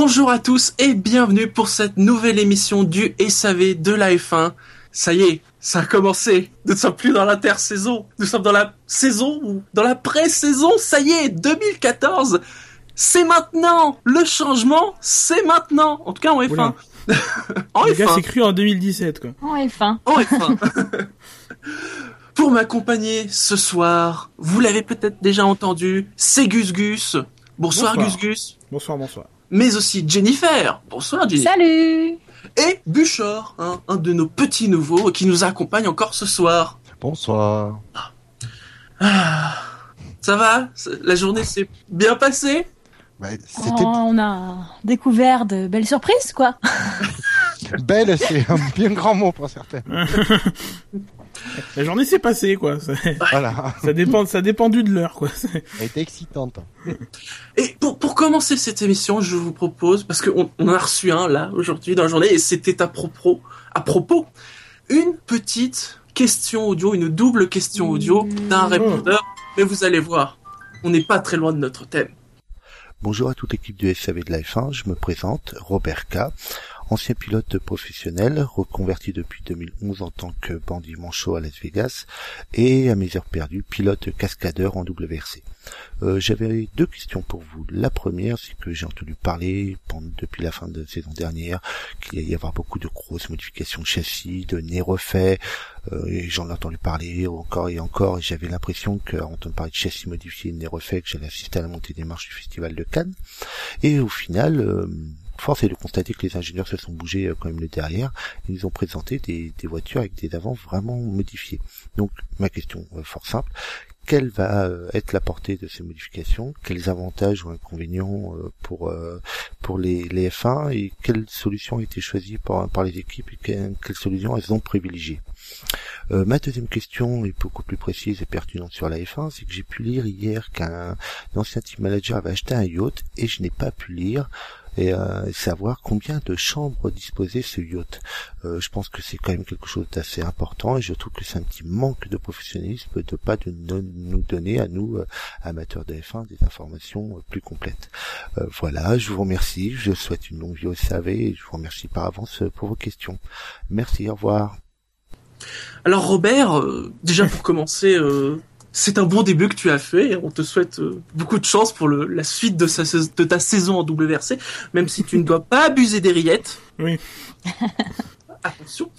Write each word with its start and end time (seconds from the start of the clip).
Bonjour 0.00 0.30
à 0.30 0.38
tous 0.38 0.74
et 0.78 0.94
bienvenue 0.94 1.48
pour 1.48 1.66
cette 1.66 1.96
nouvelle 1.96 2.38
émission 2.38 2.84
du 2.84 3.16
SAV 3.18 3.74
de 3.74 3.92
la 3.92 4.14
F1. 4.14 4.52
Ça 4.92 5.12
y 5.12 5.22
est, 5.22 5.42
ça 5.58 5.80
a 5.80 5.86
commencé. 5.86 6.52
Nous 6.66 6.74
ne 6.74 6.78
sommes 6.78 6.94
plus 6.94 7.12
dans 7.12 7.24
l'intersaison. 7.24 8.06
Nous 8.20 8.26
sommes 8.26 8.42
dans 8.42 8.52
la 8.52 8.74
saison 8.86 9.40
ou 9.42 9.64
dans 9.74 9.82
la 9.82 9.96
pré-saison. 9.96 10.70
Ça 10.78 11.00
y 11.00 11.10
est, 11.10 11.30
2014. 11.30 12.40
C'est 12.94 13.24
maintenant. 13.24 13.98
Le 14.04 14.24
changement, 14.24 14.94
c'est 15.00 15.44
maintenant. 15.44 16.00
En 16.06 16.12
tout 16.12 16.22
cas 16.22 16.30
en 16.30 16.42
F1. 16.44 16.52
Oula. 16.52 16.74
en 17.74 17.84
Le 17.84 17.94
gars 17.94 18.06
F1. 18.06 18.14
s'est 18.14 18.22
cru 18.22 18.40
en 18.40 18.52
2017, 18.52 19.18
quoi. 19.18 19.30
En 19.42 19.56
F1. 19.56 19.98
En 20.06 20.20
F1. 20.20 21.08
Pour 22.36 22.52
m'accompagner 22.52 23.26
ce 23.28 23.56
soir, 23.56 24.30
vous 24.38 24.60
l'avez 24.60 24.82
peut-être 24.82 25.20
déjà 25.20 25.44
entendu, 25.44 26.08
c'est 26.14 26.46
Gus 26.46 26.72
Gus. 26.72 27.16
Bonsoir, 27.58 27.96
Bonsoir. 27.96 28.06
Gus 28.06 28.16
Gus. 28.16 28.58
Bonsoir, 28.70 28.96
bonsoir. 28.96 29.26
Mais 29.50 29.76
aussi 29.76 30.04
Jennifer. 30.06 30.80
Bonsoir 30.90 31.28
Jennifer. 31.28 31.52
Salut 31.52 32.18
Et 32.56 32.80
Buchor, 32.86 33.54
hein, 33.58 33.80
un 33.88 33.96
de 33.96 34.12
nos 34.12 34.26
petits 34.26 34.68
nouveaux 34.68 35.10
qui 35.10 35.26
nous 35.26 35.44
accompagne 35.44 35.86
encore 35.88 36.14
ce 36.14 36.26
soir. 36.26 36.78
Bonsoir. 37.00 37.80
Ah, 39.00 39.54
ça 40.20 40.36
va? 40.36 40.68
La 41.02 41.14
journée 41.14 41.44
s'est 41.44 41.68
bien 41.88 42.14
passée? 42.16 42.66
Bah, 43.20 43.28
Oh, 43.66 43.82
On 43.84 44.18
a 44.18 44.56
découvert 44.84 45.44
de 45.46 45.66
belles 45.66 45.86
surprises, 45.86 46.32
quoi. 46.34 46.56
belle, 47.84 48.16
c'est 48.18 48.48
un 48.50 48.58
bien 48.76 48.90
grand 48.90 49.14
mot 49.14 49.32
pour 49.32 49.48
certains. 49.50 49.82
La 51.76 51.84
journée 51.84 52.04
s'est 52.04 52.18
passée, 52.18 52.56
quoi. 52.56 52.80
Ça, 52.80 52.92
Voilà, 53.30 53.74
ça 53.82 53.92
dépend, 53.92 54.26
ça 54.26 54.38
a 54.38 54.40
dépendu 54.42 54.82
de 54.82 54.90
l'heure, 54.90 55.14
quoi. 55.14 55.28
elle 55.80 55.86
était 55.86 56.00
excitante. 56.00 56.58
Et 57.56 57.76
pour, 57.80 57.98
pour 57.98 58.14
commencer 58.14 58.56
cette 58.56 58.82
émission, 58.82 59.20
je 59.20 59.36
vous 59.36 59.52
propose, 59.52 60.04
parce 60.04 60.22
qu'on 60.22 60.50
on 60.58 60.68
en 60.68 60.74
a 60.74 60.78
reçu 60.78 61.10
un 61.12 61.28
là 61.28 61.50
aujourd'hui 61.54 61.94
dans 61.94 62.02
la 62.04 62.08
journée, 62.08 62.32
et 62.32 62.38
c'était 62.38 62.82
à 62.82 62.88
propos, 62.88 63.40
à 63.74 63.80
propos, 63.80 64.26
une 64.88 65.14
petite 65.26 66.00
question 66.14 66.66
audio, 66.66 66.94
une 66.94 67.08
double 67.08 67.48
question 67.48 67.90
audio 67.90 68.26
d'un 68.48 68.66
répondeur. 68.66 69.24
Mais 69.56 69.62
vous 69.62 69.84
allez 69.84 70.00
voir, 70.00 70.38
on 70.84 70.90
n'est 70.90 71.02
pas 71.02 71.18
très 71.18 71.36
loin 71.36 71.52
de 71.52 71.58
notre 71.58 71.86
thème. 71.86 72.08
Bonjour 73.00 73.30
à 73.30 73.34
toute 73.34 73.52
l'équipe 73.52 73.76
du 73.76 73.94
SAV 73.94 74.24
de 74.24 74.32
la 74.32 74.40
F1, 74.40 74.72
je 74.72 74.88
me 74.88 74.96
présente, 74.96 75.54
Robert 75.60 76.08
K., 76.08 76.18
ancien 76.90 77.14
pilote 77.14 77.58
professionnel, 77.58 78.40
reconverti 78.42 79.12
depuis 79.12 79.42
2011 79.44 80.02
en 80.02 80.10
tant 80.10 80.34
que 80.40 80.54
bandit 80.54 80.96
manchot 80.96 81.36
à 81.36 81.40
Las 81.40 81.58
Vegas, 81.62 82.06
et 82.54 82.90
à 82.90 82.94
mes 82.94 83.16
heures 83.16 83.24
perdues, 83.24 83.62
pilote 83.62 84.14
cascadeur 84.16 84.76
en 84.76 84.82
WRC. 84.84 85.42
Euh, 86.02 86.18
J'avais 86.18 86.68
deux 86.76 86.86
questions 86.86 87.20
pour 87.20 87.42
vous. 87.42 87.66
La 87.70 87.90
première, 87.90 88.38
c'est 88.38 88.56
que 88.56 88.72
j'ai 88.72 88.86
entendu 88.86 89.14
parler 89.14 89.76
pendant- 89.86 90.08
depuis 90.16 90.42
la 90.42 90.50
fin 90.52 90.66
de 90.68 90.86
saison 90.86 91.10
dernière 91.14 91.60
qu'il 92.00 92.26
y 92.26 92.34
avoir 92.34 92.52
beaucoup 92.54 92.78
de 92.78 92.88
grosses 92.88 93.28
modifications 93.28 93.82
de 93.82 93.86
châssis, 93.86 94.46
de 94.46 94.58
nez 94.60 94.80
refaits, 94.80 95.38
euh, 95.92 96.06
et 96.06 96.28
j'en 96.30 96.48
ai 96.48 96.52
entendu 96.52 96.78
parler 96.78 97.26
encore 97.26 97.68
et 97.68 97.80
encore, 97.80 98.18
et 98.18 98.22
j'avais 98.22 98.48
l'impression 98.48 98.96
qu'à 98.98 99.26
entendre 99.26 99.54
parler 99.54 99.70
de 99.70 99.76
châssis 99.76 100.08
modifiés 100.08 100.52
de 100.52 100.56
nez 100.56 100.66
refaits, 100.66 101.02
que 101.02 101.08
j'allais 101.10 101.26
assister 101.26 101.58
à 101.58 101.62
la 101.62 101.68
montée 101.68 101.92
des 101.92 102.04
marches 102.04 102.28
du 102.28 102.34
Festival 102.34 102.74
de 102.74 102.84
Cannes. 102.84 103.12
Et 103.82 103.98
au 104.00 104.08
final, 104.08 104.60
euh, 104.60 104.86
force 105.38 105.62
est 105.62 105.68
de 105.68 105.74
constater 105.74 106.14
que 106.14 106.26
les 106.26 106.36
ingénieurs 106.36 106.68
se 106.68 106.76
sont 106.76 106.92
bougés 106.92 107.26
euh, 107.26 107.34
quand 107.38 107.48
même 107.48 107.60
le 107.60 107.68
derrière, 107.68 108.12
ils 108.48 108.66
ont 108.66 108.70
présenté 108.70 109.18
des, 109.18 109.52
voitures 109.64 110.00
avec 110.00 110.14
des 110.14 110.34
avants 110.34 110.54
vraiment 110.54 110.96
modifiés. 110.96 111.60
Donc 111.96 112.10
ma 112.38 112.48
question 112.48 112.86
euh, 112.96 113.02
fort 113.02 113.26
simple, 113.26 113.50
quelle 114.08 114.30
va 114.30 114.64
euh, 114.64 114.88
être 114.94 115.12
la 115.12 115.20
portée 115.20 115.56
de 115.58 115.68
ces 115.68 115.82
modifications? 115.82 116.54
Quels 116.64 116.88
avantages 116.88 117.44
ou 117.44 117.50
inconvénients 117.50 118.34
euh, 118.36 118.50
pour 118.62 118.88
euh, 118.88 119.20
pour 119.60 119.78
les, 119.78 120.04
les 120.04 120.30
F1 120.30 120.72
et 120.72 120.92
quelles 121.02 121.26
solutions 121.28 121.76
ont 121.76 121.80
été 121.80 122.00
choisies 122.00 122.38
par, 122.38 122.70
par 122.70 122.84
les 122.84 122.98
équipes? 122.98 123.30
Et 123.34 123.36
que- 123.36 123.74
quelles 123.84 123.96
solutions 123.96 124.34
elles 124.34 124.50
ont 124.50 124.60
privilégiées? 124.60 125.20
Euh, 126.10 126.24
ma 126.24 126.38
deuxième 126.38 126.68
question 126.68 127.26
est 127.26 127.38
beaucoup 127.38 127.62
plus 127.62 127.76
précise 127.76 128.22
et 128.22 128.26
pertinente 128.26 128.72
sur 128.72 128.88
la 128.88 128.98
F1, 128.98 129.30
c'est 129.30 129.44
que 129.44 129.52
j'ai 129.52 129.62
pu 129.62 129.82
lire 129.82 130.06
hier 130.06 130.50
qu'un 130.52 130.96
ancien 131.36 131.60
team 131.60 131.80
manager 131.80 132.16
avait 132.16 132.30
acheté 132.30 132.54
un 132.54 132.64
yacht 132.64 133.04
et 133.18 133.26
je 133.26 133.42
n'ai 133.42 133.50
pas 133.50 133.70
pu 133.70 133.92
lire 133.92 134.30
et 134.78 134.92
euh, 134.94 135.32
savoir 135.32 135.80
combien 135.82 136.20
de 136.24 136.36
chambres 136.36 136.90
disposait 136.90 137.42
ce 137.42 137.60
yacht. 137.60 138.00
Euh, 138.44 138.60
je 138.60 138.68
pense 138.68 138.88
que 138.88 139.02
c'est 139.02 139.16
quand 139.16 139.32
même 139.32 139.44
quelque 139.44 139.66
chose 139.66 139.86
d'assez 139.92 140.22
important 140.22 140.76
et 140.76 140.82
je 140.82 140.94
trouve 140.94 141.12
que 141.12 141.24
c'est 141.24 141.38
un 141.38 141.42
petit 141.42 141.64
manque 141.66 142.08
de 142.08 142.16
professionnalisme 142.16 143.02
de 143.02 143.16
pas 143.16 143.36
de 143.36 143.50
no- 143.50 143.82
nous 143.82 144.22
donner 144.22 144.60
à 144.60 144.68
nous 144.68 144.96
euh, 144.96 145.06
amateurs 145.42 145.84
de 145.84 145.94
F1 145.94 146.26
des 146.28 146.38
informations 146.42 147.16
euh, 147.18 147.22
plus 147.28 147.40
complètes. 147.40 147.90
Euh, 148.38 148.46
voilà, 148.60 148.96
je 148.98 149.10
vous 149.10 149.20
remercie, 149.22 149.72
je 149.72 149.92
souhaite 149.92 150.30
une 150.30 150.38
longue 150.38 150.56
vie 150.56 150.66
au 150.68 150.74
SAV 150.74 151.08
et 151.08 151.34
je 151.34 151.42
vous 151.42 151.52
remercie 151.56 151.88
par 151.88 152.04
avance 152.06 152.42
euh, 152.42 152.50
pour 152.50 152.68
vos 152.68 152.76
questions. 152.76 153.18
Merci, 153.70 154.08
au 154.08 154.14
revoir. 154.14 154.56
Alors 155.84 156.06
Robert, 156.06 156.60
déjà 157.04 157.26
pour 157.26 157.42
commencer, 157.42 157.96
c'est 158.80 158.98
un 158.98 159.02
bon 159.04 159.22
début 159.22 159.48
que 159.48 159.54
tu 159.56 159.70
as 159.70 159.78
fait. 159.78 160.12
et 160.12 160.16
On 160.16 160.30
te 160.30 160.42
souhaite 160.42 160.78
euh, 160.78 161.00
beaucoup 161.14 161.38
de 161.38 161.44
chance 161.44 161.72
pour 161.72 161.88
le, 161.88 162.06
la 162.06 162.22
suite 162.24 162.56
de, 162.56 162.66
sa, 162.66 162.84
sais- 162.84 163.10
de 163.16 163.24
ta 163.24 163.38
saison 163.40 163.78
en 163.80 163.82
WRC, 163.84 164.38
même 164.74 164.88
si 164.88 165.02
tu 165.04 165.18
ne 165.18 165.24
dois 165.24 165.40
pas 165.40 165.66
abuser 165.66 166.00
des 166.00 166.12
rillettes. 166.12 166.58
Oui. 166.78 166.98
Attention. 168.44 168.90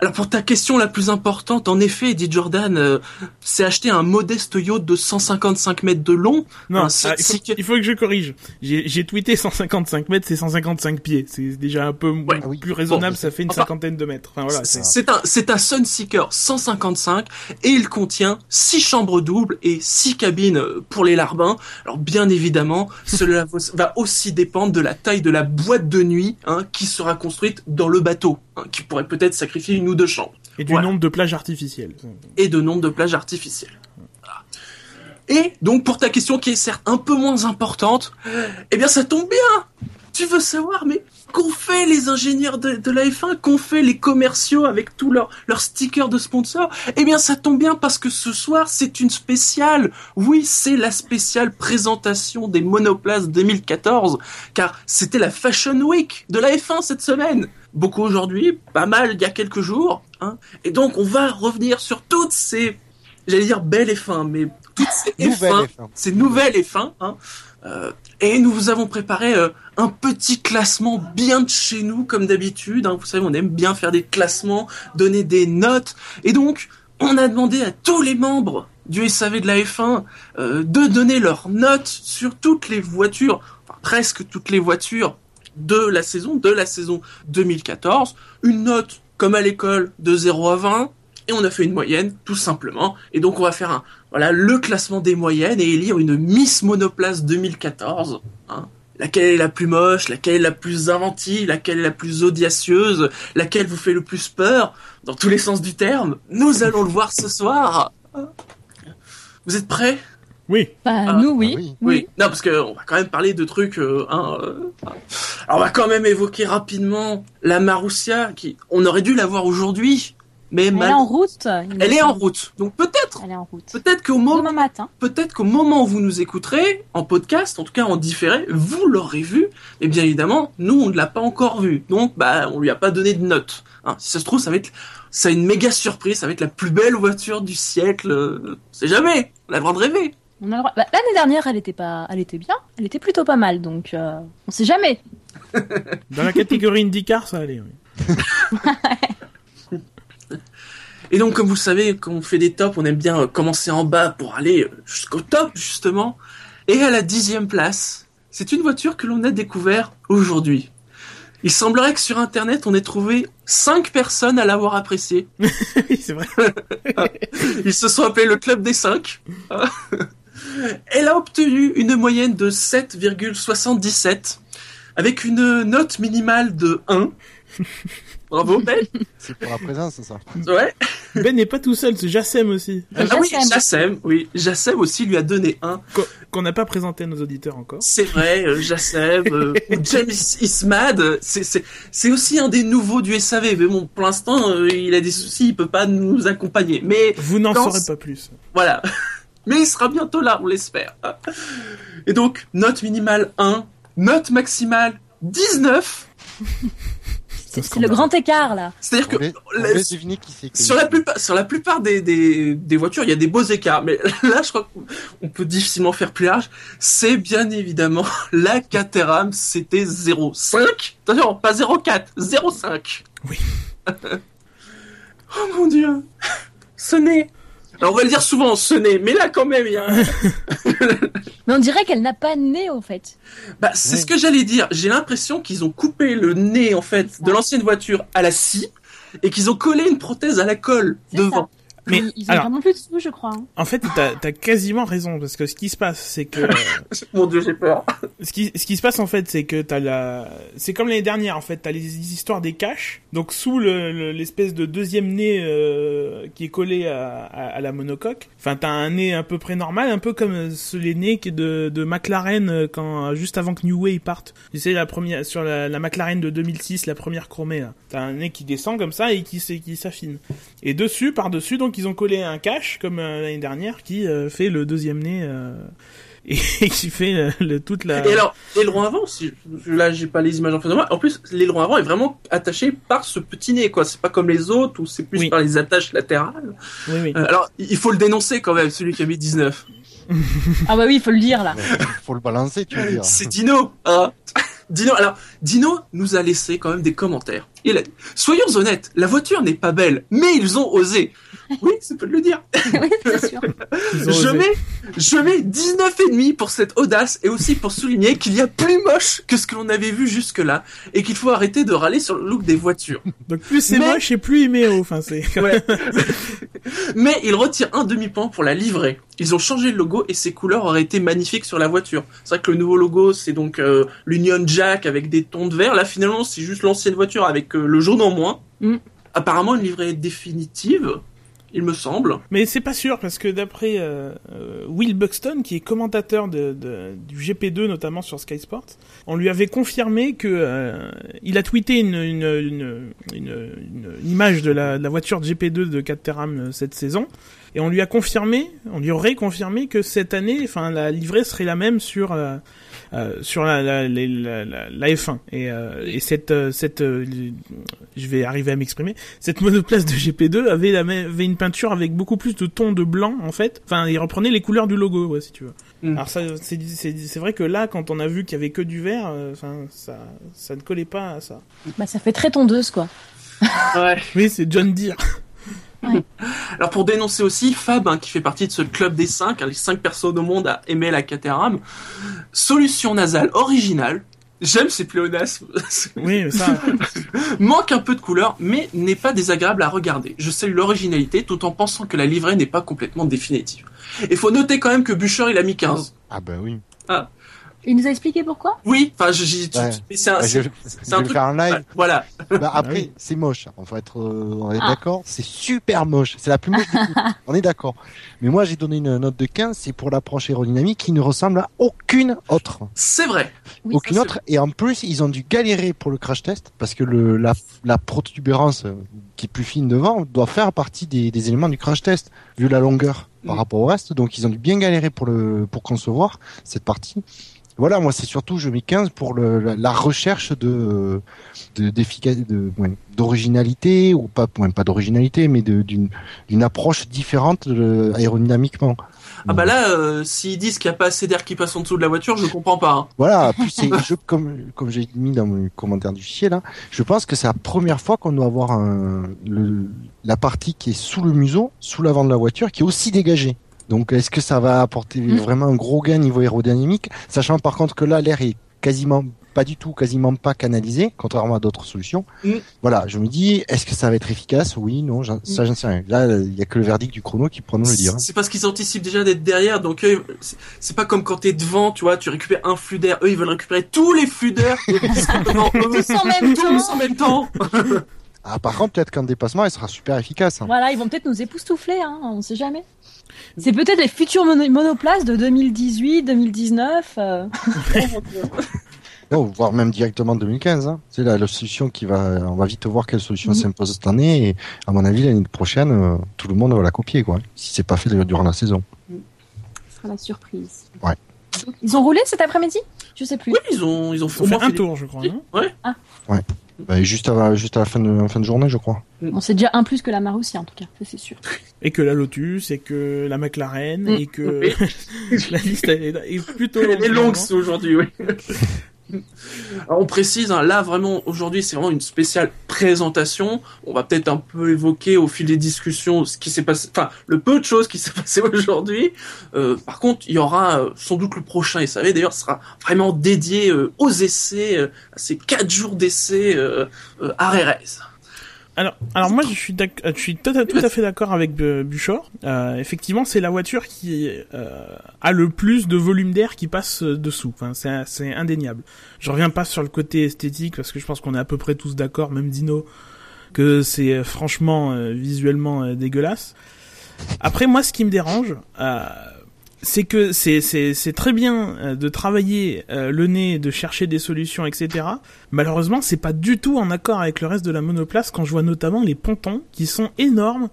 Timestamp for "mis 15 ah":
395.42-396.20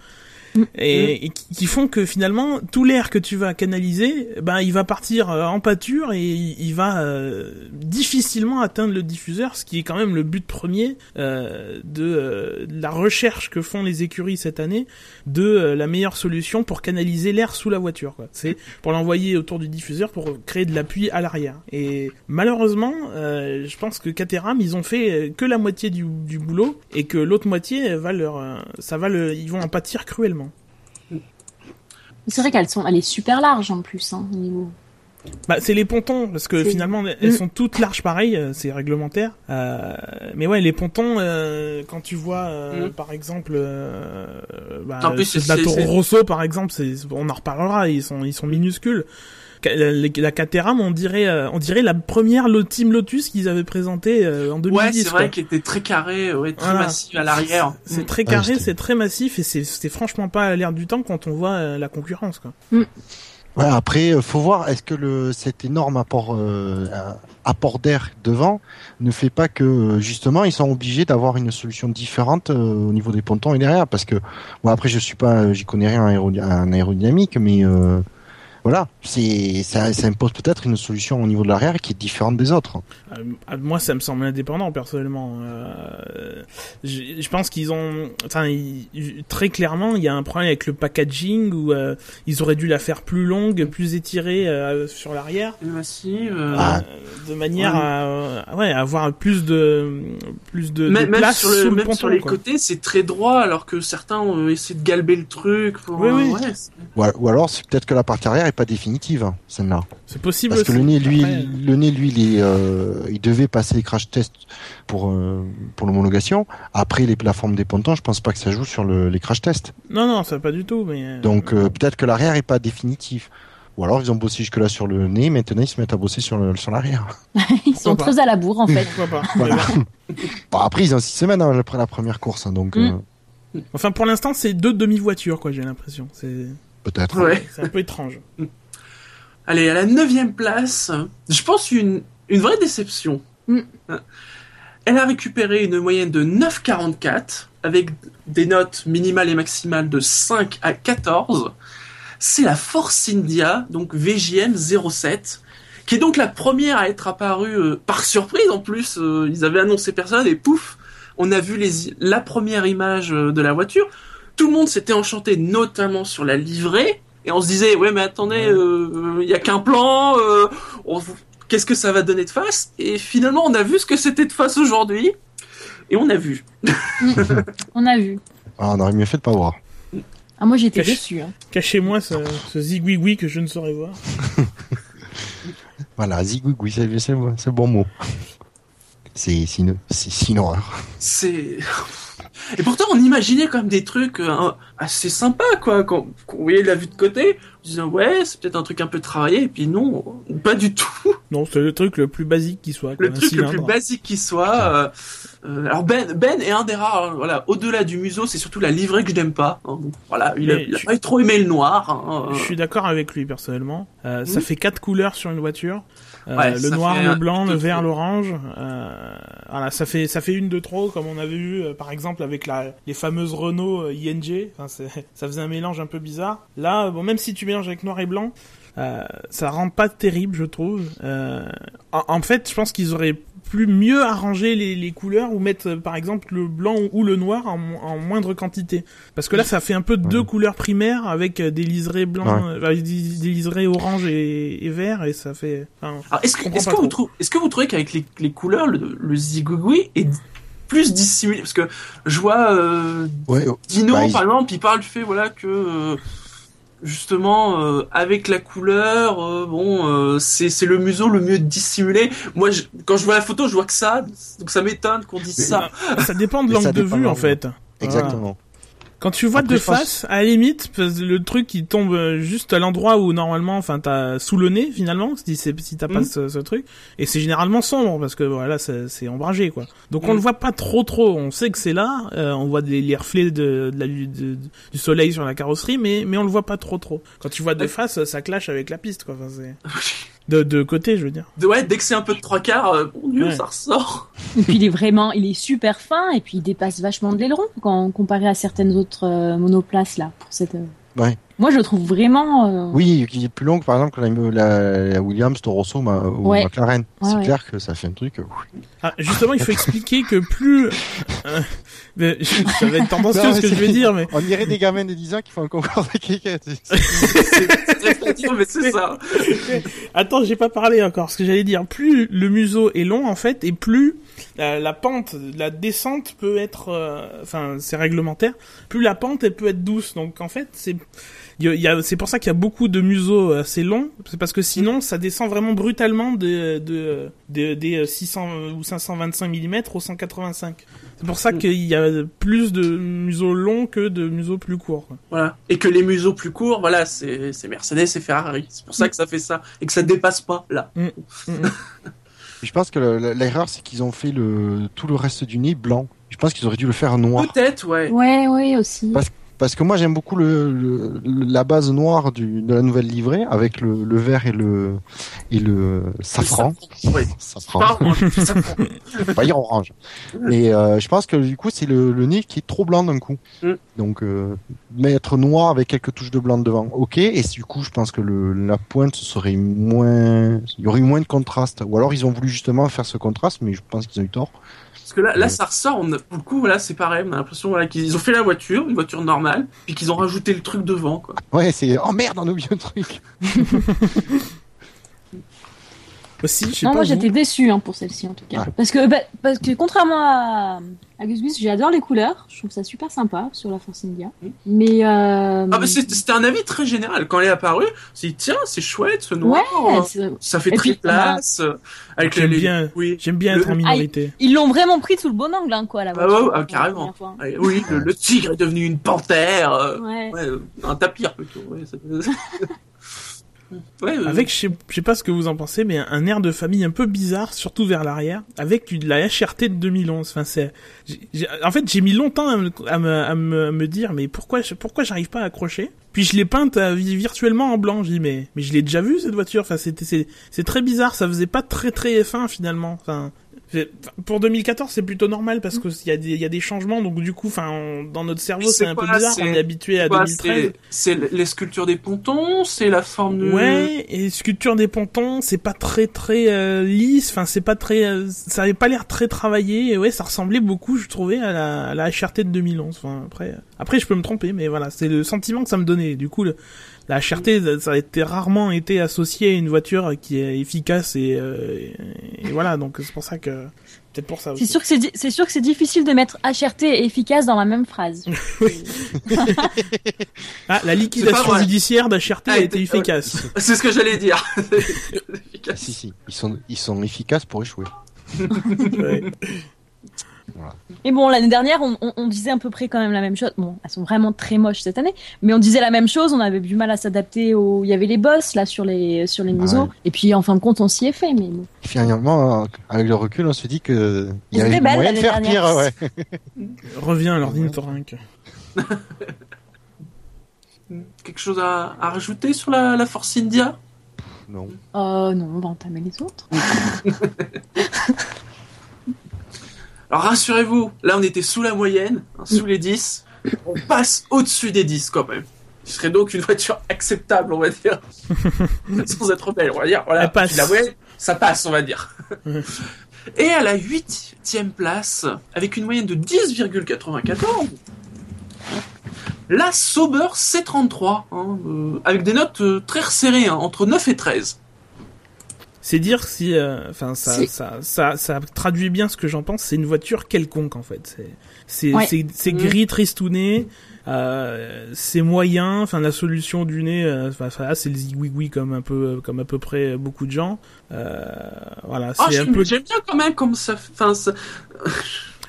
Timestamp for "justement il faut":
308.97-309.51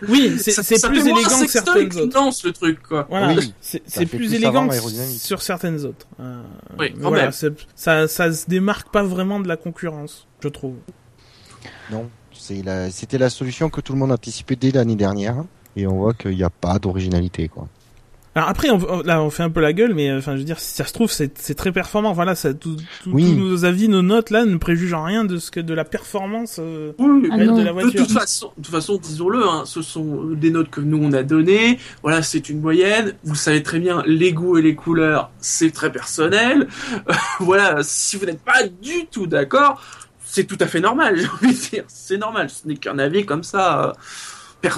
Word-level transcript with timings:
Oui, 0.09 0.37
c'est, 0.39 0.53
plus 0.89 1.01
élégant 1.07 1.41
que 1.41 1.49
certaines 1.51 1.97
autres. 1.97 2.07
danse, 2.07 2.45
le 2.45 2.53
truc, 2.53 2.83
quoi. 2.83 3.07
Voilà, 3.09 3.35
Oui, 3.35 3.55
c'est, 3.61 3.81
plus 4.07 4.17
plus 4.17 4.35
élégant 4.35 4.69
sur 5.19 5.43
certaines 5.43 5.85
autres. 5.85 6.07
Euh, 6.21 6.43
Oui, 6.79 6.93
mais 6.95 7.03
quand 7.03 7.09
voilà, 7.09 7.23
même. 7.25 7.33
c'est- 7.33 7.53
ça, 7.75 8.09
ça 8.09 8.33
se 8.33 8.47
démarque 8.47 8.91
pas 8.91 9.03
vraiment 9.03 9.41
de 9.41 9.49
la 9.49 9.57
concurrence, 9.57 10.27
je 10.41 10.49
trouve. 10.49 10.75
Non. 11.91 12.09
C'est 12.33 12.63
la, 12.63 12.91
c'était 12.91 13.19
la 13.19 13.31
solution 13.31 13.71
que 13.71 13.81
tout 13.81 13.93
le 13.93 13.99
monde 13.99 14.13
anticipait 14.13 14.57
dès 14.57 14.71
l'année 14.71 14.97
dernière. 14.97 15.45
Et 15.77 15.87
on 15.87 15.97
voit 15.97 16.15
qu'il 16.15 16.37
n'y 16.37 16.43
a 16.45 16.51
pas 16.51 16.79
d'originalité, 16.79 17.49
quoi. 17.49 17.67
Alors 18.37 18.49
après, 18.49 18.69
on, 18.71 19.03
là, 19.03 19.23
on 19.23 19.31
fait 19.31 19.45
un 19.45 19.51
peu 19.51 19.61
la 19.61 19.73
gueule, 19.73 19.95
mais 19.95 20.11
euh, 20.11 20.19
enfin, 20.19 20.33
je 20.33 20.39
veux 20.39 20.45
dire, 20.45 20.59
si 20.59 20.75
ça 20.75 20.85
se 20.85 20.93
trouve, 20.93 21.11
c'est 21.11 21.39
c'est 21.39 21.55
très 21.55 21.71
performant. 21.71 22.13
Voilà, 22.13 22.35
ça, 22.35 22.53
tout, 22.53 22.77
tout- 23.03 23.11
Oui. 23.13 23.25
tous 23.33 23.39
nos 23.41 23.65
avis, 23.65 23.89
nos 23.89 24.03
notes 24.03 24.31
là, 24.31 24.45
ne 24.45 24.57
préjugent 24.57 24.95
en 24.95 25.05
rien 25.05 25.25
de 25.25 25.39
ce 25.39 25.51
que 25.53 25.61
de 25.61 25.73
la 25.73 25.85
performance 25.85 26.57
euh, 26.59 26.93
Oui, 26.99 27.29
Ah 27.31 27.37
de 27.39 27.45
la 27.45 27.67
de 27.67 27.71
voiture. 27.71 27.93
toute 28.07 28.11
façon, 28.13 28.51
de 28.59 28.63
toute 28.65 28.75
façon, 28.75 28.97
disons-le, 29.01 29.45
hein, 29.47 29.63
ce 29.67 29.83
sont 29.83 30.25
des 30.35 30.51
notes 30.51 30.71
que 30.71 30.81
nous 30.81 30.99
on 31.01 31.13
a 31.13 31.23
données. 31.23 31.79
Voilà, 32.03 32.23
c'est 32.23 32.49
une 32.49 32.61
moyenne. 32.61 33.15
Vous 33.23 33.37
savez 33.37 33.63
très 33.63 33.79
bien, 33.79 34.03
les 34.07 34.33
goûts 34.33 34.59
et 34.59 34.63
les 34.63 34.75
couleurs, 34.75 35.31
c'est 35.39 35.71
très 35.71 35.93
personnel. 35.93 36.67
voilà, 37.41 37.79
si 37.83 38.17
vous 38.17 38.27
n'êtes 38.27 38.43
pas 38.43 38.65
du 38.83 39.07
tout 39.11 39.27
d'accord, 39.29 39.81
c'est 40.25 40.45
tout 40.45 40.59
à 40.59 40.67
fait 40.67 40.81
normal. 40.81 41.17
J'ai 41.21 41.29
envie 41.29 41.55
de 41.55 41.61
dire, 41.71 41.85
c'est 41.87 42.19
normal. 42.19 42.51
Ce 42.51 42.67
n'est 42.67 42.77
qu'un 42.77 42.99
avis 42.99 43.25
comme 43.25 43.45
ça, 43.45 43.85
euh, 43.85 43.89
euh, 43.89 43.93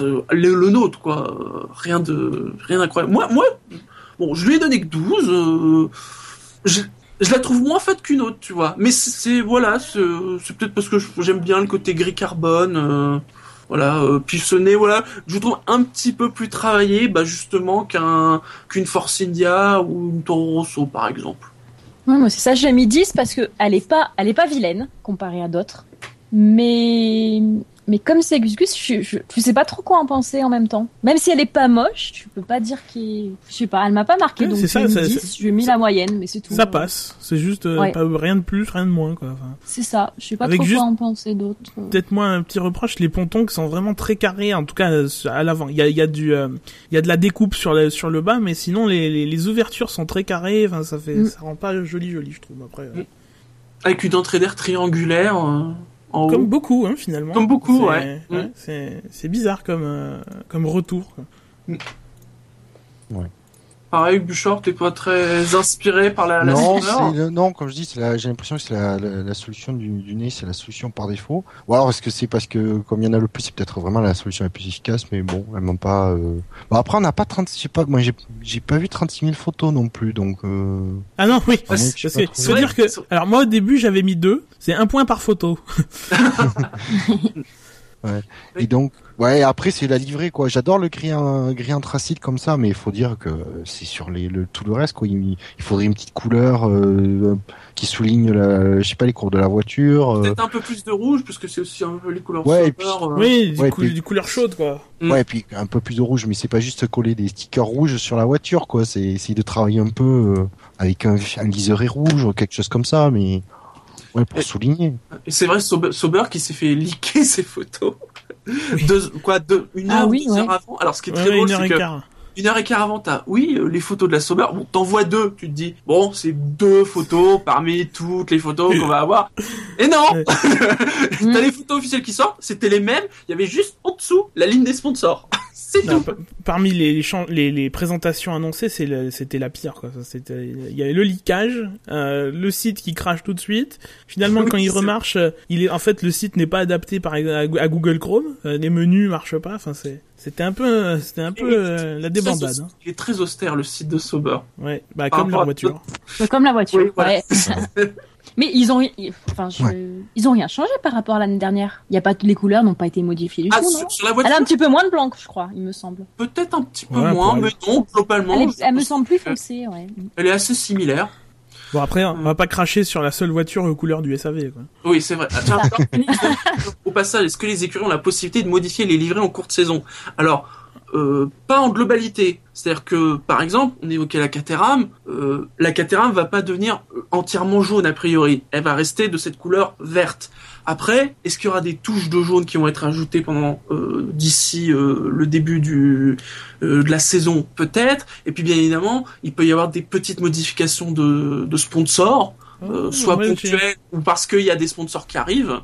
le, 0.00 0.24
le 0.54 0.70
nôtre, 0.70 1.00
quoi. 1.00 1.30
Euh, 1.30 1.66
Rien 1.74 2.00
de, 2.00 2.52
rien 2.66 2.78
d'incroyable. 2.78 3.12
Moi, 3.12 3.28
moi, 3.30 3.44
bon, 4.18 4.34
je 4.34 4.46
lui 4.46 4.56
ai 4.56 4.58
donné 4.58 4.80
que 4.80 4.86
12. 4.86 5.28
euh, 5.28 5.88
je, 6.64 6.80
la 7.30 7.38
trouve 7.38 7.62
moins 7.62 7.78
faite 7.80 8.02
qu'une 8.02 8.20
autre, 8.20 8.36
tu 8.40 8.52
vois. 8.52 8.74
Mais 8.78 8.90
c'est- 8.90 9.40
voilà, 9.40 9.78
c'est 9.78 10.00
peut-être 10.56 10.74
parce 10.74 10.88
que 10.88 10.96
j'aime 11.18 11.40
bien 11.40 11.60
le 11.60 11.66
côté 11.66 11.94
gris 11.94 12.14
carbone. 12.14 12.76
euh, 12.76 13.18
voilà, 13.68 13.96
euh, 14.02 14.20
puis 14.24 14.38
ce 14.38 14.54
nez, 14.54 14.76
voilà, 14.76 15.02
je 15.26 15.38
trouve 15.38 15.58
un 15.66 15.82
petit 15.82 16.12
peu 16.12 16.30
plus 16.30 16.48
travaillé, 16.48 17.08
bah 17.08 17.24
justement 17.24 17.84
qu'un 17.84 18.40
qu'une 18.68 18.86
Force 18.86 19.20
India 19.20 19.82
ou 19.82 20.10
une 20.14 20.22
Toro 20.22 20.58
Rosso 20.60 20.86
par 20.86 21.08
exemple. 21.08 21.48
Ouais, 22.06 22.30
c'est 22.30 22.38
ça, 22.38 22.54
j'ai 22.54 22.70
mis 22.70 22.86
10 22.86 23.12
parce 23.12 23.34
que 23.34 23.48
elle 23.58 23.74
est 23.74 23.88
pas, 23.88 24.10
elle 24.18 24.28
est 24.28 24.34
pas 24.34 24.46
vilaine 24.46 24.86
comparée 25.02 25.42
à 25.42 25.48
d'autres. 25.48 25.84
Mais, 26.32 27.42
mais 27.88 27.98
comme 27.98 28.22
c'est 28.22 28.40
Gus 28.40 28.56
Gus, 28.56 28.76
je, 28.76 29.00
je, 29.02 29.18
je 29.34 29.40
sais 29.40 29.52
pas 29.52 29.64
trop 29.64 29.82
quoi 29.82 29.98
en 29.98 30.06
penser 30.06 30.42
en 30.42 30.48
même 30.48 30.68
temps. 30.68 30.88
Même 31.02 31.18
si 31.18 31.30
elle 31.30 31.40
est 31.40 31.46
pas 31.46 31.68
moche, 31.68 32.12
tu 32.12 32.28
peux 32.28 32.42
pas 32.42 32.58
dire 32.60 32.78
qu'il, 32.86 33.32
je 33.48 33.54
sais 33.54 33.66
pas, 33.66 33.86
elle 33.86 33.92
m'a 33.92 34.04
pas 34.04 34.16
marqué 34.16 34.44
Ouais, 34.44 34.50
donc 34.50 34.58
ça, 34.66 34.82
mis 34.82 34.90
ça- 34.90 35.02
10, 35.02 35.18
ça- 35.20 35.36
j'ai 35.40 35.50
mis 35.52 35.64
ça- 35.64 35.72
la 35.72 35.78
moyenne, 35.78 36.18
mais 36.18 36.26
c'est 36.26 36.40
tout. 36.40 36.52
Ça 36.54 36.66
passe. 36.66 37.16
C'est 37.20 37.36
juste 37.36 37.66
euh, 37.66 37.78
Ouais. 37.78 37.92
pas, 37.92 38.00
rien 38.04 38.36
de 38.36 38.40
plus, 38.40 38.68
rien 38.68 38.86
de 38.86 38.90
moins, 38.90 39.14
quoi. 39.14 39.28
Enfin, 39.32 39.56
C'est 39.64 39.82
ça, 39.82 40.12
je 40.18 40.26
sais 40.26 40.36
pas 40.36 40.48
trop 40.48 40.62
juste- 40.62 40.76
quoi 40.78 40.86
en 40.88 40.94
penser 40.94 41.34
d'autre. 41.34 41.58
Peut-être 41.90 42.10
moi 42.10 42.26
un 42.26 42.42
petit 42.42 42.58
reproche, 42.58 42.98
les 42.98 43.08
pontons 43.08 43.46
qui 43.46 43.54
sont 43.54 43.66
vraiment 43.68 43.94
très 43.94 44.16
carrés, 44.16 44.52
en 44.54 44.64
tout 44.64 44.74
cas 44.74 44.90
euh, 44.90 45.08
à 45.26 45.42
l'avant. 45.42 45.68
Il 45.68 45.76
y 45.76 45.82
a, 45.82 45.88
il 45.88 45.96
y 45.96 46.00
a 46.00 46.06
du, 46.06 46.34
euh, 46.34 46.48
il 46.90 46.94
y 46.94 46.98
a 46.98 47.02
de 47.02 47.08
la 47.08 47.16
découpe 47.16 47.54
sur 47.54 47.72
le 47.74 47.90
sur 47.90 48.10
le 48.10 48.20
bas, 48.20 48.38
mais 48.40 48.54
sinon 48.54 48.86
les, 48.86 49.10
les, 49.10 49.26
les 49.26 49.48
ouvertures 49.48 49.90
sont 49.90 50.06
très 50.06 50.24
carrées. 50.24 50.66
Enfin, 50.66 50.82
ça 50.82 50.98
fait, 50.98 51.14
Mm. 51.14 51.26
ça 51.26 51.40
rend 51.40 51.54
pas 51.56 51.84
joli 51.84 52.10
joli, 52.10 52.32
je 52.32 52.40
trouve. 52.40 52.56
Après, 52.64 52.82
euh, 52.82 52.92
Mm. 53.00 53.04
Avec 53.84 54.04
une 54.04 54.14
entrée 54.16 54.38
d'air 54.38 54.56
triangulaire 54.56 55.36
en 56.16 56.26
haut. 56.26 56.30
comme 56.30 56.46
beaucoup, 56.46 56.86
hein, 56.86 56.94
finalement. 56.96 57.32
Comme 57.34 57.46
beaucoup, 57.46 57.78
C'est- 57.78 57.84
ouais. 57.84 58.20
Mm. 58.30 58.50
C'est 58.54 59.02
c'est 59.10 59.28
bizarre 59.28 59.62
comme 59.64 59.82
euh, 59.84 60.20
comme 60.48 60.66
retour. 60.66 61.14
quoi. 61.14 61.24
Pareil, 63.96 64.18
Bouchard, 64.18 64.60
t'es 64.60 64.74
pas 64.74 64.90
très 64.90 65.54
inspiré 65.54 66.12
par 66.12 66.26
la, 66.26 66.44
la 66.44 66.52
non, 66.52 66.78
le- 67.14 67.30
non, 67.30 67.54
comme 67.54 67.68
je 67.68 67.74
dis, 67.74 67.90
la- 67.96 68.18
j'ai 68.18 68.28
l'impression 68.28 68.56
que 68.56 68.60
c'est 68.62 68.74
la, 68.74 68.98
la, 68.98 69.22
la 69.22 69.32
solution 69.32 69.72
du, 69.72 69.88
du 69.88 70.14
nez, 70.14 70.28
c'est 70.28 70.44
la 70.44 70.52
solution 70.52 70.90
par 70.90 71.08
défaut. 71.08 71.44
Ou 71.66 71.72
alors 71.72 71.88
est-ce 71.88 72.02
que 72.02 72.10
c'est 72.10 72.26
parce 72.26 72.46
que 72.46 72.76
comme 72.76 73.00
il 73.00 73.06
y 73.06 73.08
en 73.08 73.14
a 73.14 73.18
le 73.18 73.26
plus, 73.26 73.44
c'est 73.44 73.54
peut-être 73.54 73.80
vraiment 73.80 74.00
la 74.00 74.12
solution 74.12 74.44
la 74.44 74.50
plus 74.50 74.68
efficace, 74.68 75.10
mais 75.10 75.22
bon, 75.22 75.46
elles 75.54 75.62
m'ont 75.62 75.78
pas. 75.78 76.10
euh, 76.10 76.40
Bon 76.70 76.76
après, 76.76 76.98
on 76.98 77.00
n'a 77.00 77.12
pas 77.12 77.24
30, 77.24 77.48
je 77.50 77.58
sais 77.58 77.68
pas, 77.70 77.86
moi 77.86 78.00
j'ai 78.00 78.12
j'ai 78.42 78.60
pas 78.60 78.76
vu 78.76 78.90
36 78.90 79.20
000 79.24 79.32
photos 79.34 79.72
non 79.72 79.88
plus, 79.88 80.12
donc. 80.12 80.44
Euh... 80.44 80.92
Ah 81.16 81.26
non, 81.26 81.40
oui. 81.48 81.58
Parce 81.66 81.94
que 81.94 82.10
c'est 82.10 82.28
dire 82.54 82.74
que. 82.74 82.82
Alors 83.10 83.26
moi 83.26 83.40
au 83.42 83.46
début 83.46 83.78
j'avais 83.78 84.02
mis 84.02 84.14
deux. 84.14 84.44
C'est 84.58 84.74
un 84.74 84.86
point 84.86 85.06
par 85.06 85.22
photo. 85.22 85.58
Et 88.56 88.66
donc, 88.66 88.92
Ouais, 89.18 89.40
après 89.42 89.70
c'est 89.70 89.86
la 89.86 89.96
livrée 89.96 90.30
quoi. 90.30 90.48
J'adore 90.48 90.78
le 90.78 90.88
gris, 90.88 91.14
en- 91.14 91.50
gris 91.52 91.72
anthracite 91.72 92.20
comme 92.20 92.36
ça, 92.36 92.58
mais 92.58 92.68
il 92.68 92.74
faut 92.74 92.90
dire 92.90 93.16
que 93.18 93.30
c'est 93.64 93.86
sur 93.86 94.10
les, 94.10 94.28
le, 94.28 94.46
tout 94.52 94.64
le 94.64 94.72
reste 94.74 94.92
quoi. 94.92 95.08
Il, 95.08 95.38
il 95.58 95.62
faudrait 95.64 95.86
une 95.86 95.94
petite 95.94 96.12
couleur 96.12 96.68
euh, 96.68 97.38
qui 97.74 97.86
souligne, 97.86 98.30
la, 98.30 98.80
je 98.82 98.86
sais 98.86 98.94
pas, 98.94 99.06
les 99.06 99.14
courbes 99.14 99.32
de 99.32 99.38
la 99.38 99.48
voiture. 99.48 100.16
euh, 100.18 100.22
Peut-être 100.22 100.44
un 100.44 100.48
peu 100.48 100.60
plus 100.60 100.84
de 100.84 100.90
rouge, 100.90 101.22
puisque 101.24 101.48
c'est 101.48 101.62
aussi 101.62 101.82
un 101.82 101.96
peu 101.96 102.10
les 102.12 102.20
couleurs 102.20 102.46
Ouais, 102.46 102.74
euh. 102.78 103.06
Oui, 103.16 103.52
du, 103.52 103.60
Ouais, 103.60 103.70
cou- 103.70 103.80
puis- 103.82 103.94
du 103.94 104.02
couleur 104.02 104.28
chaude, 104.28 104.54
quoi. 104.54 104.82
Mm. 105.00 105.10
Ouais, 105.10 105.20
et 105.22 105.24
puis 105.24 105.46
un 105.52 105.64
peu 105.66 105.80
plus 105.80 105.96
de 105.96 106.02
rouge, 106.02 106.26
mais 106.26 106.34
c'est 106.34 106.48
pas 106.48 106.60
juste 106.60 106.86
coller 106.86 107.14
des 107.14 107.28
stickers 107.28 107.64
rouges 107.64 107.96
sur 107.96 108.16
la 108.16 108.26
voiture 108.26 108.66
quoi. 108.66 108.84
C'est 108.84 109.00
essayer 109.02 109.34
de 109.34 109.42
travailler 109.42 109.80
un 109.80 109.88
peu 109.88 110.34
euh, 110.36 110.44
avec 110.78 111.06
un, 111.06 111.16
un 111.38 111.44
liseré 111.48 111.86
rouge 111.86 112.22
ou 112.24 112.32
quelque 112.34 112.52
chose 112.52 112.68
comme 112.68 112.84
ça, 112.84 113.10
mais 113.10 113.40
ouais 114.14 114.26
pour 114.26 114.40
Et- 114.40 114.42
souligner. 114.42 114.92
Et 115.26 115.30
c'est 115.30 115.46
vrai, 115.46 115.60
Sober, 115.60 115.92
Sober 115.92 116.24
qui 116.30 116.38
s'est 116.38 116.52
fait 116.54 116.74
liquer 116.74 117.24
ses 117.24 117.42
photos. 117.42 117.94
Deux, 118.86 119.08
quoi, 119.22 119.38
deux, 119.38 119.68
une 119.74 119.90
Ah 119.90 120.02
heure, 120.02 120.08
oui, 120.08 120.24
deux 120.26 120.32
ouais. 120.32 120.40
heures 120.40 120.50
avant. 120.50 120.76
Alors, 120.76 120.94
ce 120.94 121.02
qui 121.02 121.10
est 121.10 121.12
très 121.14 121.30
drôle, 121.30 121.48
c'est 121.48 121.68
que 121.68 121.78
quart. 121.78 122.08
Une 122.36 122.46
heure 122.46 122.58
et 122.58 122.64
quart 122.64 122.82
avant, 122.82 122.98
t'as, 122.98 123.22
oui, 123.26 123.56
euh, 123.58 123.66
les 123.68 123.80
photos 123.80 124.08
de 124.08 124.14
la 124.14 124.20
Sober. 124.20 124.46
Bon, 124.54 124.66
t'envoies 124.70 125.04
deux, 125.04 125.34
tu 125.36 125.46
te 125.48 125.52
dis, 125.52 125.74
bon, 125.86 126.12
c'est 126.12 126.32
deux 126.32 126.84
photos 126.84 127.40
parmi 127.44 127.86
toutes 127.88 128.30
les 128.30 128.38
photos 128.38 128.78
qu'on 128.78 128.86
va 128.86 129.00
avoir. 129.00 129.30
Et 129.78 129.88
non! 129.88 130.04
Ouais. 130.14 130.24
t'as 131.20 131.40
les 131.40 131.52
photos 131.52 131.78
officielles 131.78 132.02
qui 132.02 132.12
sortent, 132.12 132.36
c'était 132.40 132.68
les 132.68 132.80
mêmes, 132.80 133.04
il 133.28 133.32
y 133.32 133.34
avait 133.34 133.46
juste 133.46 133.76
en 133.84 133.94
dessous 133.94 134.26
la 134.36 134.46
ligne 134.46 134.64
des 134.64 134.72
sponsors. 134.72 135.28
c'est 135.54 135.82
tout. 135.86 136.00
pa- 136.00 136.14
parmi 136.44 136.70
les, 136.70 136.92
les, 136.94 137.02
les, 137.28 137.50
les 137.52 137.70
présentations 137.70 138.34
annoncées, 138.34 138.68
c'est 138.68 138.86
le- 138.86 139.10
c'était 139.10 139.38
la 139.38 139.50
pire. 139.50 139.74
Quoi. 139.74 139.90
Ça, 139.94 140.04
c'était- 140.04 140.46
Il 140.70 140.76
y 140.76 140.82
avait 140.82 140.92
le 140.92 141.02
leakage, 141.02 141.68
euh, 141.88 142.30
le 142.32 142.50
site 142.50 142.78
qui 142.82 142.94
crache 142.94 143.22
tout 143.22 143.34
de 143.34 143.40
suite. 143.40 143.78
Finalement, 144.06 144.40
Oui, 144.42 144.48
quand 144.50 144.56
il 144.58 144.70
remarche, 144.70 145.16
euh, 145.16 145.30
il 145.48 145.62
est 145.62 145.68
en 145.70 145.78
fait 145.78 146.02
le 146.02 146.10
site 146.10 146.36
n'est 146.36 146.46
pas 146.46 146.60
adapté 146.60 147.00
par 147.00 147.14
à, 147.14 147.16
à 147.16 147.68
Google 147.68 147.98
Chrome. 147.98 148.36
euh, 148.44 148.56
les 148.58 148.70
menus 148.70 149.08
marchent 149.10 149.38
pas. 149.38 149.54
Enfin, 149.54 149.74
c'est 149.74 150.00
c'était 150.16 150.42
un 150.42 150.52
peu 150.52 150.98
c'était 151.00 151.22
un 151.22 151.32
peu 151.32 151.48
euh, 151.52 151.98
la 152.00 152.08
débandade. 152.08 152.54
Hein. 152.60 152.68
Il 152.84 152.90
est 152.90 152.98
très 152.98 153.20
austère, 153.20 153.54
le 153.56 153.62
site 153.62 153.88
de 153.88 153.98
Sober. 153.98 154.38
Ouais, 154.58 154.82
bah 154.94 155.10
comme 155.10 155.32
à 155.34 155.44
voiture. 155.44 155.80
Comme 156.30 156.44
la 156.44 156.52
voiture. 156.52 156.80
Oui, 156.80 156.90
voilà. 156.94 157.10
ouais. 157.76 157.94
Mais 158.38 158.50
ils 158.52 158.70
ont, 158.72 158.80
ils- 158.82 159.14
enfin, 159.30 159.48
je- 159.48 159.62
Ouais. 159.62 159.86
ils 160.16 160.28
ont 160.28 160.32
rien 160.32 160.48
changé 160.48 160.68
par 160.82 160.92
rapport 160.92 161.14
à 161.14 161.18
l'année 161.20 161.38
dernière. 161.38 161.84
Il 161.90 161.94
y 161.94 161.96
a 161.96 162.00
pas 162.02 162.12
les 162.20 162.34
couleurs 162.34 162.64
n'ont 162.64 162.74
pas 162.74 162.86
été 162.86 163.00
modifiées 163.02 163.44
du 163.44 163.50
Ah, 163.52 163.58
tout, 163.60 163.64
non? 163.70 163.70
sur, 163.78 163.90
sur 163.90 164.06
la 164.08 164.14
Elle 164.26 164.32
a 164.32 164.36
un 164.36 164.42
petit 164.44 164.56
peu 164.56 164.66
moins 164.68 164.84
de 164.84 164.90
blanc, 164.90 165.10
je 165.16 165.26
crois, 165.26 165.48
il 165.54 165.62
me 165.62 165.72
semble. 165.72 166.04
peut-être 166.16 166.54
un 166.54 166.62
petit 166.62 166.86
peu 166.86 166.98
Ouais, 167.00 167.12
moins, 167.12 167.36
mais 167.36 167.48
non, 167.66 167.86
globalement. 167.94 168.34
Elle, 168.34 168.48
est- 168.48 168.60
elle 168.60 168.74
me 168.74 168.80
semble 168.80 169.06
plus 169.06 169.18
foncée, 169.18 169.66
ouais. 169.68 169.86
Elle 170.16 170.26
est 170.26 170.32
assez 170.32 170.54
similaire. 170.54 171.08
Bon 171.72 171.82
après, 171.82 172.04
on 172.04 172.22
va 172.22 172.34
pas 172.34 172.46
cracher 172.46 172.84
sur 172.84 173.02
la 173.02 173.10
seule 173.10 173.30
voiture 173.30 173.64
aux 173.64 173.74
couleurs 173.74 174.02
du 174.02 174.16
SAV. 174.16 174.52
Quoi. 174.52 174.62
Oui, 174.84 175.02
c'est 175.02 175.14
vrai. 175.14 175.28
Ah, 175.32 175.40
tiens, 175.44 175.60
au 176.84 176.92
passage, 176.92 177.24
est-ce 177.26 177.36
que 177.36 177.46
les 177.46 177.64
écuries 177.64 177.84
ont 177.84 177.88
la 177.88 177.98
possibilité 177.98 178.42
de 178.42 178.48
modifier 178.48 178.86
les 178.86 178.96
livrets 178.96 179.20
en 179.20 179.28
courte 179.28 179.52
saison? 179.52 179.82
Alors, 180.16 180.48
euh, 180.94 181.28
pas 181.46 181.60
en 181.60 181.70
globalité. 181.70 182.40
C'est-à-dire 182.54 182.84
que, 182.84 183.16
par 183.16 183.42
exemple, 183.42 183.76
on 183.82 183.90
évoquait 183.90 184.18
la 184.18 184.28
Caterham. 184.28 184.88
Euh, 185.08 185.48
la 185.58 185.72
Caterham 185.72 186.12
va 186.12 186.24
pas 186.24 186.42
devenir 186.42 186.82
euh, 186.94 187.06
entièrement 187.10 187.60
jaune 187.60 187.86
a 187.86 187.92
priori. 187.92 188.44
Elle 188.50 188.62
va 188.62 188.74
rester 188.74 189.08
de 189.08 189.18
cette 189.18 189.36
couleur 189.36 189.74
verte. 189.80 190.30
Après, 190.66 191.14
est-ce 191.24 191.38
qu'il 191.38 191.46
y 191.46 191.48
aura 191.50 191.60
des 191.60 191.76
touches 191.76 192.08
de 192.08 192.20
jaune 192.22 192.44
qui 192.44 192.56
vont 192.56 192.66
être 192.66 192.82
ajoutées 192.84 193.22
pendant 193.22 193.60
euh, 193.70 194.08
d'ici 194.12 194.72
euh, 194.72 195.08
le 195.12 195.26
début 195.26 195.60
du 195.60 196.16
euh, 196.62 196.82
de 196.82 196.90
la 196.90 196.98
saison 196.98 197.46
Peut-être? 197.54 198.06
Et 198.26 198.32
puis 198.32 198.42
bien 198.42 198.56
évidemment, 198.56 199.04
il 199.22 199.32
peut 199.32 199.46
y 199.46 199.52
avoir 199.52 199.68
des 199.68 199.82
petites 199.82 200.20
modifications 200.20 200.90
de, 200.90 201.44
de 201.44 201.56
sponsors 201.56 202.34
euh, 202.64 202.86
Oh, 202.88 202.92
soit 202.92 203.14
moi, 203.16 203.24
j'ai- 203.24 203.30
ponctuel 203.30 203.74
ou 203.92 204.00
parce 204.00 204.26
qu'il 204.26 204.40
y 204.40 204.50
a 204.50 204.56
des 204.56 204.66
sponsors 204.66 205.06
qui 205.06 205.18
arrivent. 205.18 205.60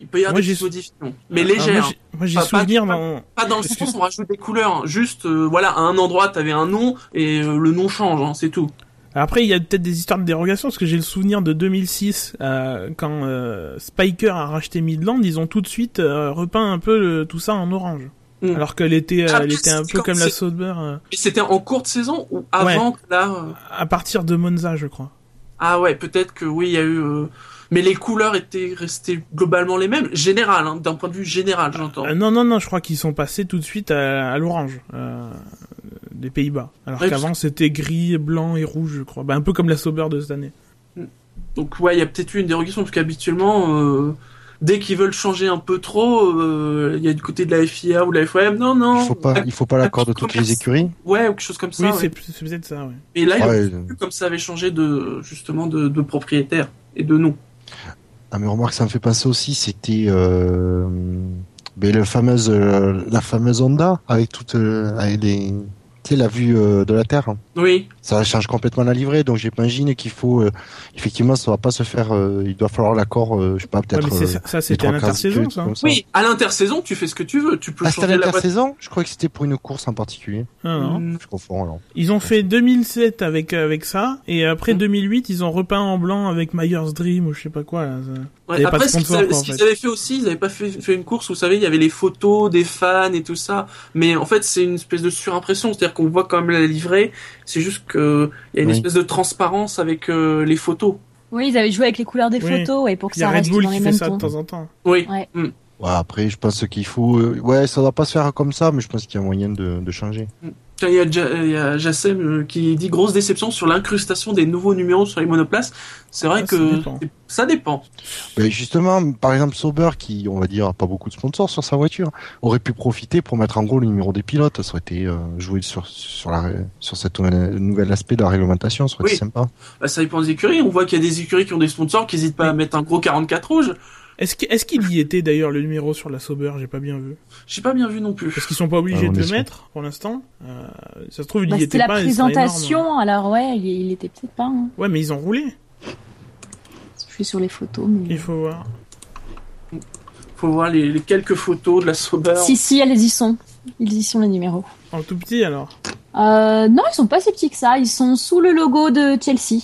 Il 0.00 0.06
peut 0.06 0.18
y 0.18 0.24
avoir 0.26 0.34
Moi, 0.34 0.42
des 0.42 0.56
modifications, 0.60 1.14
mais 1.30 1.40
Alors, 1.42 1.56
légères. 1.56 1.90
Moi, 2.16 2.26
j'ai- 2.26 2.40
souvenir 2.40 2.86
pas- 2.86 2.92
dans 2.94 3.22
Pas 3.34 3.44
dans 3.46 3.56
le 3.58 3.62
sens 3.62 3.92
où 3.94 3.96
on 3.96 4.00
rajoute 4.02 4.28
des 4.28 4.36
couleurs, 4.36 4.76
hein. 4.76 4.82
juste 4.84 5.24
euh, 5.26 5.46
voilà, 5.50 5.70
à 5.70 5.80
un 5.80 5.96
endroit 5.98 6.28
t'avais 6.28 6.52
un 6.52 6.66
nom 6.66 6.94
et 7.14 7.42
le 7.42 7.70
nom 7.72 7.88
change, 7.88 8.20
hein, 8.20 8.34
c'est 8.34 8.50
tout. 8.50 8.68
Après, 9.14 9.42
il 9.44 9.48
y 9.48 9.54
a 9.54 9.60
peut-être 9.60 9.82
des 9.82 9.98
histoires 9.98 10.18
de 10.18 10.24
dérogation, 10.24 10.68
parce 10.68 10.78
que 10.78 10.86
j'ai 10.86 10.96
le 10.96 11.02
souvenir 11.02 11.40
de 11.42 11.52
2006, 11.52 12.36
euh, 12.40 12.90
quand 12.96 13.24
euh, 13.24 13.78
Spiker 13.78 14.34
a 14.34 14.46
racheté 14.46 14.80
Midland, 14.80 15.20
ils 15.22 15.38
ont 15.38 15.46
tout 15.46 15.60
de 15.60 15.68
suite 15.68 16.00
euh, 16.00 16.30
repeint 16.32 16.72
un 16.72 16.78
peu 16.78 16.98
le- 16.98 17.24
tout 17.24 17.38
ça 17.38 17.54
en 17.54 17.70
orange. 17.72 18.08
Mm. 18.42 18.56
Alors 18.56 18.74
qu'elle 18.74 18.92
était, 18.92 19.22
euh, 19.22 19.32
Ah, 19.32 19.40
elle 19.44 19.52
était 19.52 19.70
un 19.70 19.84
peu 19.84 20.02
comme 20.02 20.18
la 20.18 20.28
Sauber 20.28 20.74
euh, 20.76 20.96
Et 21.12 21.16
c'était 21.16 21.40
en 21.40 21.58
courte 21.60 21.86
saison 21.86 22.26
ou 22.30 22.44
avant 22.52 22.92
que 22.92 22.98
là 23.08 23.28
euh, 23.30 23.52
à 23.70 23.86
partir 23.86 24.24
de 24.24 24.34
Monza, 24.36 24.74
je 24.76 24.86
crois. 24.88 25.10
Ah 25.60 25.80
ouais, 25.80 25.94
peut-être 25.94 26.34
que 26.34 26.44
oui, 26.44 26.66
il 26.68 26.72
y 26.72 26.76
a 26.76 26.82
eu. 26.82 26.98
euh, 26.98 27.26
Mais 27.70 27.80
les 27.80 27.94
couleurs 27.94 28.34
étaient 28.34 28.74
restées 28.76 29.22
globalement 29.34 29.76
les 29.76 29.86
mêmes, 29.88 30.08
général, 30.12 30.66
hein, 30.66 30.76
d'un 30.76 30.94
point 30.94 31.08
de 31.08 31.14
vue 31.14 31.24
général, 31.24 31.72
j'entends. 31.72 32.04
Euh, 32.06 32.14
non, 32.14 32.32
non, 32.32 32.42
non, 32.44 32.58
je 32.58 32.66
crois 32.66 32.80
qu'ils 32.80 32.98
sont 32.98 33.12
passés 33.14 33.44
tout 33.44 33.58
de 33.58 33.64
suite 33.64 33.92
à, 33.92 34.32
à 34.32 34.36
l'orange 34.38 34.80
euh, 34.92 35.30
des 36.14 36.30
Pays-Bas. 36.30 36.70
Alors 36.86 37.00
Ouais, 37.00 37.08
qu'avant, 37.10 37.34
c'était 37.34 37.70
gris, 37.70 38.16
blanc 38.18 38.56
et 38.56 38.64
rouge, 38.64 38.92
je 38.98 39.02
crois. 39.02 39.24
Bah, 39.24 39.34
un 39.34 39.40
peu 39.40 39.52
comme 39.52 39.68
la 39.68 39.76
Sauber 39.76 40.06
de 40.10 40.20
cette 40.20 40.30
année. 40.30 40.52
Donc 41.56 41.78
ouais, 41.80 41.96
il 41.96 41.98
y 41.98 42.02
a 42.02 42.06
peut-être 42.06 42.34
eu 42.34 42.40
une 42.40 42.46
dérogation 42.46 42.82
parce 42.82 42.90
qu'habituellement, 42.92 43.76
euh, 43.80 44.12
dès 44.62 44.78
qu'ils 44.78 44.96
veulent 44.96 45.12
changer 45.12 45.48
un 45.48 45.58
peu 45.58 45.78
trop, 45.78 46.30
euh, 46.40 46.94
il 46.96 47.02
y 47.04 47.08
a 47.08 47.12
du 47.12 47.22
côté 47.22 47.44
de 47.46 47.54
la 47.56 47.66
FIA 47.66 48.04
ou 48.04 48.12
de 48.12 48.18
la 48.20 48.26
FOM, 48.26 48.56
non 48.56 48.74
non. 48.74 49.00
Il 49.02 49.06
faut 49.06 49.14
pas, 49.14 49.34
il 49.44 49.52
faut 49.52 49.66
pas 49.66 49.78
l'accord 49.78 50.06
de 50.06 50.12
toutes 50.12 50.34
les 50.34 50.52
écuries. 50.52 50.90
Ouais, 51.04 51.26
ou 51.28 51.30
quelque 51.30 51.40
chose 51.42 51.58
comme 51.58 51.72
ça. 51.72 51.82
oui, 51.84 51.90
ouais. 51.90 51.96
c'est 51.98 52.32
c'est 52.32 52.44
peut-être 52.44 52.64
ça, 52.64 52.84
ouais. 52.86 52.94
Et 53.14 53.24
là, 53.24 53.38
il 53.38 53.44
Ouais, 53.44 53.58
a 53.58 53.66
vu 53.66 53.96
comme 53.98 54.10
ça 54.12 54.26
avait 54.26 54.38
changé 54.38 54.70
de 54.70 55.20
justement 55.22 55.66
de, 55.66 55.88
de 55.88 56.00
propriétaire 56.02 56.68
et 56.96 57.02
de 57.04 57.16
nom. 57.16 57.36
Ah 58.30 58.38
mais 58.38 58.46
remarque, 58.48 58.72
ça 58.74 58.84
me 58.84 58.88
fait 58.88 58.98
penser 58.98 59.28
aussi, 59.28 59.54
c'était 59.54 60.06
euh, 60.08 60.88
ben, 61.76 61.94
le 61.94 62.04
fameuse, 62.04 62.50
euh, 62.50 63.00
la 63.10 63.20
fameuse 63.20 63.60
Honda 63.62 64.00
avec 64.08 64.30
toute, 64.30 64.56
euh, 64.56 64.96
avec 64.98 65.22
les, 65.22 65.52
tu 66.04 66.10
sais, 66.10 66.16
la 66.16 66.28
vue 66.28 66.56
euh, 66.56 66.84
de 66.84 66.94
la 66.94 67.04
Terre. 67.04 67.34
Oui. 67.56 67.88
Ça 68.06 68.22
change 68.22 68.46
complètement 68.46 68.84
la 68.84 68.92
livrée, 68.92 69.24
donc 69.24 69.38
j'imagine 69.38 69.94
qu'il 69.94 70.10
faut, 70.10 70.42
euh, 70.42 70.50
effectivement, 70.94 71.36
ça 71.36 71.50
va 71.50 71.56
pas 71.56 71.70
se 71.70 71.84
faire. 71.84 72.14
euh, 72.14 72.42
il 72.44 72.54
doit 72.54 72.68
falloir 72.68 72.94
l'accord, 72.94 73.40
euh, 73.40 73.54
je 73.56 73.62
sais 73.62 73.66
pas, 73.66 73.78
Ouais, 73.78 73.84
peut-être. 73.88 74.12
c'est 74.12 74.36
euh, 74.36 74.40
ça, 74.44 74.60
c'était 74.60 74.86
à 74.88 74.92
l'intersaison, 74.92 75.48
ça. 75.48 75.66
Oui, 75.82 76.04
à 76.12 76.22
l'intersaison, 76.22 76.82
tu 76.82 76.96
fais 76.96 77.06
ce 77.06 77.14
que 77.14 77.22
tu 77.22 77.40
veux. 77.40 77.58
Tu 77.58 77.72
peux 77.72 77.86
Ah, 77.86 77.90
c'était 77.90 78.02
à 78.02 78.06
changer 78.08 78.18
la 78.18 78.26
voiture. 78.30 78.36
l'intersaison? 78.50 78.76
Je 78.78 78.90
croyais 78.90 79.04
que 79.04 79.10
c'était 79.10 79.30
pour 79.30 79.46
une 79.46 79.56
course 79.56 79.88
en 79.88 79.94
particulier. 79.94 80.44
Ah, 80.64 80.78
non. 80.80 81.16
Je 81.18 81.26
confonds 81.26 81.62
alors. 81.62 81.80
Ils 81.94 82.12
ont 82.12 82.20
fait 82.20 82.42
2007 82.42 83.22
avec 83.22 83.54
avec 83.54 83.86
ça 83.86 84.18
et 84.28 84.44
après 84.44 84.74
Mm. 84.74 84.78
2008 84.78 85.28
ils 85.30 85.42
ont 85.42 85.50
repeint 85.50 85.80
en 85.80 85.96
blanc 85.98 86.28
avec 86.28 86.52
Myers 86.52 86.92
Dream 86.94 87.26
ou 87.26 87.32
je 87.32 87.40
sais 87.42 87.48
pas 87.48 87.62
quoi. 87.62 87.86
Là. 87.86 87.96
Ouais, 88.48 88.60
pas 88.62 88.68
après, 88.68 88.88
ce 88.88 88.98
qu'ils 88.98 89.14
avaient, 89.16 89.32
fait. 89.32 89.62
avaient 89.62 89.74
fait 89.74 89.88
aussi, 89.88 90.18
ils 90.18 90.26
avaient 90.26 90.36
pas 90.36 90.50
fait, 90.50 90.68
fait 90.68 90.94
une 90.94 91.04
course 91.04 91.30
où, 91.30 91.32
vous 91.32 91.38
savez, 91.38 91.56
il 91.56 91.62
y 91.62 91.66
avait 91.66 91.78
les 91.78 91.88
photos 91.88 92.50
des 92.50 92.64
fans 92.64 93.10
et 93.14 93.22
tout 93.22 93.36
ça. 93.36 93.66
Mais 93.94 94.16
en 94.16 94.26
fait, 94.26 94.44
c'est 94.44 94.62
une 94.64 94.74
espèce 94.74 95.00
de 95.00 95.08
surimpression. 95.08 95.72
C'est-à-dire 95.72 95.94
qu'on 95.94 96.08
voit 96.10 96.24
quand 96.24 96.42
même 96.42 96.50
la 96.50 96.66
livrée. 96.66 97.10
C'est 97.46 97.62
juste 97.62 97.84
que 97.86 97.93
il 97.94 98.56
y 98.56 98.60
a 98.60 98.62
une 98.62 98.68
Oui. 98.70 98.76
espèce 98.76 98.94
de 98.94 99.02
transparence 99.02 99.78
avec 99.78 100.08
euh, 100.08 100.44
les 100.44 100.56
photos. 100.56 100.94
Oui, 101.32 101.48
ils 101.48 101.58
avaient 101.58 101.70
joué 101.72 101.86
avec 101.86 101.98
les 101.98 102.04
couleurs 102.04 102.30
des 102.30 102.42
Oui. 102.42 102.58
photos, 102.60 102.90
et 102.90 102.96
pour 102.96 103.10
que 103.10 103.16
y 103.16 103.20
ça 103.20 103.28
reste 103.30 103.50
Bull 103.50 103.64
dans 103.64 103.70
qui 103.70 103.74
les 103.76 103.80
fait 103.80 103.90
mêmes 103.90 103.94
ça 103.98 104.04
de 104.06 104.10
tons. 104.10 104.18
temps 104.18 104.34
en 104.34 104.44
temps. 104.44 104.68
Oui. 104.84 105.06
Ouais. 105.10 105.28
Mm. 105.34 105.44
Ouais, 105.80 105.90
après, 105.90 106.28
je 106.28 106.36
pense 106.36 106.64
qu'il 106.68 106.86
faut. 106.86 107.18
euh, 107.18 107.40
ouais, 107.40 107.66
ça 107.66 107.80
doit 107.80 107.90
pas 107.92 108.04
se 108.04 108.12
faire 108.12 108.32
comme 108.32 108.52
ça, 108.52 108.70
mais 108.70 108.80
je 108.80 108.88
pense 108.88 109.06
qu'il 109.06 109.20
y 109.20 109.22
a 109.22 109.26
moyen 109.26 109.48
de, 109.48 109.80
de 109.80 109.90
changer. 109.90 110.28
Tiens, 110.84 110.88
Il 110.88 111.14
y 111.14 111.18
a, 111.20 111.44
y 111.44 111.56
a 111.56 111.78
Jassem 111.78 112.20
euh, 112.20 112.44
qui 112.44 112.76
dit 112.76 112.88
grosse 112.88 113.12
déception 113.12 113.50
sur 113.50 113.66
l'incrustation 113.66 114.32
des 114.32 114.46
nouveaux 114.46 114.74
numéros 114.74 115.06
sur 115.06 115.20
les 115.20 115.26
monoplaces. 115.26 115.72
C'est 116.10 116.26
vrai 116.26 116.40
Ah, 116.44 116.46
ça 116.46 116.56
que 116.56 116.74
dépend. 116.76 117.00
ça 117.26 117.46
dépend. 117.46 117.82
Mais 118.38 118.50
justement, 118.50 119.12
par 119.12 119.32
exemple, 119.32 119.54
Sauber, 119.56 119.90
qui, 119.98 120.26
on 120.30 120.38
va 120.40 120.46
dire, 120.46 120.66
a 120.66 120.72
pas 120.72 120.86
beaucoup 120.86 121.08
de 121.08 121.14
sponsors 121.14 121.50
sur 121.50 121.64
sa 121.64 121.76
voiture, 121.76 122.10
aurait 122.42 122.58
pu 122.58 122.72
profiter 122.72 123.22
pour 123.22 123.36
mettre 123.36 123.58
en 123.58 123.64
gros 123.64 123.80
le 123.80 123.86
numéro 123.86 124.12
des 124.12 124.22
pilotes. 124.22 124.62
Ça 124.62 124.70
aurait 124.72 124.78
été 124.80 125.06
euh, 125.06 125.16
joué 125.38 125.62
sur 125.62 125.86
sur 125.86 126.30
la 126.30 126.50
sur 126.80 126.96
cette 126.96 127.18
euh, 127.20 127.58
nouvel 127.58 127.90
aspect 127.92 128.16
de 128.16 128.22
la 128.22 128.28
réglementation. 128.28 128.86
Ça 128.88 128.96
aurait 129.00 129.10
été 129.10 129.14
Oui. 129.14 129.18
sympa. 129.18 129.46
Bah, 129.80 129.88
ça 129.88 130.00
dépend 130.02 130.20
des 130.20 130.30
écuries. 130.30 130.60
On 130.62 130.68
voit 130.68 130.84
qu'il 130.84 130.98
y 131.02 131.06
a 131.06 131.08
des 131.08 131.20
écuries 131.20 131.46
qui 131.46 131.54
ont 131.54 131.58
des 131.58 131.68
sponsors 131.68 132.06
qui 132.06 132.16
n'hésitent 132.16 132.36
pas 132.36 132.48
à 132.48 132.52
mettre 132.52 132.76
un 132.76 132.82
gros 132.82 133.00
44 133.00 133.48
rouge. 133.48 133.72
Est-ce 134.18 134.64
qu'il 134.64 134.90
y 134.90 135.00
était 135.00 135.22
d'ailleurs 135.22 135.50
le 135.50 135.60
numéro 135.60 135.92
sur 135.92 136.08
la 136.08 136.18
Sauber? 136.20 136.52
J'ai 136.58 136.66
pas 136.68 136.78
bien 136.78 136.98
vu. 136.98 137.16
J'ai 137.46 137.62
pas 137.62 137.72
bien 137.74 137.88
vu 137.88 138.00
non 138.00 138.12
plus. 138.12 138.30
Parce 138.30 138.46
qu'ils 138.46 138.56
sont 138.56 138.68
pas 138.68 138.78
obligés 138.78 139.06
Ah, 139.06 139.10
on 139.10 139.12
de 139.12 139.20
le 139.20 139.26
mettre 139.28 139.68
pour 139.72 139.82
l'instant. 139.82 140.22
Euh, 140.44 140.66
ça 141.10 141.22
se 141.24 141.28
trouve 141.28 141.44
il 141.44 141.50
Bah, 141.50 141.56
y 141.56 141.60
c'était 141.60 141.78
était 141.78 141.78
la 141.78 141.86
pas. 141.88 142.00
serait 142.00 142.10
énorme. 142.12 142.30
présentation, 142.32 142.98
alors 142.98 143.30
ouais, 143.30 143.56
il, 143.56 143.66
il 143.66 143.92
était 143.92 144.08
peut-être 144.08 144.32
pas. 144.32 144.44
hein. 144.44 144.68
Ouais, 144.78 144.88
mais 144.88 145.00
ils 145.00 145.12
ont 145.12 145.18
roulé. 145.18 145.44
Je 147.08 147.12
suis 147.14 147.24
sur 147.24 147.40
les 147.40 147.48
photos, 147.48 147.86
mais. 147.88 148.06
Il 148.10 148.18
faut 148.18 148.36
voir. 148.38 148.64
Faut 150.36 150.48
voir 150.50 150.70
les, 150.70 150.88
les 150.88 151.00
quelques 151.00 151.34
photos 151.34 151.82
de 151.82 151.86
la 151.88 151.94
Sauber. 151.94 152.34
Si, 152.36 152.56
si, 152.56 152.78
elles 152.80 152.92
y 152.96 153.08
sont. 153.08 153.36
Ils 153.80 153.92
y 153.92 154.02
sont 154.02 154.20
les 154.20 154.28
numéros. 154.28 154.64
En 154.92 155.02
tout 155.02 155.16
petit 155.16 155.42
alors. 155.44 155.68
Euh, 156.16 156.68
non, 156.68 156.82
ils 156.90 156.94
sont 156.94 157.06
pas 157.08 157.20
si 157.20 157.30
petits 157.32 157.50
que 157.50 157.56
ça. 157.56 157.78
Ils 157.78 157.86
sont 157.88 158.14
sous 158.16 158.40
le 158.40 158.52
logo 158.52 158.90
de 158.90 159.16
Chelsea. 159.20 159.60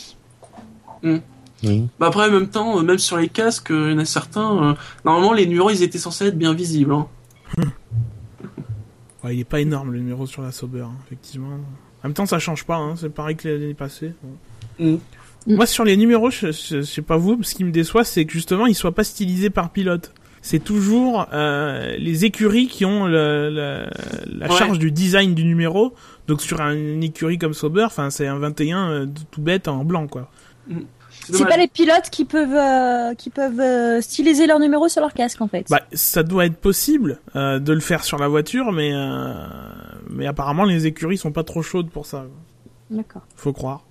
Oui. 1.63 1.87
Bah 1.99 2.07
après, 2.07 2.29
en 2.29 2.33
même 2.33 2.49
temps, 2.49 2.79
euh, 2.79 2.83
même 2.83 2.99
sur 2.99 3.17
les 3.19 3.29
casques, 3.29 3.71
euh, 3.71 3.89
il 3.91 3.93
y 3.93 3.95
en 3.97 3.99
a 3.99 4.05
certains. 4.05 4.71
euh, 4.71 4.75
normalement, 5.05 5.33
les 5.33 5.47
numéros, 5.47 5.71
ils 5.71 5.83
étaient 5.83 5.99
censés 5.99 6.27
être 6.27 6.39
bien 6.39 6.55
visibles. 6.55 6.93
Hein. 6.95 7.07
Ouais, 9.23 9.37
il 9.37 9.41
est 9.41 9.45
pas 9.45 9.61
énorme 9.61 9.93
le 9.93 9.99
numéro 9.99 10.27
sur 10.27 10.43
la 10.43 10.53
Sauber, 10.53 10.81
hein, 10.81 10.93
effectivement. 11.07 11.49
En 12.03 12.09
même 12.09 12.15
temps, 12.15 12.25
ça 12.27 12.39
change 12.39 12.65
pas, 12.65 12.77
hein, 12.77 12.95
c'est 12.97 13.11
pareil 13.11 13.37
que 13.37 13.49
l'année 13.49 13.75
passée. 13.75 14.15
Mm. 14.79 14.97
Moi, 15.47 15.67
sur 15.67 15.85
les 15.85 15.97
numéros, 15.99 16.31
je, 16.31 16.53
je- 16.53 16.77
je 16.77 16.83
sais 16.83 17.03
pas 17.03 17.17
vous, 17.19 17.43
ce 17.43 17.55
qui 17.55 17.65
me 17.65 17.71
déçoit, 17.71 18.05
c'est 18.05 18.25
que 18.25 18.33
justement, 18.33 18.67
ils 18.67 18.75
soient 18.75 18.95
pas 18.95 19.05
stylisés 19.05 19.51
par 19.51 19.71
pilote. 19.71 20.13
c'est 20.43 20.65
toujours 20.65 21.27
euh, 21.35 21.97
les 21.99 22.25
écuries 22.25 22.67
qui 22.67 22.87
ont 22.87 23.05
le, 23.07 23.51
le- 23.51 23.87
la 24.39 24.49
Ouais. 24.51 24.57
charge 24.57 24.79
du 24.79 24.91
design 24.91 25.35
du 25.35 25.45
numéro. 25.45 25.95
Donc 26.29 26.41
sur 26.41 26.63
un- 26.63 26.73
une 26.75 27.03
écurie 27.05 27.37
comme 27.37 27.53
Sauber, 27.53 27.85
enfin 27.85 28.09
c'est 28.09 28.27
un 28.27 28.39
21 28.39 28.91
euh, 28.91 29.07
tout 29.31 29.43
bête 29.43 29.69
en 29.69 29.85
blanc 29.85 30.07
quoi. 30.07 30.31
C'est 31.23 31.45
pas 31.45 31.57
les 31.57 31.69
pilotes 31.69 32.11
qui 32.11 32.25
peuvent 32.25 32.55
euh, 32.55 33.15
qui 33.15 33.31
peuvent 33.31 33.61
euh, 33.61 34.01
styliser 34.01 34.47
leur 34.47 34.59
numéro 34.59 34.89
sur 34.89 35.01
leur 35.01 35.13
casque 35.13 35.41
en 35.41 35.49
fait. 35.49 35.67
Bah 35.71 35.83
ça 35.93 36.23
doit 36.23 36.47
être 36.47 36.57
possible 36.57 37.21
euh, 37.37 37.59
de 37.59 37.73
le 37.73 37.81
faire 37.81 38.03
sur 38.05 38.19
la 38.19 38.29
voiture, 38.29 38.73
mais 38.73 38.91
euh, 38.93 39.33
mais 40.09 40.27
apparemment 40.27 40.65
les 40.65 40.87
écuries 40.87 41.19
sont 41.19 41.33
pas 41.33 41.45
trop 41.45 41.63
chaudes 41.63 41.91
pour 41.91 42.07
ça. 42.07 42.27
D'accord. 42.91 43.23
Faut 43.37 43.53
croire. 43.53 43.85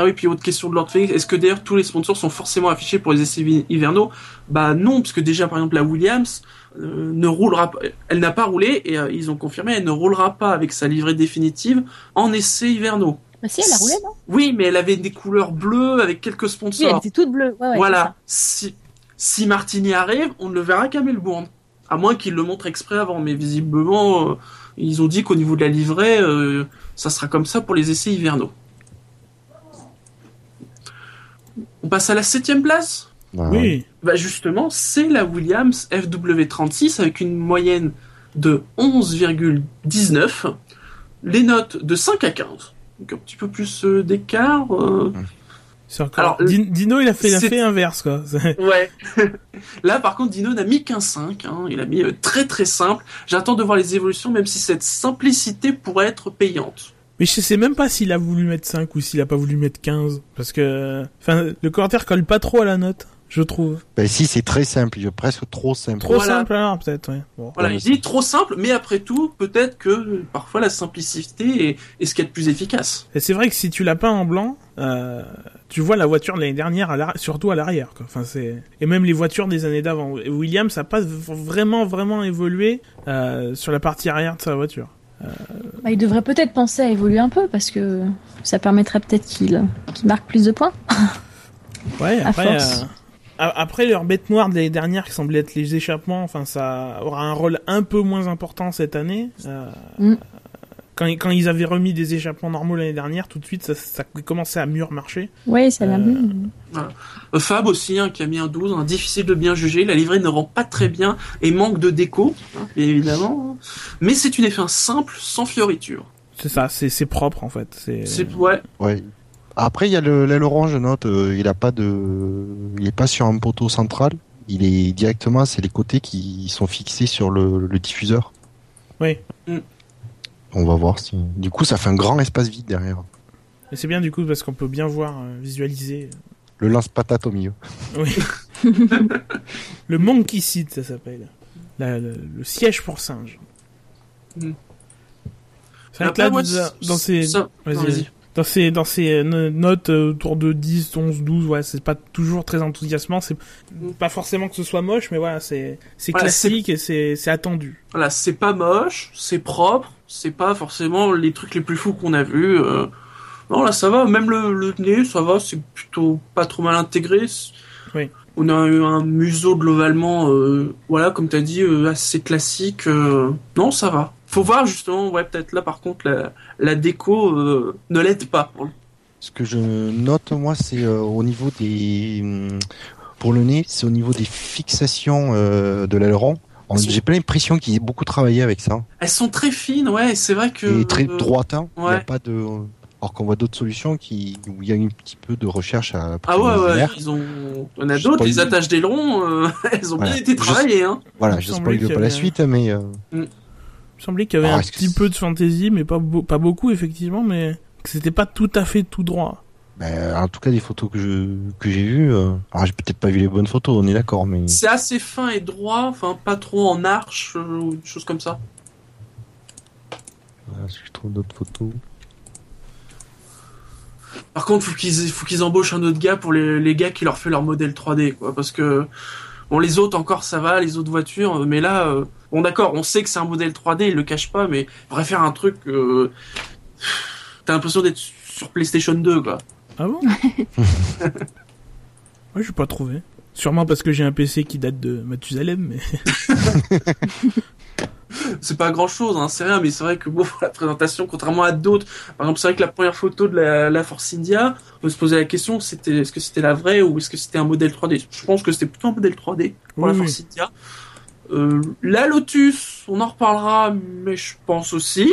Ah 0.00 0.04
oui, 0.04 0.12
puis 0.12 0.28
autre 0.28 0.42
question 0.42 0.68
de 0.70 0.74
Lord 0.76 0.90
Phoenix, 0.92 1.12
est-ce 1.12 1.26
que 1.26 1.34
d'ailleurs 1.34 1.64
tous 1.64 1.74
les 1.74 1.82
sponsors 1.82 2.16
sont 2.16 2.30
forcément 2.30 2.68
affichés 2.68 3.00
pour 3.00 3.12
les 3.12 3.20
essais 3.20 3.40
hi- 3.40 3.66
hivernaux? 3.68 4.10
Bah 4.48 4.74
non, 4.74 5.02
parce 5.02 5.12
que 5.12 5.20
déjà 5.20 5.48
par 5.48 5.58
exemple 5.58 5.74
la 5.74 5.82
Williams 5.82 6.42
euh, 6.80 7.10
ne 7.12 7.26
roulera 7.26 7.72
pas, 7.72 7.80
elle 8.06 8.20
n'a 8.20 8.30
pas 8.30 8.44
roulé 8.44 8.80
et 8.84 8.96
euh, 8.96 9.10
ils 9.10 9.28
ont 9.30 9.36
confirmé, 9.36 9.74
elle 9.76 9.84
ne 9.84 9.90
roulera 9.90 10.38
pas 10.38 10.52
avec 10.52 10.72
sa 10.72 10.86
livrée 10.86 11.14
définitive 11.14 11.82
en 12.14 12.32
essais 12.32 12.70
hivernaux. 12.70 13.18
Bah 13.42 13.48
si, 13.48 13.60
elle 13.64 13.72
a 13.72 13.76
roulé, 13.76 13.94
non? 14.02 14.10
Oui, 14.26 14.52
mais 14.56 14.64
elle 14.64 14.76
avait 14.76 14.96
des 14.96 15.12
couleurs 15.12 15.52
bleues 15.52 16.00
avec 16.02 16.20
quelques 16.20 16.42
Oui, 16.42 16.48
elle 16.48 16.54
sponsors. 16.54 16.96
était 16.98 17.10
toute 17.10 17.30
bleue. 17.30 17.56
Ouais, 17.60 17.68
ouais, 17.68 17.76
voilà. 17.76 18.14
Si, 18.26 18.74
si 19.16 19.46
Martini 19.46 19.94
arrive, 19.94 20.30
on 20.40 20.48
ne 20.48 20.54
le 20.54 20.60
verra 20.60 20.88
qu'à 20.88 21.00
Melbourne. 21.02 21.46
À 21.88 21.96
moins 21.96 22.14
qu'il 22.16 22.34
le 22.34 22.42
montre 22.42 22.66
exprès 22.66 22.98
avant, 22.98 23.20
mais 23.20 23.34
visiblement, 23.34 24.30
euh, 24.30 24.34
ils 24.76 25.00
ont 25.02 25.06
dit 25.08 25.22
qu'au 25.22 25.36
niveau 25.36 25.56
de 25.56 25.60
la 25.62 25.68
livrée, 25.68 26.18
euh, 26.20 26.64
ça 26.96 27.10
sera 27.10 27.28
comme 27.28 27.46
ça 27.46 27.60
pour 27.60 27.74
les 27.74 27.90
essais 27.90 28.12
hivernaux. 28.12 28.50
On 31.82 31.88
passe 31.88 32.10
à 32.10 32.14
la 32.14 32.22
septième 32.22 32.62
place? 32.62 33.08
Bah, 33.34 33.48
Oui. 33.50 33.84
bah 34.02 34.16
justement, 34.16 34.68
c'est 34.70 35.08
la 35.08 35.24
Williams 35.24 35.88
FW36 35.92 37.00
avec 37.00 37.20
une 37.20 37.36
moyenne 37.36 37.92
de 38.34 38.62
11,19, 38.78 40.54
les 41.24 41.42
notes 41.42 41.82
de 41.84 41.94
5 41.94 42.24
à 42.24 42.30
15. 42.30 42.74
Donc 42.98 43.12
un 43.12 43.16
petit 43.16 43.36
peu 43.36 43.48
plus 43.48 43.84
euh, 43.84 44.02
d'écart. 44.02 44.66
euh. 44.74 45.12
C'est 45.90 46.02
encore. 46.02 46.18
Alors, 46.24 46.36
Din- 46.48 46.66
Dino 46.68 47.00
il 47.00 47.08
a 47.08 47.14
fait 47.14 47.28
c'est- 47.30 47.40
l'effet 47.40 47.60
inverse 47.60 48.02
quoi. 48.02 48.22
Ouais. 48.58 48.90
Là, 49.82 49.98
par 50.00 50.16
contre, 50.16 50.30
Dino 50.30 50.52
n'a 50.52 50.64
mis 50.64 50.84
qu'un 50.84 51.00
5. 51.00 51.44
Hein. 51.46 51.66
Il 51.70 51.80
a 51.80 51.86
mis 51.86 52.02
euh, 52.02 52.12
très 52.20 52.46
très 52.46 52.64
simple. 52.66 53.04
J'attends 53.26 53.54
de 53.54 53.62
voir 53.62 53.76
les 53.78 53.94
évolutions, 53.94 54.30
même 54.30 54.46
si 54.46 54.58
cette 54.58 54.82
simplicité 54.82 55.72
pourrait 55.72 56.06
être 56.06 56.30
payante. 56.30 56.92
Mais 57.20 57.26
je 57.26 57.40
sais 57.40 57.56
même 57.56 57.74
pas 57.74 57.88
s'il 57.88 58.12
a 58.12 58.18
voulu 58.18 58.44
mettre 58.44 58.68
5 58.68 58.94
ou 58.94 59.00
s'il 59.00 59.20
a 59.20 59.26
pas 59.26 59.34
voulu 59.34 59.56
mettre 59.56 59.80
15 59.80 60.22
parce 60.36 60.52
que 60.52 61.02
enfin 61.20 61.46
le 61.60 61.70
commentaire 61.70 62.06
colle 62.06 62.24
pas 62.24 62.38
trop 62.38 62.60
à 62.62 62.64
la 62.64 62.76
note, 62.76 63.08
je 63.28 63.42
trouve. 63.42 63.82
Bah, 63.96 64.06
si, 64.06 64.26
c'est 64.26 64.42
très 64.42 64.64
simple, 64.64 64.98
presque 65.10 65.48
trop 65.50 65.74
simple. 65.74 65.98
Trop 66.00 66.14
Voilà. 66.14 66.38
simple 66.38 66.52
alors 66.54 66.78
peut-être. 66.78 67.10
Bon. 67.36 67.52
Voilà, 67.54 67.68
Ouais, 67.68 67.76
il 67.76 67.80
dit 67.82 68.00
trop 68.00 68.22
simple, 68.22 68.54
mais 68.56 68.70
après 68.70 69.00
tout, 69.00 69.32
peut-être 69.36 69.76
que 69.78 69.90
euh, 69.90 70.24
parfois 70.32 70.60
la 70.62 70.70
simplicité 70.70 71.68
est, 71.70 71.76
est 72.00 72.06
ce 72.06 72.14
qu'il 72.14 72.24
y 72.24 72.26
a 72.26 72.28
de 72.28 72.32
plus 72.32 72.48
efficace. 72.48 73.06
Et 73.14 73.20
c'est 73.20 73.32
vrai 73.34 73.48
que 73.48 73.54
si 73.54 73.68
tu 73.70 73.84
l'as 73.84 73.96
pas 73.96 74.10
en 74.10 74.24
blanc, 74.24 74.56
euh, 74.78 75.22
tu 75.68 75.80
vois 75.82 75.96
la 75.96 76.06
voiture 76.06 76.34
de 76.36 76.40
l'année 76.40 76.52
dernière, 76.54 76.90
à 76.90 77.12
surtout 77.16 77.50
à 77.50 77.54
l'arrière. 77.54 77.90
quoi. 77.94 78.06
Enfin, 78.08 78.24
c'est 78.24 78.62
et 78.80 78.86
même 78.86 79.04
les 79.04 79.12
voitures 79.12 79.46
des 79.48 79.64
années 79.66 79.82
d'avant. 79.82 80.12
Williams 80.12 80.76
a 80.78 80.84
pas 80.84 81.00
v- 81.00 81.06
vraiment 81.28 81.84
vraiment 81.84 82.22
évolué 82.24 82.80
euh, 83.08 83.54
sur 83.54 83.72
la 83.72 83.80
partie 83.80 84.08
arrière 84.08 84.36
de 84.36 84.42
sa 84.42 84.54
voiture. 84.54 84.88
Bah, 85.82 85.90
il 85.90 85.98
devrait 85.98 86.22
peut-être 86.22 86.52
penser 86.52 86.80
à 86.82 86.88
évoluer 86.90 87.18
un 87.18 87.28
peu 87.28 87.48
parce 87.48 87.72
que 87.72 88.02
ça 88.44 88.60
permettrait 88.60 89.00
peut-être 89.00 89.26
qu'il 89.26 89.64
qu'il 89.92 90.06
marque 90.06 90.24
plus 90.28 90.44
de 90.44 90.52
points. 90.52 90.72
Ouais. 92.00 92.20
À 92.24 92.28
Après, 92.28 92.44
force. 92.58 92.86
Après 93.38 93.86
leur 93.86 94.04
bête 94.04 94.30
noire 94.30 94.48
de 94.48 94.54
l'année 94.54 94.70
dernière 94.70 95.04
qui 95.04 95.12
semblait 95.12 95.38
être 95.40 95.54
les 95.54 95.74
échappements, 95.74 96.22
enfin 96.24 96.44
ça 96.44 96.98
aura 97.02 97.22
un 97.22 97.32
rôle 97.32 97.60
un 97.66 97.82
peu 97.82 98.00
moins 98.02 98.26
important 98.26 98.72
cette 98.72 98.96
année. 98.96 99.30
Euh, 99.46 99.68
Mm. 99.98 100.14
Quand, 100.94 101.06
quand 101.06 101.30
ils 101.30 101.48
avaient 101.48 101.64
remis 101.64 101.92
des 101.92 102.14
échappements 102.14 102.50
normaux 102.50 102.74
l'année 102.74 102.92
dernière, 102.92 103.28
tout 103.28 103.38
de 103.38 103.44
suite 103.44 103.62
ça, 103.62 103.76
ça 103.76 104.02
commençait 104.24 104.58
à 104.58 104.66
mieux 104.66 104.82
remarcher. 104.82 105.30
Oui, 105.46 105.70
ça 105.70 105.84
a 105.84 105.86
l'air 105.86 106.00
Euh. 106.74 106.80
Euh, 107.34 107.38
Fab 107.38 107.68
aussi, 107.68 108.00
hein, 108.00 108.10
qui 108.10 108.24
a 108.24 108.26
mis 108.26 108.38
un 108.38 108.48
12, 108.48 108.72
hein, 108.76 108.82
difficile 108.84 109.24
de 109.24 109.34
bien 109.34 109.54
juger. 109.54 109.84
La 109.84 109.94
livrée 109.94 110.18
ne 110.18 110.26
rend 110.26 110.42
pas 110.42 110.64
très 110.64 110.88
bien 110.88 111.16
et 111.40 111.52
manque 111.52 111.78
de 111.78 111.90
déco, 111.90 112.34
hein, 112.56 112.66
évidemment. 112.76 113.54
hein. 113.60 113.64
Mais 114.00 114.14
c'est 114.14 114.38
une 114.38 114.46
F1 114.46 114.66
simple, 114.66 115.14
sans 115.20 115.46
fioriture. 115.46 116.04
C'est 116.40 116.48
ça, 116.48 116.68
c'est 116.68 117.06
propre 117.06 117.44
en 117.44 117.48
fait. 117.48 117.68
C'est 117.78 118.04
C'est 118.06 118.34
ouais, 118.34 118.60
Ouais. 118.80 119.00
Après, 119.60 119.88
il 119.88 119.92
y 119.92 119.96
a 119.96 120.00
le 120.00 120.24
l'aileron, 120.24 120.68
je 120.68 120.78
note, 120.78 121.04
euh, 121.04 121.36
il 121.36 121.48
a 121.48 121.52
pas 121.54 121.72
de, 121.72 122.46
il 122.78 122.86
est 122.86 122.94
pas 122.94 123.08
sur 123.08 123.26
un 123.26 123.36
poteau 123.38 123.68
central. 123.68 124.12
Il 124.46 124.62
est 124.62 124.92
directement, 124.92 125.44
c'est 125.44 125.60
les 125.60 125.68
côtés 125.68 125.98
qui 125.98 126.48
sont 126.48 126.68
fixés 126.68 127.06
sur 127.06 127.28
le, 127.28 127.66
le 127.66 127.78
diffuseur. 127.80 128.32
Oui. 129.00 129.18
Mm. 129.48 129.58
On 130.54 130.64
va 130.64 130.76
voir 130.76 131.00
si. 131.00 131.16
Du 131.36 131.50
coup, 131.50 131.64
ça 131.64 131.76
fait 131.76 131.88
un 131.88 131.96
grand 131.96 132.18
espace 132.20 132.48
vide 132.48 132.66
derrière. 132.66 133.02
Et 133.72 133.76
c'est 133.76 133.88
bien 133.88 134.00
du 134.00 134.12
coup 134.12 134.24
parce 134.24 134.44
qu'on 134.44 134.52
peut 134.52 134.68
bien 134.68 134.86
voir, 134.86 135.18
euh, 135.20 135.36
visualiser. 135.40 136.08
Le 136.58 136.68
lance-patate 136.68 137.26
au 137.26 137.32
milieu. 137.32 137.52
Oui. 137.98 138.16
le 139.88 139.98
monkey 139.98 140.40
seat, 140.40 140.72
ça 140.72 140.84
s'appelle. 140.84 141.26
Le, 141.80 142.14
le 142.36 142.44
siège 142.44 142.82
pour 142.82 143.00
singe. 143.00 143.40
Mm. 144.36 144.52
C'est 145.92 146.04
vrai 146.04 146.12
que 146.12 146.20
là, 146.20 146.70
dans, 146.86 146.96
ces, 146.96 147.24
ça- 147.24 147.48
vas-y, 147.66 147.74
vas-y. 147.76 148.08
Dans 148.38 148.44
ces, 148.44 148.70
dans 148.70 148.84
ces 148.84 149.12
euh, 149.14 149.22
no- 149.24 149.50
notes 149.50 149.90
euh, 149.90 150.10
autour 150.10 150.36
de 150.36 150.52
10, 150.52 150.96
11, 150.96 151.22
12, 151.22 151.46
ouais, 151.46 151.64
c'est 151.64 151.82
pas 151.82 151.96
toujours 151.96 152.44
très 152.44 152.62
enthousiasmant. 152.62 153.20
C'est 153.20 153.36
pas 153.98 154.08
forcément 154.08 154.48
que 154.48 154.54
ce 154.54 154.62
soit 154.62 154.80
moche, 154.80 155.10
mais 155.10 155.18
voilà, 155.18 155.40
c'est, 155.40 155.80
c'est 155.96 156.12
Voilà, 156.12 156.22
classique 156.26 156.68
et 156.68 156.76
c'est, 156.76 157.16
c'est 157.16 157.30
attendu. 157.32 157.82
Voilà, 157.90 158.10
c'est 158.10 158.34
pas 158.34 158.52
moche, 158.52 159.10
c'est 159.12 159.40
propre, 159.40 159.92
c'est 160.06 160.30
pas 160.30 160.54
forcément 160.54 161.12
les 161.12 161.32
trucs 161.32 161.54
les 161.56 161.60
plus 161.60 161.76
fous 161.76 161.92
qu'on 161.94 162.12
a 162.12 162.22
vus. 162.22 162.60
euh. 162.60 162.86
Non, 163.50 163.64
là 163.64 163.72
ça 163.72 163.90
va, 163.90 164.04
même 164.04 164.30
le, 164.30 164.52
le 164.52 164.72
nez, 164.78 165.04
ça 165.04 165.20
va, 165.20 165.40
c'est 165.40 165.60
plutôt 165.74 166.20
pas 166.36 166.46
trop 166.46 166.62
mal 166.62 166.76
intégré. 166.76 167.26
Oui. 167.94 168.08
On 168.36 168.48
a 168.50 168.66
eu 168.66 168.84
un 168.84 169.02
museau 169.04 169.56
globalement, 169.56 170.30
euh, 170.30 170.74
voilà, 170.88 171.10
comme 171.10 171.28
t'as 171.28 171.40
dit, 171.40 171.62
euh, 171.62 171.86
assez 171.86 172.20
classique. 172.20 172.86
Non, 172.86 173.70
ça 173.72 173.90
va. 173.90 174.12
Faut 174.30 174.42
voir 174.42 174.66
justement, 174.66 175.10
ouais, 175.10 175.24
peut-être 175.24 175.52
là 175.52 175.62
par 175.62 175.80
contre, 175.80 176.06
la, 176.08 176.32
la 176.58 176.74
déco 176.74 177.30
euh, 177.34 177.76
ne 177.90 178.00
l'aide 178.00 178.26
pas. 178.28 178.52
Ce 179.20 179.30
que 179.30 179.44
je 179.44 179.58
note, 179.58 180.32
moi, 180.32 180.54
c'est 180.54 180.82
euh, 180.82 181.00
au 181.00 181.22
niveau 181.24 181.48
des. 181.58 182.20
hum, 182.22 182.58
Pour 183.18 183.32
le 183.32 183.40
nez, 183.42 183.64
c'est 183.66 183.86
au 183.86 183.90
niveau 183.90 184.12
des 184.12 184.24
fixations 184.26 185.30
euh, 185.32 185.86
de 185.86 185.96
l'aileron. 185.98 186.34
Sont- 186.70 186.76
J'ai 186.90 187.00
pas 187.00 187.12
l'impression 187.12 187.56
qu'il 187.58 187.74
ait 187.74 187.78
beaucoup 187.80 188.04
travaillé 188.04 188.42
avec 188.42 188.60
ça. 188.60 188.84
Elles 189.00 189.08
sont 189.08 189.28
très 189.30 189.50
fines, 189.50 189.88
ouais, 189.88 190.14
c'est 190.14 190.34
vrai 190.34 190.52
que. 190.52 190.82
Et 190.82 190.84
très 190.84 191.08
euh, 191.08 191.16
droitain. 191.16 191.68
Il 191.78 191.82
y 191.82 191.86
a 191.86 191.88
ouais. 191.90 192.00
pas 192.04 192.18
de. 192.18 192.44
Alors 193.00 193.12
qu'on 193.14 193.24
voit 193.24 193.36
d'autres 193.36 193.56
solutions 193.56 193.96
qui 193.96 194.36
où 194.48 194.60
il 194.62 194.68
y 194.68 194.72
a 194.72 194.74
un 194.74 194.88
petit 194.88 195.16
peu 195.16 195.36
de 195.36 195.46
recherche 195.46 195.94
à 195.94 196.18
Ah 196.26 196.38
ouais, 196.38 196.54
ouais, 196.56 196.86
ils 196.96 197.08
ont. 197.08 197.20
On 197.78 197.88
a 197.88 197.98
d'autres, 197.98 198.24
les 198.24 198.38
attaches 198.40 198.68
d'aileron, 198.68 199.24
euh, 199.26 199.48
elles 199.72 199.94
ont 199.94 199.96
bien 199.96 200.06
Voilà. 200.06 200.18
été 200.20 200.32
Je- 200.32 200.36
travaillées, 200.36 200.82
hein. 200.84 201.00
Voilà, 201.18 201.36
Il 201.36 201.42
je 201.42 201.52
spoil 201.52 201.78
qu'il 201.78 201.86
y 201.86 201.88
pas 201.88 201.94
la 202.00 202.06
avait 202.06 202.10
suite, 202.10 202.40
mais 202.40 202.70
euh, 202.70 202.80
Il 203.98 204.02
me 204.02 204.04
semblait 204.04 204.26
qu'il 204.26 204.40
y 204.40 204.44
avait 204.44 204.52
Ah, 204.52 204.58
un 204.58 204.60
petit 204.62 204.92
peu 204.92 205.08
de 205.08 205.14
fantaisie, 205.14 205.70
mais 205.70 205.84
pas, 205.84 206.00
pas 206.26 206.38
beaucoup, 206.38 206.70
effectivement, 206.70 207.22
mais 207.24 207.58
que 207.82 207.90
c'était 207.90 208.12
pas 208.12 208.26
tout 208.26 208.50
à 208.54 208.64
fait 208.64 208.84
tout 208.84 209.02
droit. 209.02 209.42
ben, 209.76 210.14
en 210.16 210.28
tout 210.28 210.38
cas 210.40 210.50
des 210.52 210.60
photos 210.60 210.88
que 210.90 210.98
je 210.98 211.36
que 211.58 211.68
j'ai 211.70 211.82
vues. 211.84 212.12
euh, 212.14 212.32
alors 212.52 212.66
j'ai 212.66 212.72
peut-être 212.72 212.96
pas 212.98 213.08
vu 213.10 213.18
les 213.18 213.28
bonnes 213.28 213.46
photos, 213.48 213.76
on 213.76 213.86
est 213.88 213.92
d'accord, 213.94 214.24
mais 214.26 214.46
C'est 214.48 214.68
assez 214.68 214.98
fin 215.00 215.28
et 215.30 215.40
droit, 215.40 215.82
enfin 215.88 216.16
pas 216.24 216.36
trop 216.36 216.68
en 216.68 216.84
arche 216.84 217.34
euh, 217.36 217.58
ou 217.60 217.74
des 217.76 217.84
choses 217.86 218.04
comme 218.04 218.20
ça. 218.20 218.38
Voilà, 220.48 220.68
si 220.68 220.78
je 220.84 220.92
trouve 220.92 221.12
d'autres 221.12 221.34
photos? 221.34 221.70
Par 224.34 224.44
contre, 224.46 224.64
faut 224.64 224.74
qu'ils 224.76 224.92
faut 225.10 225.26
qu'ils 225.26 225.42
embauchent 225.42 225.72
un 225.74 225.82
autre 225.82 225.98
gars 225.98 226.16
pour 226.16 226.32
les, 226.32 226.60
les 226.60 226.74
gars 226.76 226.90
qui 226.90 227.04
leur 227.04 227.18
fait 227.18 227.30
leur 227.30 227.42
modèle 227.42 227.72
3D, 227.72 228.14
quoi, 228.14 228.34
parce 228.34 228.50
que 228.52 228.86
bon 229.50 229.58
les 229.58 229.78
autres 229.78 229.98
encore 229.98 230.22
ça 230.24 230.38
va, 230.38 230.60
les 230.60 230.76
autres 230.76 230.90
voitures, 230.90 231.44
mais 231.46 231.60
là, 231.60 231.86
euh, 231.88 232.04
bon 232.32 232.40
d'accord, 232.42 232.72
on 232.74 232.82
sait 232.82 233.02
que 233.02 233.08
c'est 233.08 233.18
un 233.18 233.24
modèle 233.24 233.52
3D, 233.52 233.88
ils 233.88 233.94
le 233.94 234.02
cachent 234.02 234.32
pas, 234.32 234.48
mais 234.48 234.62
il 234.62 234.88
faudrait 234.88 235.04
faire 235.04 235.22
un 235.22 235.32
truc. 235.32 235.56
Euh, 235.66 236.12
T'as 237.44 237.54
l'impression 237.54 237.82
d'être 237.82 237.96
sur 237.96 238.50
PlayStation 238.50 238.94
2, 238.94 239.22
quoi. 239.22 239.38
Ah 239.78 239.86
bon 239.86 240.00
Ouais, 242.34 242.42
j'ai 242.42 242.52
pas 242.52 242.66
trouvé. 242.66 243.02
Sûrement 243.32 243.64
parce 243.66 243.82
que 243.82 243.92
j'ai 243.92 244.04
un 244.04 244.12
PC 244.12 244.44
qui 244.44 244.58
date 244.58 244.80
de 244.80 245.00
Mathusalem, 245.00 245.60
mais... 245.60 245.78
c'est 248.40 248.56
pas 248.56 248.70
grand 248.70 248.88
chose, 248.88 249.16
hein, 249.16 249.28
c'est 249.28 249.44
rien, 249.44 249.60
mais 249.60 249.70
c'est 249.70 249.84
vrai 249.84 249.96
que 249.96 250.10
bon, 250.10 250.24
pour 250.24 250.38
la 250.42 250.48
présentation, 250.48 251.06
contrairement 251.06 251.42
à 251.42 251.52
d'autres, 251.52 251.86
par 252.16 252.26
exemple, 252.26 252.40
c'est 252.40 252.48
vrai 252.48 252.56
que 252.56 252.60
la 252.60 252.68
première 252.68 252.96
photo 252.96 253.28
de 253.28 253.36
la, 253.36 253.70
la 253.70 253.84
Force 253.84 254.12
India, 254.14 254.56
on 254.82 254.88
se 254.88 254.96
poser 254.96 255.16
la 255.16 255.24
question, 255.24 255.60
c'était, 255.60 255.98
est-ce 255.98 256.12
que 256.12 256.20
c'était 256.20 256.40
la 256.40 256.54
vraie 256.54 256.82
ou 256.82 256.98
est-ce 256.98 257.10
que 257.10 257.16
c'était 257.16 257.38
un 257.38 257.44
modèle 257.44 257.70
3D 257.70 258.06
Je 258.10 258.24
pense 258.24 258.42
que 258.42 258.52
c'était 258.52 258.66
plutôt 258.66 258.88
un 258.88 258.92
modèle 258.92 259.14
3D 259.14 259.54
pour 259.74 259.86
la 259.86 259.92
Oui, 259.92 259.98
Force 259.98 260.20
India. 260.20 260.50
Euh, 261.30 261.60
la 261.82 262.06
Lotus, 262.06 262.84
on 262.88 263.00
en 263.00 263.08
reparlera, 263.08 263.72
mais 264.04 264.16
je 264.16 264.34
pense 264.46 264.72
aussi, 264.72 265.12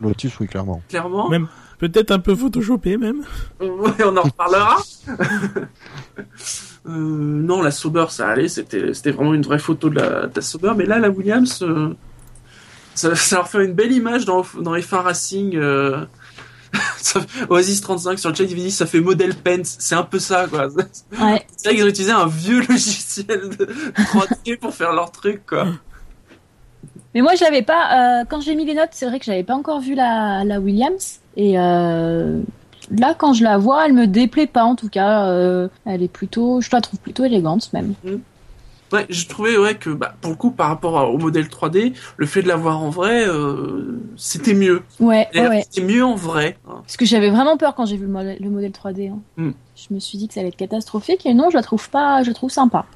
Lotus, 0.00 0.38
oui, 0.40 0.46
clairement. 0.46 0.82
clairement. 0.88 1.28
Même- 1.28 1.48
Peut-être 1.78 2.10
un 2.10 2.18
peu 2.18 2.34
photoshopé 2.34 2.96
même. 2.96 3.22
Ouais, 3.60 3.92
on 4.04 4.16
en 4.16 4.22
reparlera. 4.22 4.76
Euh, 6.86 6.90
non, 6.92 7.60
la 7.60 7.70
Sauber, 7.70 8.06
ça 8.08 8.28
allait, 8.30 8.48
c'était 8.48 8.94
c'était 8.94 9.10
vraiment 9.10 9.34
une 9.34 9.42
vraie 9.42 9.58
photo 9.58 9.90
de 9.90 9.96
la, 9.96 10.26
de 10.26 10.32
la 10.36 10.40
Sauber, 10.40 10.72
mais 10.74 10.86
là, 10.86 10.98
la 10.98 11.10
Williams, 11.10 11.62
euh, 11.62 11.92
ça, 12.94 13.14
ça 13.14 13.36
leur 13.36 13.48
fait 13.48 13.62
une 13.64 13.74
belle 13.74 13.92
image 13.92 14.24
dans, 14.24 14.42
dans 14.60 14.74
F1 14.74 15.02
Racing. 15.02 15.56
Oasis 17.48 17.80
35 17.80 18.18
sur 18.18 18.30
le 18.30 18.34
chat, 18.34 18.44
il 18.44 18.54
dit 18.54 18.70
ça 18.70 18.86
fait 18.86 19.00
modèle 19.00 19.34
Pence, 19.34 19.76
c'est 19.78 19.94
un 19.94 20.02
peu 20.02 20.18
ça, 20.18 20.46
quoi. 20.48 20.68
Ouais. 20.68 21.46
C'est 21.56 21.68
vrai 21.68 21.76
qu'ils 21.76 21.84
ont 21.84 21.88
utilisé 21.88 22.12
un 22.12 22.26
vieux 22.26 22.60
logiciel 22.60 23.48
de 23.58 23.66
3D 23.66 24.58
pour 24.58 24.74
faire 24.74 24.92
leur 24.92 25.10
truc, 25.10 25.46
quoi. 25.46 25.66
Mais 27.14 27.22
moi, 27.22 27.34
je 27.34 27.42
l'avais 27.42 27.62
pas. 27.62 28.20
euh, 28.20 28.24
quand 28.28 28.40
j'ai 28.40 28.54
mis 28.54 28.64
les 28.64 28.74
notes, 28.74 28.90
c'est 28.92 29.06
vrai 29.06 29.18
que 29.18 29.24
j'avais 29.24 29.42
pas 29.42 29.54
encore 29.54 29.80
vu 29.80 29.94
la, 29.94 30.44
la 30.44 30.60
Williams. 30.60 31.20
Et 31.36 31.58
euh, 31.58 32.40
là, 32.90 33.14
quand 33.14 33.32
je 33.32 33.42
la 33.42 33.56
vois, 33.58 33.86
elle 33.86 33.94
me 33.94 34.06
déplaît 34.06 34.46
pas. 34.46 34.64
En 34.64 34.76
tout 34.76 34.88
cas, 34.88 35.26
euh, 35.26 35.68
elle 35.86 36.02
est 36.02 36.12
plutôt. 36.12 36.60
Je 36.60 36.68
la 36.70 36.80
trouve 36.80 37.00
plutôt 37.00 37.24
élégante 37.24 37.72
même. 37.72 37.94
Ouais, 38.92 39.06
je 39.10 39.26
trouvais 39.26 39.56
ouais 39.58 39.74
que 39.74 39.90
bah, 39.90 40.14
pour 40.20 40.30
le 40.30 40.36
coup 40.36 40.50
par 40.50 40.68
rapport 40.68 41.12
au 41.12 41.18
modèle 41.18 41.46
3D, 41.46 41.92
le 42.16 42.26
fait 42.26 42.42
de 42.42 42.48
l'avoir 42.48 42.82
en 42.82 42.88
vrai, 42.90 43.26
euh, 43.28 44.00
c'était 44.16 44.54
mieux. 44.54 44.82
Ouais, 45.00 45.28
ouais. 45.34 45.62
C'était 45.70 45.86
mieux 45.86 46.04
en 46.04 46.14
vrai. 46.14 46.56
hein. 46.68 46.76
Parce 46.82 46.96
que 46.96 47.04
j'avais 47.04 47.30
vraiment 47.30 47.56
peur 47.58 47.74
quand 47.74 47.84
j'ai 47.86 47.96
vu 47.96 48.06
le 48.06 48.12
modèle, 48.12 48.38
le 48.40 48.48
modèle 48.50 48.70
3D. 48.72 49.10
hein. 49.10 49.18
Hmm. 49.36 49.50
Je 49.76 49.94
me 49.94 50.00
suis 50.00 50.16
dit 50.18 50.26
que 50.28 50.34
ça 50.34 50.40
allait 50.40 50.48
être 50.48 50.56
catastrophique. 50.56 51.26
Et 51.26 51.34
non, 51.34 51.50
je 51.50 51.56
la 51.56 51.62
trouve 51.62 51.88
pas. 51.90 52.22
Je 52.22 52.28
la 52.28 52.34
trouve 52.34 52.50
sympa. 52.50 52.86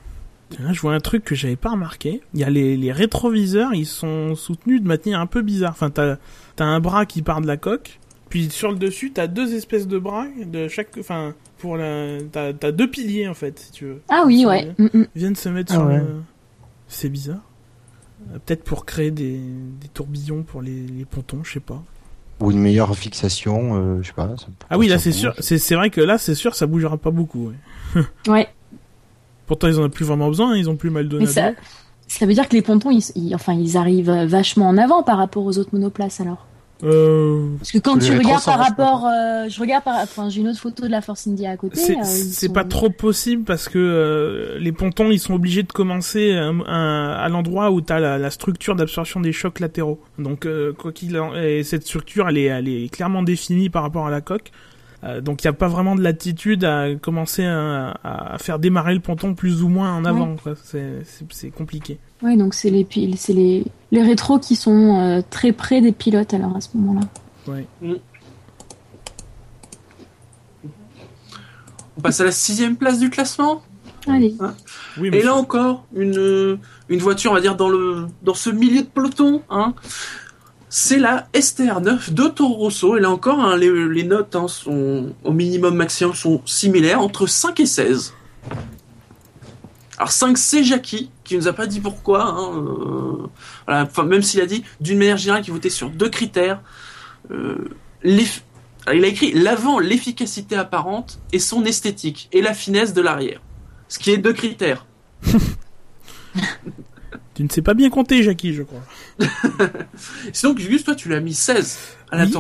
Là, 0.60 0.72
je 0.72 0.80
vois 0.80 0.92
un 0.94 1.00
truc 1.00 1.24
que 1.24 1.34
j'avais 1.34 1.56
pas 1.56 1.70
remarqué. 1.70 2.20
Il 2.34 2.40
y 2.40 2.44
a 2.44 2.50
les, 2.50 2.76
les 2.76 2.92
rétroviseurs, 2.92 3.72
ils 3.74 3.86
sont 3.86 4.34
soutenus 4.34 4.82
de 4.82 4.86
manière 4.86 5.20
un 5.20 5.26
peu 5.26 5.40
bizarre. 5.42 5.70
Enfin, 5.72 5.90
t'as 5.90 6.16
as 6.58 6.64
un 6.64 6.80
bras 6.80 7.06
qui 7.06 7.22
part 7.22 7.40
de 7.40 7.46
la 7.46 7.56
coque, 7.56 7.98
puis 8.28 8.50
sur 8.50 8.70
le 8.70 8.76
dessus, 8.76 9.12
t'as 9.12 9.26
deux 9.28 9.54
espèces 9.54 9.86
de 9.88 9.98
bras 9.98 10.26
de 10.44 10.68
chaque. 10.68 10.90
Enfin, 10.98 11.34
pour 11.62 11.76
la, 11.76 12.18
t'as 12.30 12.48
as 12.60 12.72
deux 12.72 12.90
piliers 12.90 13.28
en 13.28 13.34
fait, 13.34 13.58
si 13.58 13.70
tu 13.72 13.84
veux. 13.86 14.02
Ah 14.08 14.24
oui, 14.26 14.44
ouais. 14.44 14.74
Mm, 14.78 14.84
mm. 14.92 15.06
Ils 15.14 15.18
viennent 15.18 15.36
se 15.36 15.48
mettre 15.48 15.72
Ah 15.72 15.76
sur 15.76 15.86
ouais. 15.86 15.98
le... 15.98 16.06
C'est 16.88 17.08
bizarre. 17.08 17.38
Euh, 18.34 18.38
Peut-être 18.44 18.64
pour 18.64 18.84
créer 18.84 19.10
des, 19.12 19.38
des 19.80 19.88
tourbillons 19.94 20.42
pour 20.42 20.60
les, 20.60 20.86
les 20.86 21.04
pontons, 21.04 21.42
je 21.44 21.52
sais 21.54 21.60
pas. 21.60 21.80
Ou 22.40 22.50
une 22.50 22.58
meilleure 22.58 22.94
fixation, 22.96 23.76
euh, 23.76 24.02
je 24.02 24.08
sais 24.08 24.12
pas. 24.12 24.28
ça- 24.36 24.46
Ah 24.68 24.76
oui, 24.76 24.88
là 24.88 24.98
c'est 24.98 25.10
bouge. 25.10 25.18
sûr. 25.20 25.34
C'est 25.38 25.58
c'est 25.58 25.76
vrai 25.76 25.90
que 25.90 26.00
là 26.00 26.18
c'est 26.18 26.34
sûr 26.34 26.54
ça 26.56 26.66
bougera 26.66 26.96
pas 26.98 27.10
beaucoup. 27.12 27.48
ouais. 27.94 28.02
Ouais. 28.28 28.48
Pourtant 29.46 29.68
ils 29.68 29.78
en 29.78 29.84
ont 29.84 29.90
plus 29.90 30.04
vraiment 30.04 30.28
besoin, 30.28 30.56
ils 30.56 30.68
ont 30.68 30.76
plus 30.76 30.90
mal 30.90 31.08
donné. 31.08 31.26
Mais 31.26 31.30
ça, 31.30 31.52
ça 32.08 32.26
veut 32.26 32.34
dire 32.34 32.48
que 32.48 32.54
les 32.56 32.62
pontons, 32.62 32.90
ils, 32.90 33.04
ils- 33.14 33.34
enfin, 33.34 33.54
ils 33.54 33.76
arrivent 33.76 34.10
vachement 34.10 34.68
en 34.68 34.76
avant 34.78 35.02
par 35.04 35.18
rapport 35.18 35.44
aux 35.44 35.58
autres 35.58 35.70
monoplaces 35.72 36.20
alors. 36.20 36.46
Euh, 36.84 37.48
Parce 37.58 37.70
que 37.70 37.78
quand 37.78 37.98
tu 37.98 38.10
regardes 38.16 38.44
par 38.44 38.58
rapport, 38.58 39.06
euh, 39.06 39.48
je 39.48 39.60
regarde 39.60 39.84
par, 39.84 39.96
enfin, 40.02 40.28
j'ai 40.28 40.40
une 40.40 40.48
autre 40.48 40.58
photo 40.58 40.82
de 40.84 40.90
la 40.90 41.00
Force 41.00 41.26
India 41.28 41.50
à 41.50 41.56
côté. 41.56 41.76
C'est 41.76 41.96
euh, 41.98 42.02
sont- 42.48 42.52
pas 42.52 42.64
trop 42.64 42.90
possible 42.90 43.44
parce 43.44 43.68
que 43.68 43.78
euh, 43.78 44.58
les 44.58 44.72
pontons 44.72 45.10
ils 45.10 45.20
sont 45.20 45.34
obligés 45.34 45.62
de 45.62 45.72
commencer 45.72 46.32
à 46.34 47.28
l'endroit 47.28 47.70
où 47.70 47.80
t'as 47.80 48.00
la, 48.00 48.18
la 48.18 48.30
structure 48.30 48.74
d'absorption 48.74 49.20
des 49.20 49.32
chocs 49.32 49.60
latéraux. 49.60 50.00
Donc 50.18 50.44
euh, 50.46 50.72
quoi 50.72 50.92
qu'il 50.92 51.18
en 51.18 51.34
et 51.34 51.62
cette 51.62 51.84
structure 51.84 52.28
elle 52.28 52.38
est 52.38 52.44
elle 52.44 52.68
est 52.68 52.92
clairement 52.92 53.22
définie 53.22 53.70
par 53.70 53.82
rapport 53.82 54.06
à 54.06 54.10
la 54.10 54.20
coque. 54.20 54.50
Euh, 55.04 55.20
donc 55.20 55.42
il 55.42 55.46
y 55.46 55.48
a 55.48 55.52
pas 55.52 55.68
vraiment 55.68 55.96
de 55.96 56.02
latitude 56.02 56.64
à 56.64 56.94
commencer 56.94 57.44
à, 57.44 57.98
à 58.04 58.38
faire 58.38 58.58
démarrer 58.58 58.94
le 58.94 59.00
ponton 59.00 59.34
plus 59.34 59.62
ou 59.62 59.68
moins 59.68 59.94
en 59.94 60.04
avant. 60.04 60.36
C'est 60.64 61.50
compliqué. 61.50 61.98
Ouais, 62.22 62.36
donc 62.36 62.54
c'est 62.54 62.70
les, 62.70 62.86
les, 62.94 63.64
les 63.90 64.02
rétros 64.02 64.38
qui 64.38 64.54
sont 64.54 65.00
euh, 65.00 65.20
très 65.28 65.52
près 65.52 65.80
des 65.80 65.92
pilotes 65.92 66.34
alors 66.34 66.56
à 66.56 66.60
ce 66.60 66.68
moment-là. 66.76 67.52
Ouais. 67.52 67.66
On 71.96 72.00
passe 72.00 72.20
à 72.20 72.24
la 72.24 72.32
sixième 72.32 72.76
place 72.76 73.00
du 73.00 73.10
classement. 73.10 73.62
Allez. 74.06 74.34
Oui, 74.98 75.08
Et 75.08 75.10
mais 75.10 75.22
là 75.22 75.34
encore, 75.34 75.84
une, 75.94 76.58
une 76.88 76.98
voiture, 76.98 77.30
on 77.30 77.34
va 77.34 77.40
dire, 77.40 77.54
dans, 77.54 77.68
le, 77.68 78.06
dans 78.22 78.34
ce 78.34 78.50
milieu 78.50 78.82
de 78.82 78.86
peloton. 78.86 79.42
Hein. 79.50 79.74
C'est 80.74 80.98
la 80.98 81.28
STR9 81.34 82.14
de 82.14 82.28
Toro 82.28 82.54
Rosso. 82.54 82.96
Et 82.96 83.00
là 83.00 83.10
encore, 83.10 83.40
hein, 83.40 83.58
les, 83.58 84.04
notes 84.04 84.34
hein, 84.34 84.48
sont 84.48 85.14
au 85.22 85.30
minimum 85.30 85.74
maximum 85.74 86.14
sont 86.14 86.40
similaires, 86.46 87.02
entre 87.02 87.26
5 87.26 87.60
et 87.60 87.66
16. 87.66 88.14
Alors 89.98 90.10
5 90.10 90.38
c'est 90.38 90.64
Jackie, 90.64 91.10
qui 91.24 91.36
nous 91.36 91.46
a 91.46 91.52
pas 91.52 91.66
dit 91.66 91.80
pourquoi. 91.80 92.24
Hein, 92.24 92.54
euh, 92.56 93.28
voilà, 93.66 93.82
enfin, 93.82 94.04
même 94.04 94.22
s'il 94.22 94.40
a 94.40 94.46
dit, 94.46 94.64
d'une 94.80 94.96
manière 94.96 95.18
générale, 95.18 95.42
qu'il 95.42 95.52
votait 95.52 95.68
sur 95.68 95.90
deux 95.90 96.08
critères. 96.08 96.62
Euh, 97.30 97.68
il 98.02 98.24
a 98.86 99.06
écrit 99.06 99.32
l'avant, 99.34 99.78
l'efficacité 99.78 100.56
apparente 100.56 101.20
et 101.34 101.38
son 101.38 101.66
esthétique, 101.66 102.30
et 102.32 102.40
la 102.40 102.54
finesse 102.54 102.94
de 102.94 103.02
l'arrière. 103.02 103.42
Ce 103.88 103.98
qui 103.98 104.10
est 104.10 104.16
deux 104.16 104.32
critères. 104.32 104.86
tu 107.34 107.42
ne 107.44 107.48
sais 107.48 107.62
pas 107.62 107.74
bien 107.74 107.90
compter, 107.90 108.22
Jackie, 108.22 108.52
je 108.54 108.62
crois. 108.62 108.82
Sinon, 110.32 110.54
Gugus, 110.54 110.84
toi, 110.84 110.94
tu 110.94 111.08
l'as 111.08 111.20
mis 111.20 111.34
16 111.34 111.78
à 112.10 112.16
la 112.18 112.24
Oui. 112.26 112.32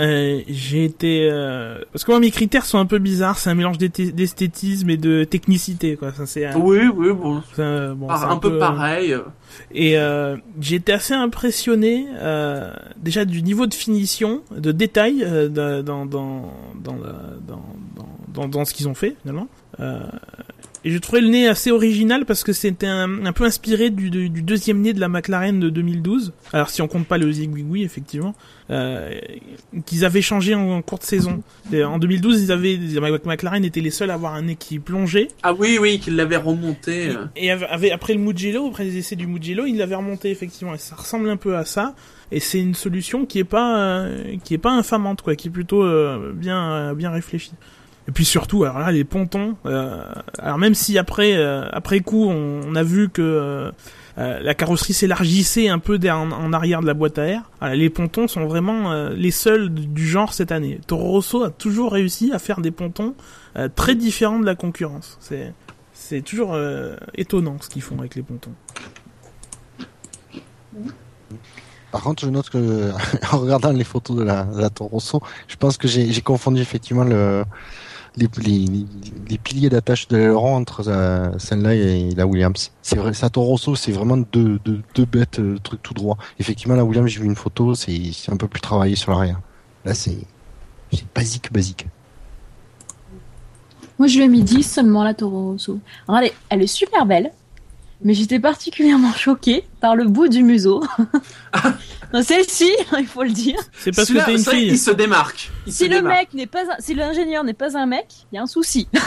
Euh, 0.00 0.40
j'ai 0.48 0.84
été 0.84 1.28
euh, 1.32 1.78
parce 1.92 2.04
que 2.04 2.10
moi 2.10 2.20
mes 2.20 2.30
critères 2.30 2.66
sont 2.66 2.78
un 2.78 2.84
peu 2.84 2.98
bizarres. 2.98 3.38
C'est 3.38 3.48
un 3.48 3.54
mélange 3.54 3.78
d'esthé- 3.78 4.12
d'esthétisme 4.12 4.90
et 4.90 4.98
de 4.98 5.24
technicité, 5.24 5.96
quoi. 5.96 6.12
Ça 6.12 6.26
c'est 6.26 6.54
Oui, 6.56 6.80
oui, 6.94 7.10
bon, 7.12 7.42
un- 7.58 7.94
bon, 7.94 8.06
par- 8.06 8.18
c'est 8.18 8.26
un, 8.26 8.36
peu, 8.36 8.58
pareil. 8.58 9.16
Et 9.72 9.96
euh, 9.98 10.36
j'ai 10.60 10.76
été 10.76 10.92
assez 10.92 11.14
impressionné 11.14 12.06
euh, 12.16 12.70
déjà 12.98 13.24
du 13.24 13.42
niveau 13.42 13.66
de 13.66 13.72
finition, 13.72 14.42
de 14.54 14.72
détail 14.72 15.22
euh, 15.24 15.48
dans, 15.48 15.82
dans, 15.82 16.04
dans, 16.04 16.52
dans, 16.82 16.96
dans, 17.96 18.08
dans, 18.28 18.48
dans 18.48 18.64
ce 18.66 18.74
qu'ils 18.74 18.88
ont 18.88 18.94
fait 18.94 19.16
finalement. 19.22 19.48
Euh, 19.80 20.00
et 20.84 20.90
je 20.90 20.98
trouvais 20.98 21.20
le 21.22 21.28
nez 21.28 21.48
assez 21.48 21.70
original 21.70 22.24
parce 22.26 22.44
que 22.44 22.52
c'était 22.52 22.86
un, 22.86 23.24
un 23.26 23.32
peu 23.32 23.44
inspiré 23.44 23.90
du, 23.90 24.10
du, 24.10 24.28
du 24.28 24.42
deuxième 24.42 24.80
nez 24.80 24.92
de 24.92 25.00
la 25.00 25.08
McLaren 25.08 25.58
de 25.58 25.70
2012. 25.70 26.32
Alors 26.52 26.68
si 26.70 26.82
on 26.82 26.88
compte 26.88 27.06
pas 27.06 27.18
le 27.18 27.30
Zigwigwi 27.32 27.82
effectivement, 27.84 28.34
euh, 28.70 29.18
qu'ils 29.86 30.04
avaient 30.04 30.22
changé 30.22 30.54
en, 30.54 30.68
en 30.70 30.82
courte 30.82 31.02
saison. 31.02 31.42
Et 31.72 31.84
en 31.84 31.98
2012, 31.98 32.42
ils 32.42 32.52
avaient 32.52 32.78
McLaren 33.24 33.64
était 33.64 33.80
les 33.80 33.90
seuls 33.90 34.10
à 34.10 34.14
avoir 34.14 34.34
un 34.34 34.42
nez 34.42 34.56
qui 34.56 34.78
plongeait. 34.78 35.28
Ah 35.42 35.52
oui, 35.54 35.78
oui, 35.80 35.98
qu'il 35.98 36.16
l'avait 36.16 36.36
remonté. 36.36 37.12
Et 37.36 37.50
av- 37.50 37.66
avait- 37.70 37.90
après 37.92 38.14
le 38.14 38.20
Mugello, 38.20 38.66
après 38.68 38.84
les 38.84 38.98
essais 38.98 39.16
du 39.16 39.26
Mugello, 39.26 39.66
il 39.66 39.76
l'avait 39.78 39.94
remonté 39.94 40.30
effectivement. 40.30 40.74
Et 40.74 40.78
ça 40.78 40.94
ressemble 40.96 41.28
un 41.30 41.36
peu 41.36 41.56
à 41.56 41.64
ça. 41.64 41.94
Et 42.32 42.40
c'est 42.40 42.60
une 42.60 42.74
solution 42.74 43.26
qui 43.26 43.38
est 43.38 43.44
pas 43.44 43.78
euh, 43.78 44.36
qui 44.44 44.54
est 44.54 44.58
pas 44.58 44.72
infamante 44.72 45.22
quoi, 45.22 45.36
qui 45.36 45.48
est 45.48 45.50
plutôt 45.50 45.82
euh, 45.84 46.32
bien 46.34 46.72
euh, 46.72 46.94
bien 46.94 47.10
réfléchie. 47.10 47.52
Et 48.06 48.12
puis 48.12 48.24
surtout, 48.24 48.64
alors 48.64 48.78
là, 48.78 48.92
les 48.92 49.04
pontons. 49.04 49.56
euh, 49.66 50.04
alors 50.38 50.58
même 50.58 50.74
si 50.74 50.98
après 50.98 51.34
euh, 51.36 51.66
après 51.72 52.00
coup, 52.00 52.26
on, 52.28 52.60
on 52.66 52.74
a 52.74 52.82
vu 52.82 53.08
que 53.08 53.22
euh, 53.22 53.70
euh, 54.18 54.40
la 54.40 54.54
carrosserie 54.54 54.92
s'élargissait 54.92 55.68
un 55.68 55.78
peu 55.78 55.98
en, 56.10 56.30
en 56.30 56.52
arrière 56.52 56.80
de 56.82 56.86
la 56.86 56.94
boîte 56.94 57.18
à 57.18 57.24
air. 57.24 57.50
Alors, 57.60 57.74
les 57.74 57.90
pontons 57.90 58.28
sont 58.28 58.46
vraiment 58.46 58.92
euh, 58.92 59.10
les 59.16 59.30
seuls 59.30 59.70
du 59.72 60.06
genre 60.06 60.34
cette 60.34 60.52
année. 60.52 60.80
Toro 60.86 61.12
Rosso 61.12 61.42
a 61.44 61.50
toujours 61.50 61.92
réussi 61.92 62.30
à 62.32 62.38
faire 62.38 62.60
des 62.60 62.70
pontons 62.70 63.14
euh, 63.56 63.68
très 63.74 63.94
différents 63.94 64.38
de 64.38 64.46
la 64.46 64.54
concurrence. 64.54 65.16
C'est 65.20 65.52
c'est 65.96 66.22
toujours 66.22 66.58
étonnant 67.16 67.56
ce 67.60 67.68
qu'ils 67.68 67.80
font 67.80 67.98
avec 67.98 68.16
les 68.16 68.22
pontons. 68.22 68.50
Par 71.92 72.02
contre, 72.02 72.24
je 72.24 72.30
note 72.30 72.50
que, 72.50 72.90
en 73.32 73.38
regardant 73.38 73.70
les 73.72 73.84
photos 73.84 74.16
de 74.16 74.22
la, 74.24 74.44
de 74.44 74.60
la 74.60 74.70
Toro 74.70 74.90
Rosso, 74.90 75.22
je 75.48 75.56
pense 75.56 75.78
que 75.78 75.86
j'ai 75.86 76.20
confondu 76.20 76.60
effectivement 76.60 77.04
le, 77.04 77.44
les, 78.16 78.28
les, 79.28 79.38
piliers 79.38 79.68
d'attache 79.68 80.08
de 80.08 80.16
l'aileron 80.16 80.56
entre 80.56 80.88
euh, 80.88 81.30
celle-là 81.38 81.74
et 81.74 82.14
la 82.14 82.26
Williams. 82.26 82.70
C'est 82.82 82.96
vrai, 82.96 83.12
sa 83.12 83.28
Toro 83.28 83.46
Rosso, 83.48 83.74
c'est 83.74 83.92
vraiment 83.92 84.16
deux, 84.16 84.60
deux, 84.64 84.80
deux 84.94 85.04
bêtes, 85.04 85.40
euh, 85.40 85.58
trucs 85.62 85.82
tout 85.82 85.94
droit. 85.94 86.16
Effectivement, 86.38 86.76
la 86.76 86.84
Williams, 86.84 87.08
j'ai 87.08 87.20
vu 87.20 87.26
une 87.26 87.34
photo, 87.34 87.74
c'est 87.74 88.12
un 88.28 88.36
peu 88.36 88.46
plus 88.46 88.60
travaillé 88.60 88.94
sur 88.94 89.12
l'arrière. 89.12 89.40
Là, 89.84 89.94
c'est 89.94 90.18
c'est 90.92 91.12
basique, 91.14 91.52
basique. 91.52 91.86
Moi, 93.98 94.08
je 94.08 94.18
lui 94.18 94.24
ai 94.24 94.28
mis 94.28 94.42
10 94.42 94.62
seulement, 94.62 95.04
la 95.04 95.14
Toro 95.14 95.52
Rosso. 95.52 95.78
Alors, 96.08 96.20
elle 96.20 96.28
est, 96.28 96.34
elle 96.50 96.62
est 96.62 96.66
super 96.66 97.06
belle, 97.06 97.32
mais 98.04 98.14
j'étais 98.14 98.38
particulièrement 98.38 99.12
choquée 99.12 99.64
par 99.80 99.96
le 99.96 100.04
bout 100.04 100.28
du 100.28 100.42
museau. 100.42 100.82
Celle-ci, 102.22 102.70
il 102.98 103.06
faut 103.06 103.24
le 103.24 103.30
dire. 103.32 103.58
C'est 103.76 103.90
parce 103.94 104.08
que 104.08 104.24
t'es 104.24 104.32
une 104.32 104.38
c'est 104.38 104.44
vrai 104.50 104.56
fille. 104.60 104.68
qu'il 104.68 104.78
se 104.78 104.90
démarque. 104.92 105.50
Il 105.66 105.72
Si 105.72 105.78
se 105.78 105.84
le 105.90 105.96
démarque. 105.96 106.16
mec 106.16 106.34
n'est 106.34 106.46
pas 106.46 106.60
un- 106.62 106.76
si 106.80 106.94
l'ingénieur 106.94 107.42
n'est 107.42 107.54
pas 107.54 107.76
un 107.76 107.86
mec, 107.86 108.06
il 108.30 108.36
y 108.36 108.38
a 108.38 108.42
un 108.42 108.46
souci. 108.46 108.86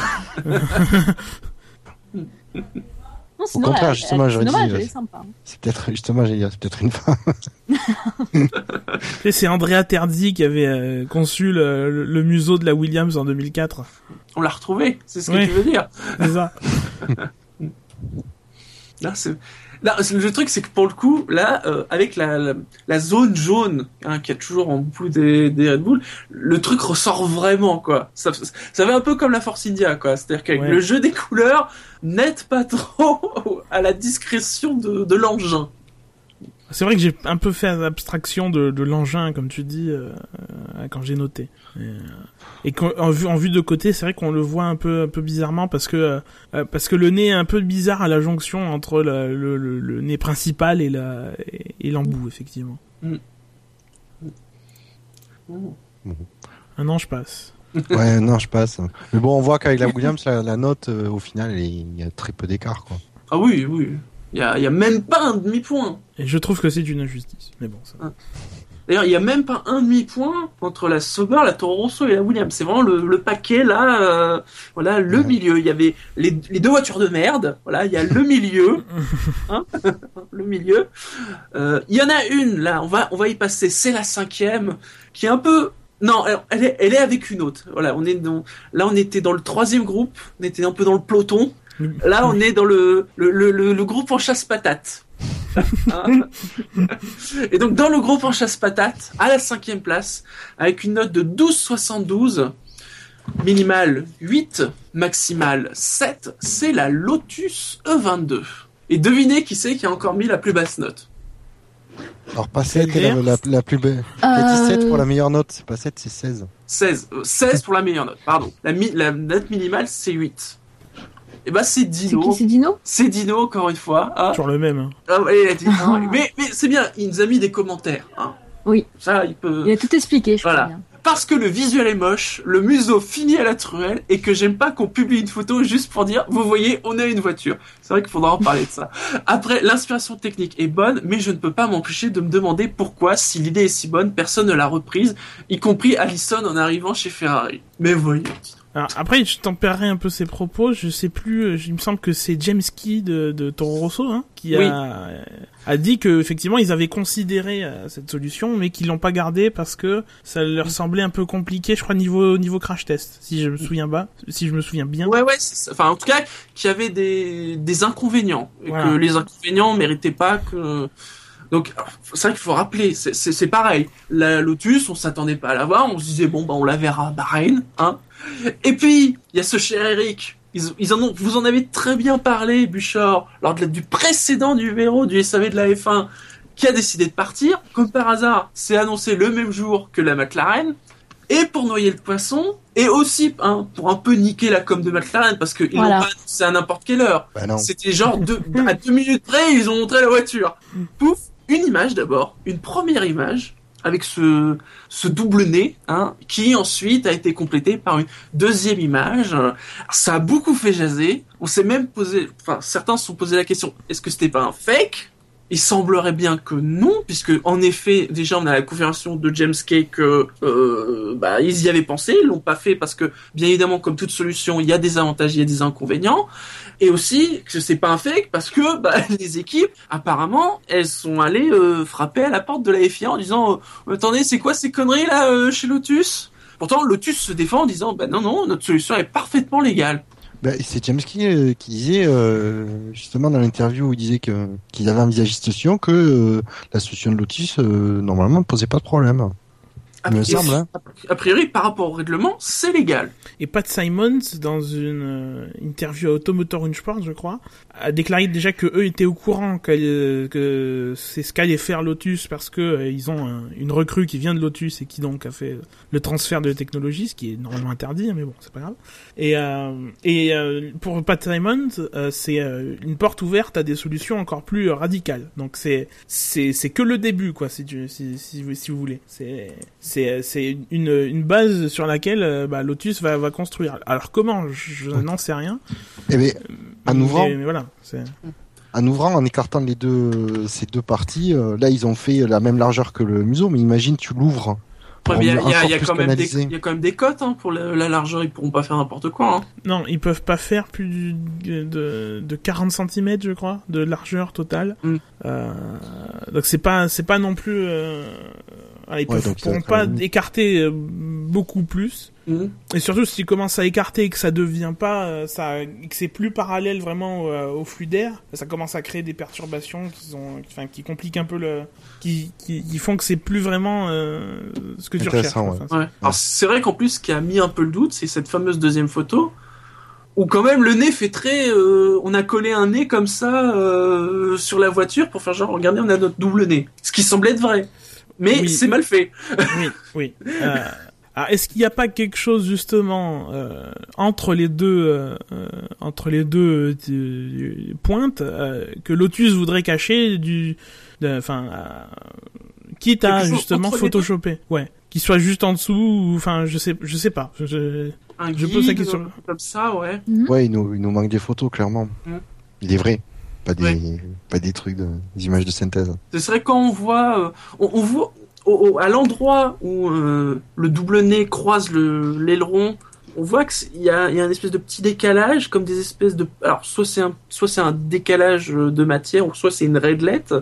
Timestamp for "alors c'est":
326.02-326.46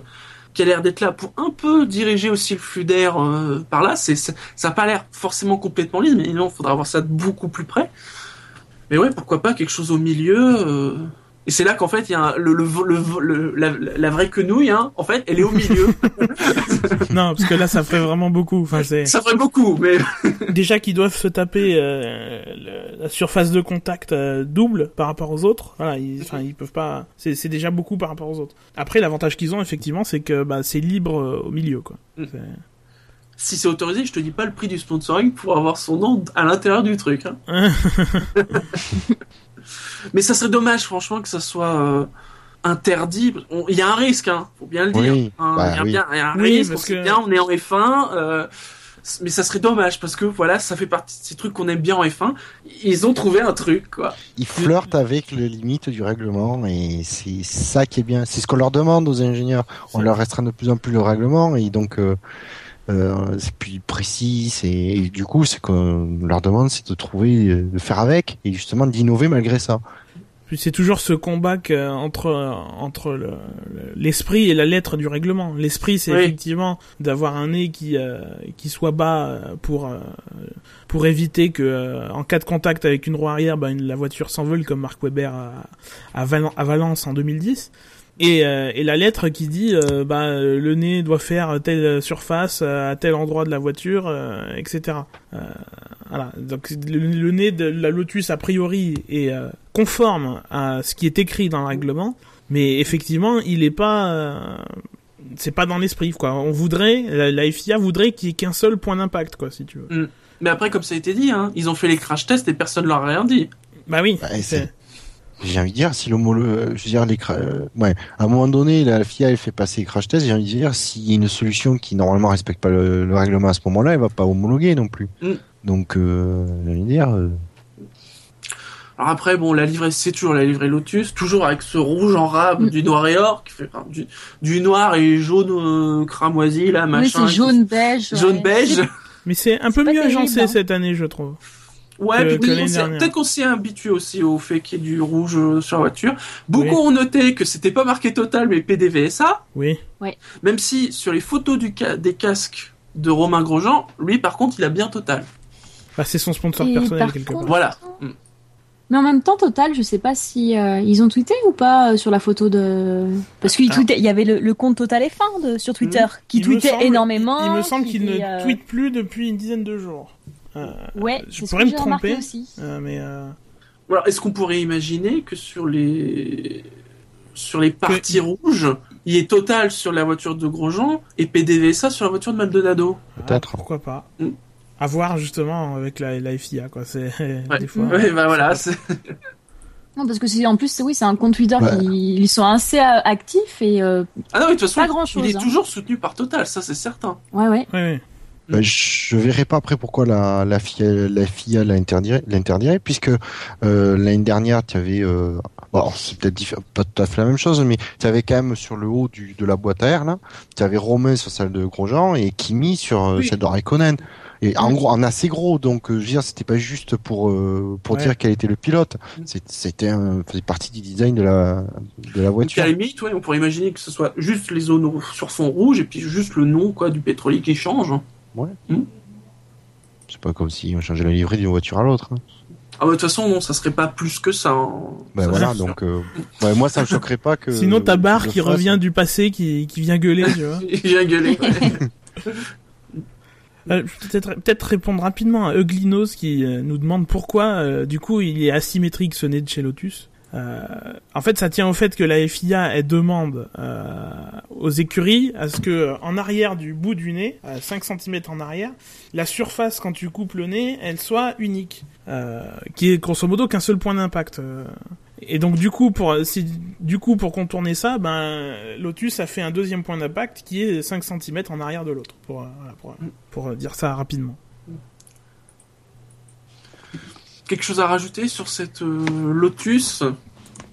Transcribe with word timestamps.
qui 0.56 0.64
a 0.64 0.66
l'air 0.66 0.82
d'être 0.82 1.02
là 1.02 1.12
pour 1.12 1.32
un 1.38 1.52
peu 1.52 1.86
diriger 1.86 2.30
aussi 2.32 2.54
le 2.56 2.60
flux 2.60 2.86
d'air 2.86 3.22
euh, 3.22 3.64
par 3.70 3.84
là. 3.84 3.96
C'est, 3.96 4.16
ça 4.16 4.34
n'a 4.64 4.72
pas 4.72 4.88
l'air 4.88 5.06
forcément 5.12 5.58
complètement 5.58 6.00
lisse, 6.02 6.16
mais 6.16 6.34
non, 6.34 6.50
faudra 6.50 6.74
voir 6.74 6.88
ça 6.88 7.02
de 7.02 7.08
beaucoup 7.08 7.50
plus 7.50 7.66
près. 7.66 7.92
Mais 8.90 8.98
ouais, 8.98 9.10
pourquoi 9.12 9.42
pas 9.44 9.54
quelque 9.54 9.70
chose 9.72 9.92
au 9.92 9.98
milieu. 10.00 10.38
euh, 10.40 10.96
Et 11.48 11.52
c'est 11.52 11.64
là 11.64 11.74
qu'en 11.76 11.88
fait, 11.88 12.10
il 12.10 12.14
y 12.14 12.16
a 12.16 12.22
un- 12.22 12.36
le, 12.38 12.54
le, 12.54 12.66
le- 12.88 13.20
le- 13.20 13.56
la, 13.56 13.72
la 13.98 14.10
vraie 14.10 14.30
quenouille, 14.30 14.72
hein, 14.72 14.92
en 14.96 15.04
fait, 15.04 15.24
elle 15.28 15.40
est 15.40 15.44
au 15.44 15.52
milieu. 15.52 15.88
non, 17.12 17.36
parce 17.36 17.46
que 17.46 17.54
là, 17.54 17.68
ça 17.68 17.84
ferait 17.84 18.00
vraiment 18.00 18.32
beaucoup. 18.32 18.62
Enfin, 18.64 18.82
c'est 18.84 19.06
Ça 19.06 19.22
ferait 19.22 19.36
beaucoup, 19.36 19.78
mais 19.78 19.98
déjà 20.50 20.80
qu'ils 20.80 20.96
doivent 20.96 21.16
se 21.16 21.28
taper 21.28 21.76
euh, 21.80 22.42
la 22.98 23.10
surface 23.10 23.52
de 23.52 23.62
contact 23.62 24.12
euh, 24.12 24.44
double 24.44 24.90
par 24.96 25.06
rapport 25.08 25.30
aux 25.32 25.46
autres. 25.46 25.76
Voilà, 25.78 26.00
ils, 26.00 26.22
enfin, 26.24 26.40
ils 26.40 26.56
peuvent 26.56 26.72
pas. 26.72 27.06
C'est 27.16 27.36
c'est 27.36 27.50
déjà 27.50 27.70
beaucoup 27.70 27.98
par 27.98 28.10
rapport 28.10 28.28
aux 28.30 28.40
autres. 28.40 28.56
Après, 28.76 29.00
l'avantage 29.00 29.38
qu'ils 29.38 29.54
ont 29.54 29.62
effectivement, 29.62 30.04
c'est 30.04 30.22
que 30.22 30.44
bah, 30.44 30.64
c'est 30.64 30.80
libre 30.80 31.20
euh, 31.20 31.44
au 31.46 31.52
milieu, 31.52 31.82
quoi. 31.82 31.98
Mm. 32.18 32.24
C'est- 32.32 32.40
si 33.38 33.58
c'est 33.58 33.68
autorisé, 33.68 34.06
je 34.06 34.14
te 34.14 34.20
dis 34.22 34.32
pas 34.32 34.46
le 34.46 34.54
prix 34.54 34.70
du 34.70 34.78
sponsoring 34.78 35.34
pour 35.34 35.58
avoir 35.58 35.76
son 35.76 35.98
nom 35.98 36.24
à 36.36 36.46
l'intérieur 36.46 36.84
du 36.84 36.96
truc. 36.96 37.26
Hein. 37.26 37.36
mais 40.14 40.22
ça 40.22 40.34
serait 40.34 40.50
dommage, 40.50 40.84
franchement, 40.86 41.22
que 41.22 41.28
ça 41.30 41.40
soit 41.40 41.76
euh, 41.80 42.06
interdit. 42.64 43.34
On- 43.50 43.66
Il 43.68 43.76
y 43.78 43.82
a 43.82 43.88
un 43.92 43.96
risque, 43.96 44.28
hein, 44.28 44.48
faut 44.60 44.66
bien 44.66 44.86
le 44.86 44.92
dire. 44.92 45.14
Oui, 45.14 45.32
hein. 45.40 45.54
bah 45.58 45.72
il 45.72 45.76
y 45.76 45.80
a 45.80 45.84
oui. 45.84 45.90
bien 45.92 46.06
il 46.12 46.18
y 46.18 46.22
a 46.22 46.32
un 46.32 46.36
Oui, 46.40 46.58
risque, 46.58 46.72
parce 46.72 46.86
que- 46.86 47.04
bien, 47.04 47.18
on 47.26 47.32
est 47.32 47.40
en 47.40 47.48
F1. 47.50 48.10
euh, 48.14 48.48
mais 49.22 49.30
ça 49.30 49.44
serait 49.44 49.60
dommage 49.60 50.00
parce 50.00 50.16
que 50.16 50.26
voilà, 50.26 50.58
ça 50.58 50.76
fait 50.76 50.88
partie 50.88 51.20
de 51.22 51.26
ces 51.26 51.36
trucs 51.36 51.54
qu'on 51.54 51.68
aime 51.68 51.80
bien 51.80 51.96
en 51.96 52.04
F1. 52.04 52.34
Ils 52.84 53.06
ont 53.06 53.14
trouvé 53.14 53.40
un 53.40 53.54
truc, 53.54 53.92
quoi. 53.92 54.16
Ils 54.40 54.48
flirtent 54.48 54.96
avec 54.96 55.30
les 55.32 55.48
limites 55.48 55.90
du 55.90 56.02
règlement 56.02 56.66
et 56.66 57.02
c'est 57.04 57.44
ça 57.44 57.86
qui 57.86 58.00
est 58.00 58.04
bien. 58.04 58.26
C'est 58.26 58.42
ce 58.42 58.48
qu'on 58.48 58.56
leur 58.56 58.72
demande 58.72 59.08
aux 59.08 59.22
ingénieurs. 59.22 59.66
On 59.94 60.02
leur 60.02 60.18
restreint 60.18 60.42
de 60.42 60.50
plus 60.50 60.70
en 60.70 60.78
plus 60.78 60.92
le 60.92 61.02
règlement 61.02 61.56
et 61.56 61.70
donc 61.70 62.00
euh, 62.00 62.16
euh, 62.90 63.36
c'est 63.40 63.54
plus 63.56 63.80
précis. 63.80 64.50
c'est- 64.50 64.68
Et 64.70 65.10
du 65.10 65.24
coup, 65.26 65.46
c'est 65.46 65.60
qu'on 65.60 66.20
leur 66.22 66.42
demande, 66.42 66.70
c'est 66.70 66.88
de 66.88 66.94
trouver, 66.96 67.48
euh, 67.50 67.62
de 67.72 67.80
faire 67.80 68.00
avec 68.00 68.38
et 68.46 68.54
justement 68.54 68.88
d'innover 68.88 69.28
malgré 69.28 69.60
ça. 69.60 69.80
Puis 70.48 70.60
c'est 70.60 70.70
toujours 70.72 71.00
ce 71.00 71.14
combat 71.14 71.58
que, 71.58 71.90
entre 71.90 72.28
entre 72.78 73.14
le- 73.14 73.32
le- 73.74 73.94
l'esprit 73.96 74.52
et 74.52 74.54
la 74.54 74.66
lettre 74.66 74.96
du 74.96 75.08
règlement. 75.08 75.56
L'esprit, 75.56 75.98
c'est 75.98 76.12
Oui. 76.14 76.20
effectivement 76.20 76.78
d'avoir 77.00 77.36
un 77.36 77.48
nez 77.48 77.72
qui 77.72 77.98
euh, 77.98 78.20
qui 78.56 78.70
soit 78.70 78.92
bas 78.92 79.26
euh, 79.26 79.56
pour 79.60 79.88
euh, 79.88 79.98
pour 80.88 81.08
éviter 81.08 81.50
que 81.50 81.64
euh, 81.64 82.10
en 82.12 82.24
cas 82.24 82.38
de 82.38 82.44
contact 82.44 82.86
avec 82.86 83.08
une 83.08 83.16
roue 83.16 83.28
arrière, 83.28 83.58
bah, 83.58 83.72
une- 83.72 83.82
la 83.88 83.96
voiture 83.96 84.30
s'envole 84.30 84.64
comme 84.66 84.82
Mark 84.82 85.02
Webber 85.02 85.26
à, 85.34 85.52
à, 86.14 86.26
Valen- 86.26 86.52
à 86.56 86.64
Valence 86.64 87.08
en 87.08 87.14
2010. 87.16 87.72
Et, 88.18 88.46
euh, 88.46 88.72
et 88.74 88.84
la 88.86 88.96
lettre 88.96 89.28
qui 89.28 89.48
dit 89.50 89.76
euh, 89.76 90.06
bah 90.06 90.24
euh, 90.24 90.58
le 90.58 90.76
nez 90.76 91.04
doit 91.04 91.20
faire 91.20 91.60
telle 91.62 92.02
surface 92.02 92.62
euh, 92.62 92.92
à 92.92 92.96
tel 92.96 93.14
endroit 93.14 93.44
de 93.44 93.50
la 93.52 93.60
voiture, 93.60 94.08
euh, 94.08 94.56
etc. 94.56 95.00
Euh, 95.34 95.38
voilà. 96.10 96.32
Donc 96.38 96.70
le, 96.70 96.98
le 96.98 97.32
nez 97.32 97.52
de 97.52 97.66
la 97.66 97.90
Lotus 97.90 98.30
a 98.30 98.38
priori 98.38 98.94
est 99.10 99.32
euh, 99.32 99.50
conforme 99.74 100.42
à 100.50 100.80
ce 100.82 100.96
qui 100.96 101.06
est 101.08 101.20
écrit 101.20 101.50
dans 101.50 101.60
le 101.60 101.68
règlement, 101.68 102.16
mais 102.50 102.80
effectivement 102.80 103.40
il 103.40 103.64
est 103.64 103.70
pas 103.72 104.14
euh, 104.14 104.40
c'est 105.36 105.52
pas 105.52 105.66
dans 105.66 105.78
l'esprit 105.78 106.12
quoi. 106.12 106.34
On 106.36 106.52
voudrait 106.52 107.04
la, 107.10 107.32
la 107.32 107.52
FIA 107.52 107.78
voudrait 107.78 108.14
qu'il 108.14 108.30
y 108.30 108.32
ait 108.32 108.36
qu'un 108.36 108.54
seul 108.54 108.78
point 108.78 108.96
d'impact 108.96 109.36
quoi 109.36 109.52
si 109.52 109.66
tu 109.66 109.80
veux. 109.80 110.10
Mais 110.40 110.50
après, 110.50 110.70
comme 110.70 110.84
ça 110.84 110.96
a 110.96 110.98
été 110.98 111.14
dit, 111.14 111.32
hein, 111.32 111.52
ils 111.56 111.70
ont 111.70 111.76
fait 111.76 111.88
les 111.90 111.98
crash 111.98 112.26
tests 112.28 112.48
et 112.48 112.54
personne 112.54 112.86
leur 112.86 113.04
a 113.04 113.08
rien 113.08 113.26
dit. 113.26 113.50
Bah 113.88 114.02
oui. 114.02 114.18
C'est- 114.42 114.74
J'ai 115.44 115.60
envie 115.60 115.72
de 115.72 115.76
dire, 115.76 115.94
si 115.94 116.10
l'homologue, 116.10 116.76
je 116.76 116.84
veux 116.86 116.90
dire, 116.90 117.06
les 117.06 117.18
euh, 117.30 117.66
ouais, 117.76 117.94
à 118.18 118.24
un 118.24 118.28
moment 118.28 118.48
donné, 118.48 118.84
la 118.86 119.04
FIA, 119.04 119.30
elle 119.30 119.38
fait 119.38 119.52
passer 119.52 119.82
les 119.82 119.86
crash 119.86 120.08
tests, 120.08 120.26
j'ai 120.26 120.34
envie 120.34 120.44
de 120.44 120.48
dire, 120.60 120.74
s'il 120.76 121.04
y 121.04 121.12
a 121.12 121.16
une 121.16 121.28
solution 121.28 121.78
qui 121.78 121.96
normalement 121.96 122.30
respecte 122.30 122.60
pas 122.62 122.70
le, 122.70 123.06
le 123.06 123.16
règlement 123.18 123.50
à 123.50 123.54
ce 123.54 123.60
moment-là, 123.66 123.94
elle 123.94 124.00
va 124.00 124.10
pas 124.10 124.24
homologuer 124.24 124.76
non 124.76 124.88
plus. 124.88 125.10
Mm. 125.22 125.32
Donc, 125.66 125.98
euh, 125.98 126.46
j'ai 126.66 126.72
envie 126.72 126.82
de 126.84 126.88
dire, 126.88 127.10
euh, 127.10 127.30
Alors 128.98 129.12
après, 129.12 129.36
bon, 129.36 129.52
la 129.54 129.66
livrée, 129.66 129.92
c'est 129.92 130.12
toujours 130.14 130.34
la 130.34 130.46
livrée 130.46 130.68
Lotus, 130.70 131.14
toujours 131.14 131.46
avec 131.46 131.62
ce 131.62 131.78
rouge 131.78 132.16
en 132.16 132.28
rab, 132.28 132.62
Mm. 132.62 132.70
du 132.70 132.84
noir 132.84 133.06
et 133.08 133.18
or, 133.18 133.44
qui 133.44 133.54
fait 133.54 133.70
enfin, 133.74 133.86
du, 133.90 134.08
du 134.42 134.62
noir 134.62 134.96
et 134.96 135.18
jaune 135.18 135.52
euh, 135.52 136.06
cramoisi, 136.06 136.72
là, 136.72 136.86
Oui, 136.86 136.92
machin. 136.92 137.28
c'est 137.28 137.34
jaune 137.34 137.66
beige. 137.66 138.14
ouais. 138.14 138.20
Jaune 138.20 138.42
beige. 138.42 138.82
Mais 139.26 139.34
c'est 139.34 139.60
un 139.60 139.72
peu 139.72 139.84
mieux 139.84 140.02
agencé 140.04 140.42
hein. 140.42 140.48
cette 140.48 140.72
année, 140.72 140.94
je 140.96 141.06
trouve. 141.06 141.34
Ouais, 141.98 142.38
puis 142.38 142.52
oui, 142.52 142.66
peut-être 142.74 143.12
qu'on 143.14 143.24
s'est 143.24 143.44
habitué 143.44 143.90
aussi 143.90 144.22
au 144.22 144.38
fait 144.38 144.60
qu'il 144.60 144.80
y 144.80 144.82
ait 144.82 144.86
du 144.86 145.02
rouge 145.02 145.38
euh, 145.38 145.62
sur 145.62 145.78
la 145.78 145.82
voiture. 145.82 146.14
Beaucoup 146.50 146.66
Oui. 146.66 146.76
ont 146.76 146.92
noté 146.92 147.34
que 147.36 147.46
c'était 147.46 147.72
pas 147.72 147.86
marqué 147.86 148.14
total, 148.14 148.50
mais 148.50 148.62
PDVSA. 148.62 149.44
Oui. 149.56 149.78
Même 150.44 150.60
si 150.60 150.92
sur 150.92 151.14
les 151.14 151.22
photos 151.22 151.58
du 151.58 151.74
ca- 151.78 151.96
des 151.98 152.14
casques 152.14 152.74
de 152.96 153.10
Romain 153.10 153.42
Grosjean, 153.44 153.88
lui, 154.00 154.18
par 154.18 154.36
contre, 154.38 154.56
il 154.60 154.66
a 154.66 154.70
bien 154.70 154.88
total. 154.88 155.24
Bah 155.98 156.04
c'est 156.06 156.18
son 156.18 156.34
sponsor 156.34 156.68
Et 156.68 156.74
personnel 156.74 157.12
quelque 157.14 157.28
contre- 157.28 157.40
part. 157.40 157.48
Voilà. 157.48 157.78
Mm. 158.02 158.10
Mais 158.92 158.98
en 158.98 159.02
même 159.02 159.24
temps, 159.24 159.36
Total, 159.36 159.74
je 159.74 159.82
sais 159.82 159.98
pas 159.98 160.14
si 160.14 160.56
euh, 160.56 160.80
ils 160.80 161.02
ont 161.02 161.08
tweeté 161.08 161.34
ou 161.48 161.52
pas 161.54 161.94
euh, 161.94 161.98
sur 161.98 162.12
la 162.12 162.20
photo 162.20 162.50
de. 162.50 163.08
Parce 163.42 163.56
qu'il 163.56 163.68
tweetait, 163.72 163.98
il 163.98 164.04
y 164.04 164.10
avait 164.10 164.26
le, 164.26 164.38
le 164.40 164.54
compte 164.54 164.78
Total 164.78 165.02
F1 165.02 165.54
de, 165.54 165.58
sur 165.58 165.74
Twitter 165.74 166.06
qui 166.28 166.38
Il 166.38 166.42
me 166.42 166.52
tweetait 166.54 166.70
semble- 166.70 166.84
énormément. 166.84 167.44
Il 167.46 167.52
me 167.58 167.62
semble 167.64 167.86
qui 167.86 167.94
qu'il 167.94 168.06
ne 168.06 168.20
euh, 168.22 168.44
tweete 168.44 168.64
plus 168.68 168.92
depuis 168.92 169.30
une 169.30 169.38
dizaine 169.38 169.64
de 169.64 169.78
jours. 169.80 170.12
Euh, 170.56 170.68
Ouais, 170.96 171.22
je 171.30 171.46
pourrais 171.46 171.66
que 171.66 171.72
me 171.72 171.76
tromper. 171.76 172.16
aussi. 172.18 172.50
euh, 172.60 172.80
mais 172.80 173.00
euh, 173.00 173.30
Alors, 173.90 174.08
est-ce 174.08 174.22
qu'on 174.22 174.32
pourrait 174.32 174.62
imaginer 174.62 175.22
que 175.22 175.36
sur 175.36 175.66
les 175.66 176.64
sur 177.34 177.60
les 177.60 177.72
parties 177.72 178.22
rouges, 178.22 178.68
il 179.06 179.16
y 179.16 179.18
ait 179.18 179.26
total 179.26 179.70
sur 179.70 179.92
la 179.92 180.06
voiture 180.06 180.36
de 180.36 180.48
Grosjean 180.48 181.02
et 181.18 181.26
PDVSA 181.28 181.90
sur 181.90 182.06
la 182.06 182.10
voiture 182.12 182.32
de 182.32 182.38
Maldonado? 182.38 182.98
Peut-être. 183.28 183.50
ah, 183.54 183.58
pourquoi 183.58 183.80
pas. 183.80 184.08
Mm. 184.20 184.30
À 184.80 184.88
voir 184.88 185.18
justement 185.18 185.76
avec 185.76 186.00
la, 186.00 186.20
la 186.20 186.38
FIA 186.38 186.70
quoi. 186.70 186.86
C'est 186.86 187.12
Ouais, 187.50 187.60
des 187.60 187.68
fois. 187.68 187.84
ouais, 187.86 188.12
bah 188.12 188.28
voilà. 188.28 188.56
c'est- 188.56 188.78
Non, 189.98 190.06
parce 190.08 190.20
que 190.20 190.28
c'est 190.28 190.46
en 190.46 190.56
plus, 190.58 190.70
c'est- 190.70 190.84
oui, 190.84 190.94
c'est 190.96 191.06
un 191.06 191.16
compte 191.18 191.34
Twitter 191.36 191.56
Ouais. 191.58 191.78
qui 191.80 192.16
ils 192.16 192.28
sont 192.30 192.46
assez 192.46 192.80
actifs 192.80 193.62
et 193.62 193.82
euh, 193.82 194.04
Ah 194.34 194.40
non, 194.40 194.46
mais 194.48 194.56
de 194.56 194.60
toute 194.60 194.70
façon, 194.70 194.82
Pas 194.82 194.88
grand-chose, 194.88 195.24
il 195.26 195.32
est 195.32 195.36
hein. 195.36 195.40
toujours 195.42 195.66
soutenu 195.68 195.98
par 195.98 196.14
Total, 196.14 196.46
ça 196.48 196.62
c'est 196.62 196.74
certain. 196.74 197.18
ouais, 197.34 197.48
ouais. 197.50 197.68
Ouais, 197.74 197.80
ouais. 197.82 198.02
Bah, 198.50 198.60
je 198.62 199.18
verrai 199.18 199.46
pas 199.46 199.58
après 199.58 199.78
pourquoi 199.78 200.06
la, 200.06 200.46
la 200.46 200.60
FIA, 200.60 201.10
la 201.10 201.26
FIA 201.26 201.64
l'interdirait, 201.64 202.24
l'interdirait, 202.28 202.80
puisque 202.80 203.10
euh, 203.64 203.98
l'année 203.98 204.24
dernière, 204.24 204.66
tu 204.66 204.78
avais, 204.78 205.02
euh, 205.02 205.38
bon, 205.74 205.80
alors, 205.80 205.96
c'est 205.98 206.18
peut-être 206.18 206.62
pas 206.74 206.84
tout 206.84 207.02
à 207.02 207.06
fait 207.06 207.22
la 207.22 207.28
même 207.28 207.38
chose, 207.38 207.62
mais 207.62 207.78
tu 208.00 208.08
avais 208.08 208.22
quand 208.24 208.36
même 208.36 208.56
sur 208.56 208.78
le 208.78 208.88
haut 208.88 209.08
du, 209.08 209.36
de 209.38 209.46
la 209.46 209.56
boîte 209.56 209.82
à 209.84 209.88
air 209.88 210.06
là, 210.06 210.20
tu 210.56 210.64
avais 210.64 210.78
Romain 210.78 211.16
sur 211.16 211.32
celle 211.32 211.52
de 211.52 211.66
Grosjean 211.66 212.16
et 212.16 212.32
Kimi 212.32 212.76
sur 212.76 213.04
euh, 213.04 213.18
Oui. 213.18 213.28
celle 213.28 213.40
de 213.40 213.46
Raikkonen. 213.46 213.98
Et 214.42 214.56
en 214.58 214.72
gros, 214.74 214.90
en 214.90 215.02
assez 215.02 215.30
gros, 215.30 215.58
donc 215.58 215.90
euh, 215.90 215.94
je 215.96 216.00
veux 216.02 216.06
dire, 216.12 216.22
c'était 216.22 216.44
pas 216.44 216.58
juste 216.58 216.98
pour 216.98 217.30
euh, 217.32 217.80
pour 217.82 217.96
Ouais. 217.96 218.04
dire 218.04 218.18
quel 218.18 218.32
était 218.32 218.48
le 218.48 218.58
pilote. 218.58 218.98
C'est- 219.26 219.42
C'était 219.50 219.88
un, 219.88 220.24
faisait 220.28 220.42
partie 220.42 220.72
du 220.72 220.82
design 220.82 221.16
de 221.16 221.22
la 221.24 221.64
de 222.14 222.20
la 222.22 222.26
Donc 222.26 222.34
voiture. 222.36 222.62
à 222.62 222.66
la 222.66 222.74
limite, 222.74 223.02
ouais, 223.02 223.12
on 223.16 223.22
pourrait 223.22 223.38
imaginer 223.38 223.72
que 223.72 223.80
ce 223.80 223.90
soit 223.92 224.14
juste 224.18 224.52
les 224.52 224.60
zones 224.60 224.92
sur 225.14 225.32
fond 225.32 225.50
rouge 225.50 225.80
et 225.80 225.86
puis 225.86 226.02
juste 226.02 226.36
le 226.36 226.44
nom 226.46 226.74
quoi 226.74 226.90
du 226.90 227.00
pétrolier 227.00 227.42
qui 227.42 227.56
change. 227.56 227.94
Ouais. 228.36 228.50
Hmm. 228.70 228.84
C'est 230.10 230.20
pas 230.20 230.34
comme 230.34 230.50
si 230.50 230.74
on 230.78 230.82
changeait 230.82 231.04
la 231.04 231.12
livrée 231.12 231.38
d'une 231.38 231.48
voiture 231.48 231.78
à 231.80 231.84
l'autre. 231.84 232.10
hein. 232.14 232.18
Ah 232.78 232.82
bah, 232.82 232.88
de 232.88 232.92
toute 232.92 233.02
façon, 233.02 233.30
non, 233.30 233.40
ça 233.40 233.54
serait 233.54 233.72
pas 233.72 233.88
plus 233.88 234.20
que 234.20 234.32
ça. 234.34 234.52
hein. 234.52 234.70
Ben 235.16 235.24
Ça, 235.24 235.30
voilà, 235.30 235.54
donc 235.54 235.82
euh, 235.82 236.02
ouais, 236.42 236.54
moi 236.56 236.68
ça 236.68 236.82
me 236.82 236.86
choquerait 236.86 237.16
pas 237.18 237.38
que. 237.38 237.52
Sinon, 237.52 237.80
ta 237.80 237.96
barre 237.98 238.28
qui 238.28 238.40
le 238.40 238.44
fasse. 238.44 238.54
revient 238.54 238.78
du 238.80 238.92
passé, 238.92 239.32
qui, 239.32 239.66
qui 239.68 239.80
vient 239.82 239.98
gueuler, 239.98 240.26
tu 240.34 240.44
vois. 240.44 240.60
J'ai 240.84 241.06
gueulé. 241.06 241.38
ouais. 241.42 242.32
Euh, 243.72 243.82
je 243.84 243.92
vais 244.04 244.10
peut-être 244.22 244.36
peut-être 244.36 244.62
répondre 244.64 245.02
rapidement 245.02 245.48
à 245.48 245.56
Ugly 245.56 245.88
Nose 245.88 246.16
qui 246.16 246.46
euh, 246.46 246.62
nous 246.62 246.78
demande 246.78 247.08
pourquoi, 247.08 247.46
euh, 247.46 247.88
du 247.88 248.00
coup, 248.00 248.22
il 248.22 248.44
est 248.44 248.52
asymétrique 248.52 249.16
ce 249.16 249.26
nez 249.26 249.42
de 249.42 249.50
chez 249.50 249.64
Lotus. 249.64 250.08
Euh, 250.36 250.60
en 251.14 251.22
fait, 251.22 251.38
ça 251.38 251.50
tient 251.50 251.68
au 251.68 251.74
fait 251.74 251.96
que 251.96 252.04
la 252.04 252.28
FIA 252.28 252.76
elle 252.76 252.86
demande 252.88 253.50
euh, 253.58 254.04
aux 254.50 254.70
écuries 254.70 255.32
à 255.36 255.48
ce 255.48 255.62
que 255.62 255.96
en 256.02 256.18
arrière 256.18 256.56
du 256.56 256.74
bout 256.74 256.94
du 256.96 257.14
nez, 257.14 257.40
à 257.44 257.62
5 257.62 257.84
cm 257.84 258.22
en 258.28 258.40
arrière, 258.40 258.72
la 259.14 259.26
surface 259.26 259.80
quand 259.80 259.94
tu 259.94 260.10
coupes 260.10 260.34
le 260.34 260.48
nez, 260.48 260.78
elle 260.82 261.00
soit 261.00 261.36
unique, 261.40 261.86
euh, 262.08 262.44
qui 262.76 262.92
est 262.92 262.98
grosso 262.98 263.28
modo 263.28 263.48
qu'un 263.48 263.60
seul 263.60 263.78
point 263.78 263.94
d'impact. 263.94 264.40
euh. 264.40 264.66
Et 265.22 265.40
donc 265.40 265.56
du 265.56 265.72
coup 265.72 265.92
pour 265.92 266.14
si, 266.26 266.46
du 266.80 267.00
coup 267.00 267.16
pour 267.16 267.32
contourner 267.32 267.74
ça, 267.74 267.98
ben 267.98 268.54
Lotus 268.78 269.20
a 269.22 269.28
fait 269.28 269.42
un 269.42 269.52
deuxième 269.52 269.84
point 269.84 269.98
d'impact 269.98 270.44
qui 270.46 270.62
est 270.62 270.82
5 270.82 271.04
cm 271.04 271.44
en 271.50 271.62
arrière 271.62 271.86
de 271.86 271.92
l'autre 271.92 272.16
pour, 272.28 272.42
euh, 272.42 272.48
pour 272.82 272.96
pour 273.32 273.48
euh, 273.48 273.56
dire 273.56 273.76
ça 273.76 273.96
rapidement. 273.96 274.36
Quelque 277.48 277.64
chose 277.64 277.80
à 277.80 277.88
rajouter 277.88 278.28
sur 278.28 278.48
cette 278.48 278.82
euh, 278.82 279.06
Lotus? 279.34 280.04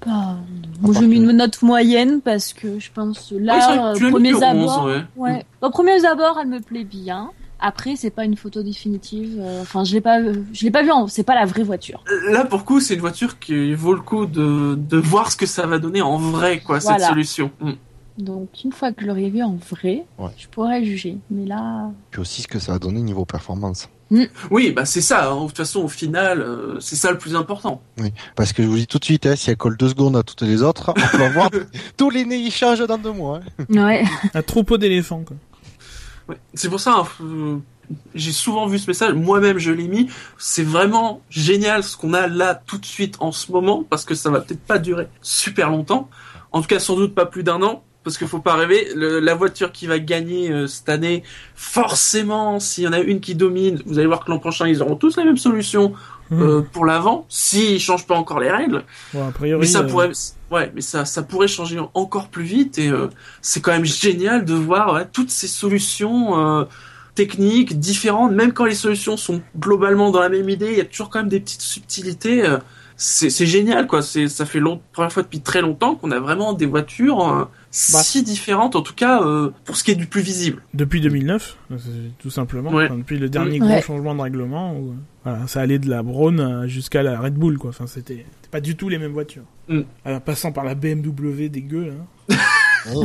Bah, 0.07 0.37
moi, 0.81 0.95
je 0.95 1.01
mets 1.05 1.17
une 1.17 1.31
note 1.33 1.63
moyenne 1.63 2.21
parce 2.21 2.53
que 2.53 2.79
je 2.81 2.91
pense 2.93 3.31
Ouais, 3.31 3.39
vrai 3.39 3.45
là, 3.45 3.91
euh, 3.91 3.95
tu 3.95 4.03
l'as 4.03 4.09
mis 4.09 4.13
premiers 4.13 4.31
que 4.33 4.37
11, 4.37 4.43
abords, 4.43 4.85
ouais. 4.87 5.05
ouais. 5.17 5.47
Premiers 5.71 6.05
abords, 6.05 6.39
elle 6.41 6.49
me 6.49 6.61
plaît 6.61 6.85
bien. 6.85 7.31
Après, 7.61 7.95
c'est 7.95 8.11
pas 8.11 8.25
une 8.25 8.37
photo 8.37 8.63
définitive. 8.65 9.39
euh, 9.41 9.63
Enfin, 9.63 9.85
je 9.85 9.93
l'ai 9.93 10.01
pas, 10.01 10.19
je 10.53 10.65
l'ai 10.65 10.73
pas 10.73 10.83
vu. 10.83 10.91
En... 10.91 11.07
C'est 11.07 11.23
pas 11.23 11.37
la 11.37 11.45
vraie 11.45 11.63
voiture. 11.63 12.03
Là, 12.31 12.45
pour 12.45 12.59
le 12.59 12.65
coup, 12.65 12.81
c'est 12.81 12.95
une 12.95 13.01
voiture 13.01 13.39
qui 13.39 13.73
vaut 13.75 13.95
le 13.95 14.01
coup 14.01 14.27
de, 14.27 14.75
de 14.77 14.97
voir 14.97 15.31
ce 15.31 15.37
que 15.37 15.47
ça 15.47 15.67
va 15.69 15.79
donner 15.79 16.03
en 16.03 16.17
vrai, 16.19 16.59
quoi, 16.61 16.81
cette 16.81 17.01
solution. 17.03 17.53
Mm. 17.61 17.73
Donc, 18.19 18.49
une 18.65 18.73
fois 18.73 18.93
que 18.93 19.03
je 19.03 19.07
l'aurai 19.07 19.31
vu 19.31 19.43
en 19.43 19.55
vrai, 19.71 20.05
Ouais. 20.19 20.31
je 20.37 20.47
pourrais 20.49 20.85
juger. 20.85 21.19
Mais 21.31 21.47
là, 21.47 21.91
Puis 22.11 22.21
aussi 22.21 22.43
ce 22.43 22.49
que 22.49 22.59
ça 22.59 22.75
a 22.75 22.79
donné 22.81 23.01
niveau 23.01 23.25
performance. 23.25 23.89
Oui, 24.51 24.73
bah 24.73 24.85
c'est 24.85 25.01
ça. 25.01 25.31
hein. 25.31 25.43
De 25.43 25.47
toute 25.49 25.57
façon, 25.57 25.81
au 25.81 25.89
final, 25.89 26.41
euh, 26.41 26.79
c'est 26.81 26.97
ça 26.97 27.11
le 27.11 27.19
plus 27.19 27.35
important. 27.35 27.83
Parce 28.37 28.53
que 28.53 28.63
je 28.63 28.69
vous 28.69 28.77
dis 28.77 28.87
tout 28.87 28.99
de 28.99 29.05
suite, 29.05 29.27
hein, 29.27 29.37
si 29.37 29.51
elle 29.51 29.57
colle 29.57 29.77
deux 29.77 29.89
secondes 29.89 30.17
à 30.17 30.23
toutes 30.23 30.43
les 30.43 30.63
autres, 30.63 30.93
on 31.15 31.19
va 31.19 31.29
voir 31.31 31.51
tous 31.97 32.11
les 32.11 32.25
nez 32.25 32.51
changent 32.51 32.87
dans 32.87 32.99
deux 32.99 33.13
mois. 33.13 33.41
hein. 33.71 33.85
ouais. 33.87 34.05
Un 34.35 34.43
troupeau 34.43 34.77
d'éléphants. 34.79 35.25
Ouais. 36.29 36.37
C'est 36.55 36.69
pour 36.69 36.81
ça, 36.81 36.93
hein, 36.99 37.07
euh, 37.23 37.57
j'ai 38.15 38.33
souvent 38.33 38.67
vu 38.67 38.79
ce 38.79 38.87
message. 38.89 39.15
Moi-même, 39.15 39.59
je 39.59 39.71
l'ai 39.73 39.89
mis. 39.89 40.09
C'est 40.39 40.63
vraiment 40.65 41.21
génial 41.31 41.83
ce 41.83 41.97
qu'on 41.97 42.15
a 42.15 42.27
là 42.27 42.55
tout 42.55 42.79
de 42.79 42.87
suite 42.87 43.17
en 43.21 43.33
ce 43.33 43.51
moment, 43.51 43.83
parce 43.89 44.05
que 44.05 44.15
ça 44.15 44.31
va 44.31 44.41
peut-être 44.41 44.63
pas 44.65 44.79
durer 44.79 45.09
super 45.21 45.71
longtemps. 45.71 46.09
En 46.53 46.61
tout 46.61 46.69
cas, 46.69 46.79
sans 46.79 46.97
doute 46.97 47.15
pas 47.15 47.27
plus 47.27 47.43
d'un 47.43 47.63
an. 47.63 47.83
Parce 48.05 48.19
qu'il 48.19 48.27
faut 48.27 48.41
pas 48.41 48.55
rêver, 48.55 48.89
le- 48.97 49.21
la 49.21 49.35
voiture 49.35 49.71
qui 49.71 49.87
va 49.87 49.99
gagner 49.99 50.51
euh, 50.51 50.67
cette 50.67 50.89
année, 50.89 51.23
forcément, 51.55 52.61
s'il 52.61 52.85
y 52.85 52.89
en 52.89 52.93
a 52.93 52.99
une 52.99 53.21
qui 53.21 53.35
domine, 53.35 53.81
vous 53.87 53.99
allez 53.99 54.07
voir 54.07 54.25
que 54.25 54.31
l'an 54.31 54.39
prochain, 54.39 54.67
ils 54.69 54.83
auront 54.83 54.97
tous 54.97 55.17
la 55.17 55.25
même 55.25 55.37
solution 55.37 55.93
euh, 56.33 56.63
pour 56.73 56.87
l'avant, 56.87 57.27
s'ils 57.29 57.79
changent 57.79 58.07
pas 58.07 58.15
encore 58.17 58.41
les 58.41 58.51
règles. 58.51 58.85
Bon, 59.13 59.29
a 59.29 59.33
priori, 59.33 59.61
Mais 59.61 59.67
ça 59.67 59.81
euh, 59.81 59.87
pourrait, 59.87 60.11
ouais, 60.51 60.73
mais 60.75 60.81
ça, 60.81 61.05
ça 61.05 61.23
pourrait 61.23 61.47
changer 61.49 61.79
encore 61.93 62.29
plus 62.29 62.45
vite 62.45 62.79
et 62.79 62.89
euh, 62.89 63.09
c'est 63.43 63.61
quand 63.61 63.73
même 63.73 63.85
génial 63.85 64.45
de 64.47 64.55
voir 64.55 64.95
ouais, 64.95 65.07
toutes 65.13 65.31
ces 65.31 65.47
solutions 65.47 66.41
euh, 66.41 66.65
techniques 67.15 67.79
différentes, 67.79 68.33
même 68.33 68.53
quand 68.55 68.65
les 68.65 68.75
solutions 68.75 69.19
sont 69.19 69.43
globalement 69.59 70.11
dans 70.11 70.21
la 70.21 70.31
même 70.31 70.49
idée, 70.49 70.71
il 70.71 70.79
y 70.79 70.81
a 70.81 70.87
toujours 70.87 71.11
quand 71.11 71.19
même 71.19 71.29
des 71.29 71.41
petites 71.41 71.61
subtilités. 71.61 72.43
C'est 72.97 73.47
génial, 73.47 73.87
quoi. 73.87 74.03
C'est, 74.03 74.29
ça 74.29 74.47
fait 74.47 74.61
long, 74.61 74.81
première 74.93 75.13
fois 75.13 75.23
depuis 75.23 75.41
très 75.41 75.61
longtemps 75.61 75.95
qu'on 75.95 76.11
a 76.11 76.21
vraiment 76.21 76.53
des 76.53 76.67
voitures 76.67 77.27
euh, 77.27 77.45
Bah. 77.93 78.03
si 78.03 78.23
différentes, 78.23 78.77
en 78.77 78.83
tout 78.83 78.95
cas 78.95 79.23
euh, 79.23 79.51
pour 79.65 79.77
ce 79.77 79.85
qui 79.85 79.91
est 79.91 79.97
du 79.97 80.07
plus 80.07 80.23
visible. 80.23 80.63
depuis 80.75 81.01
2009, 81.01 81.57
euh, 81.71 81.77
tout 82.19 82.31
simplement, 82.31 82.71
Ouais. 82.71 82.85
Enfin, 82.87 82.99
depuis 82.99 83.19
le 83.19 83.29
dernier 83.29 83.61
Ouais. 83.61 83.67
gros 83.67 83.83
changement 83.83 84.15
de 84.15 84.21
règlement, 84.21 84.77
où, 84.77 84.95
voilà, 85.25 85.47
ça 85.47 85.61
allait 85.61 85.79
de 85.79 85.89
la 85.89 86.03
Braun 86.03 86.67
jusqu'à 86.69 87.03
la 87.03 87.19
Red 87.21 87.35
Bull, 87.35 87.59
quoi. 87.59 87.71
Enfin, 87.71 87.87
c'était 87.87 88.25
pas 88.51 88.61
du 88.61 88.77
tout 88.77 88.89
les 88.89 88.99
mêmes 88.99 89.13
voitures. 89.13 89.45
Mm. 89.69 89.81
Passant 90.25 90.53
par 90.53 90.65
la 90.65 90.75
BMW 90.75 91.49
dégueu, 91.49 91.87
là. 91.87 92.37
Oh. 92.93 93.05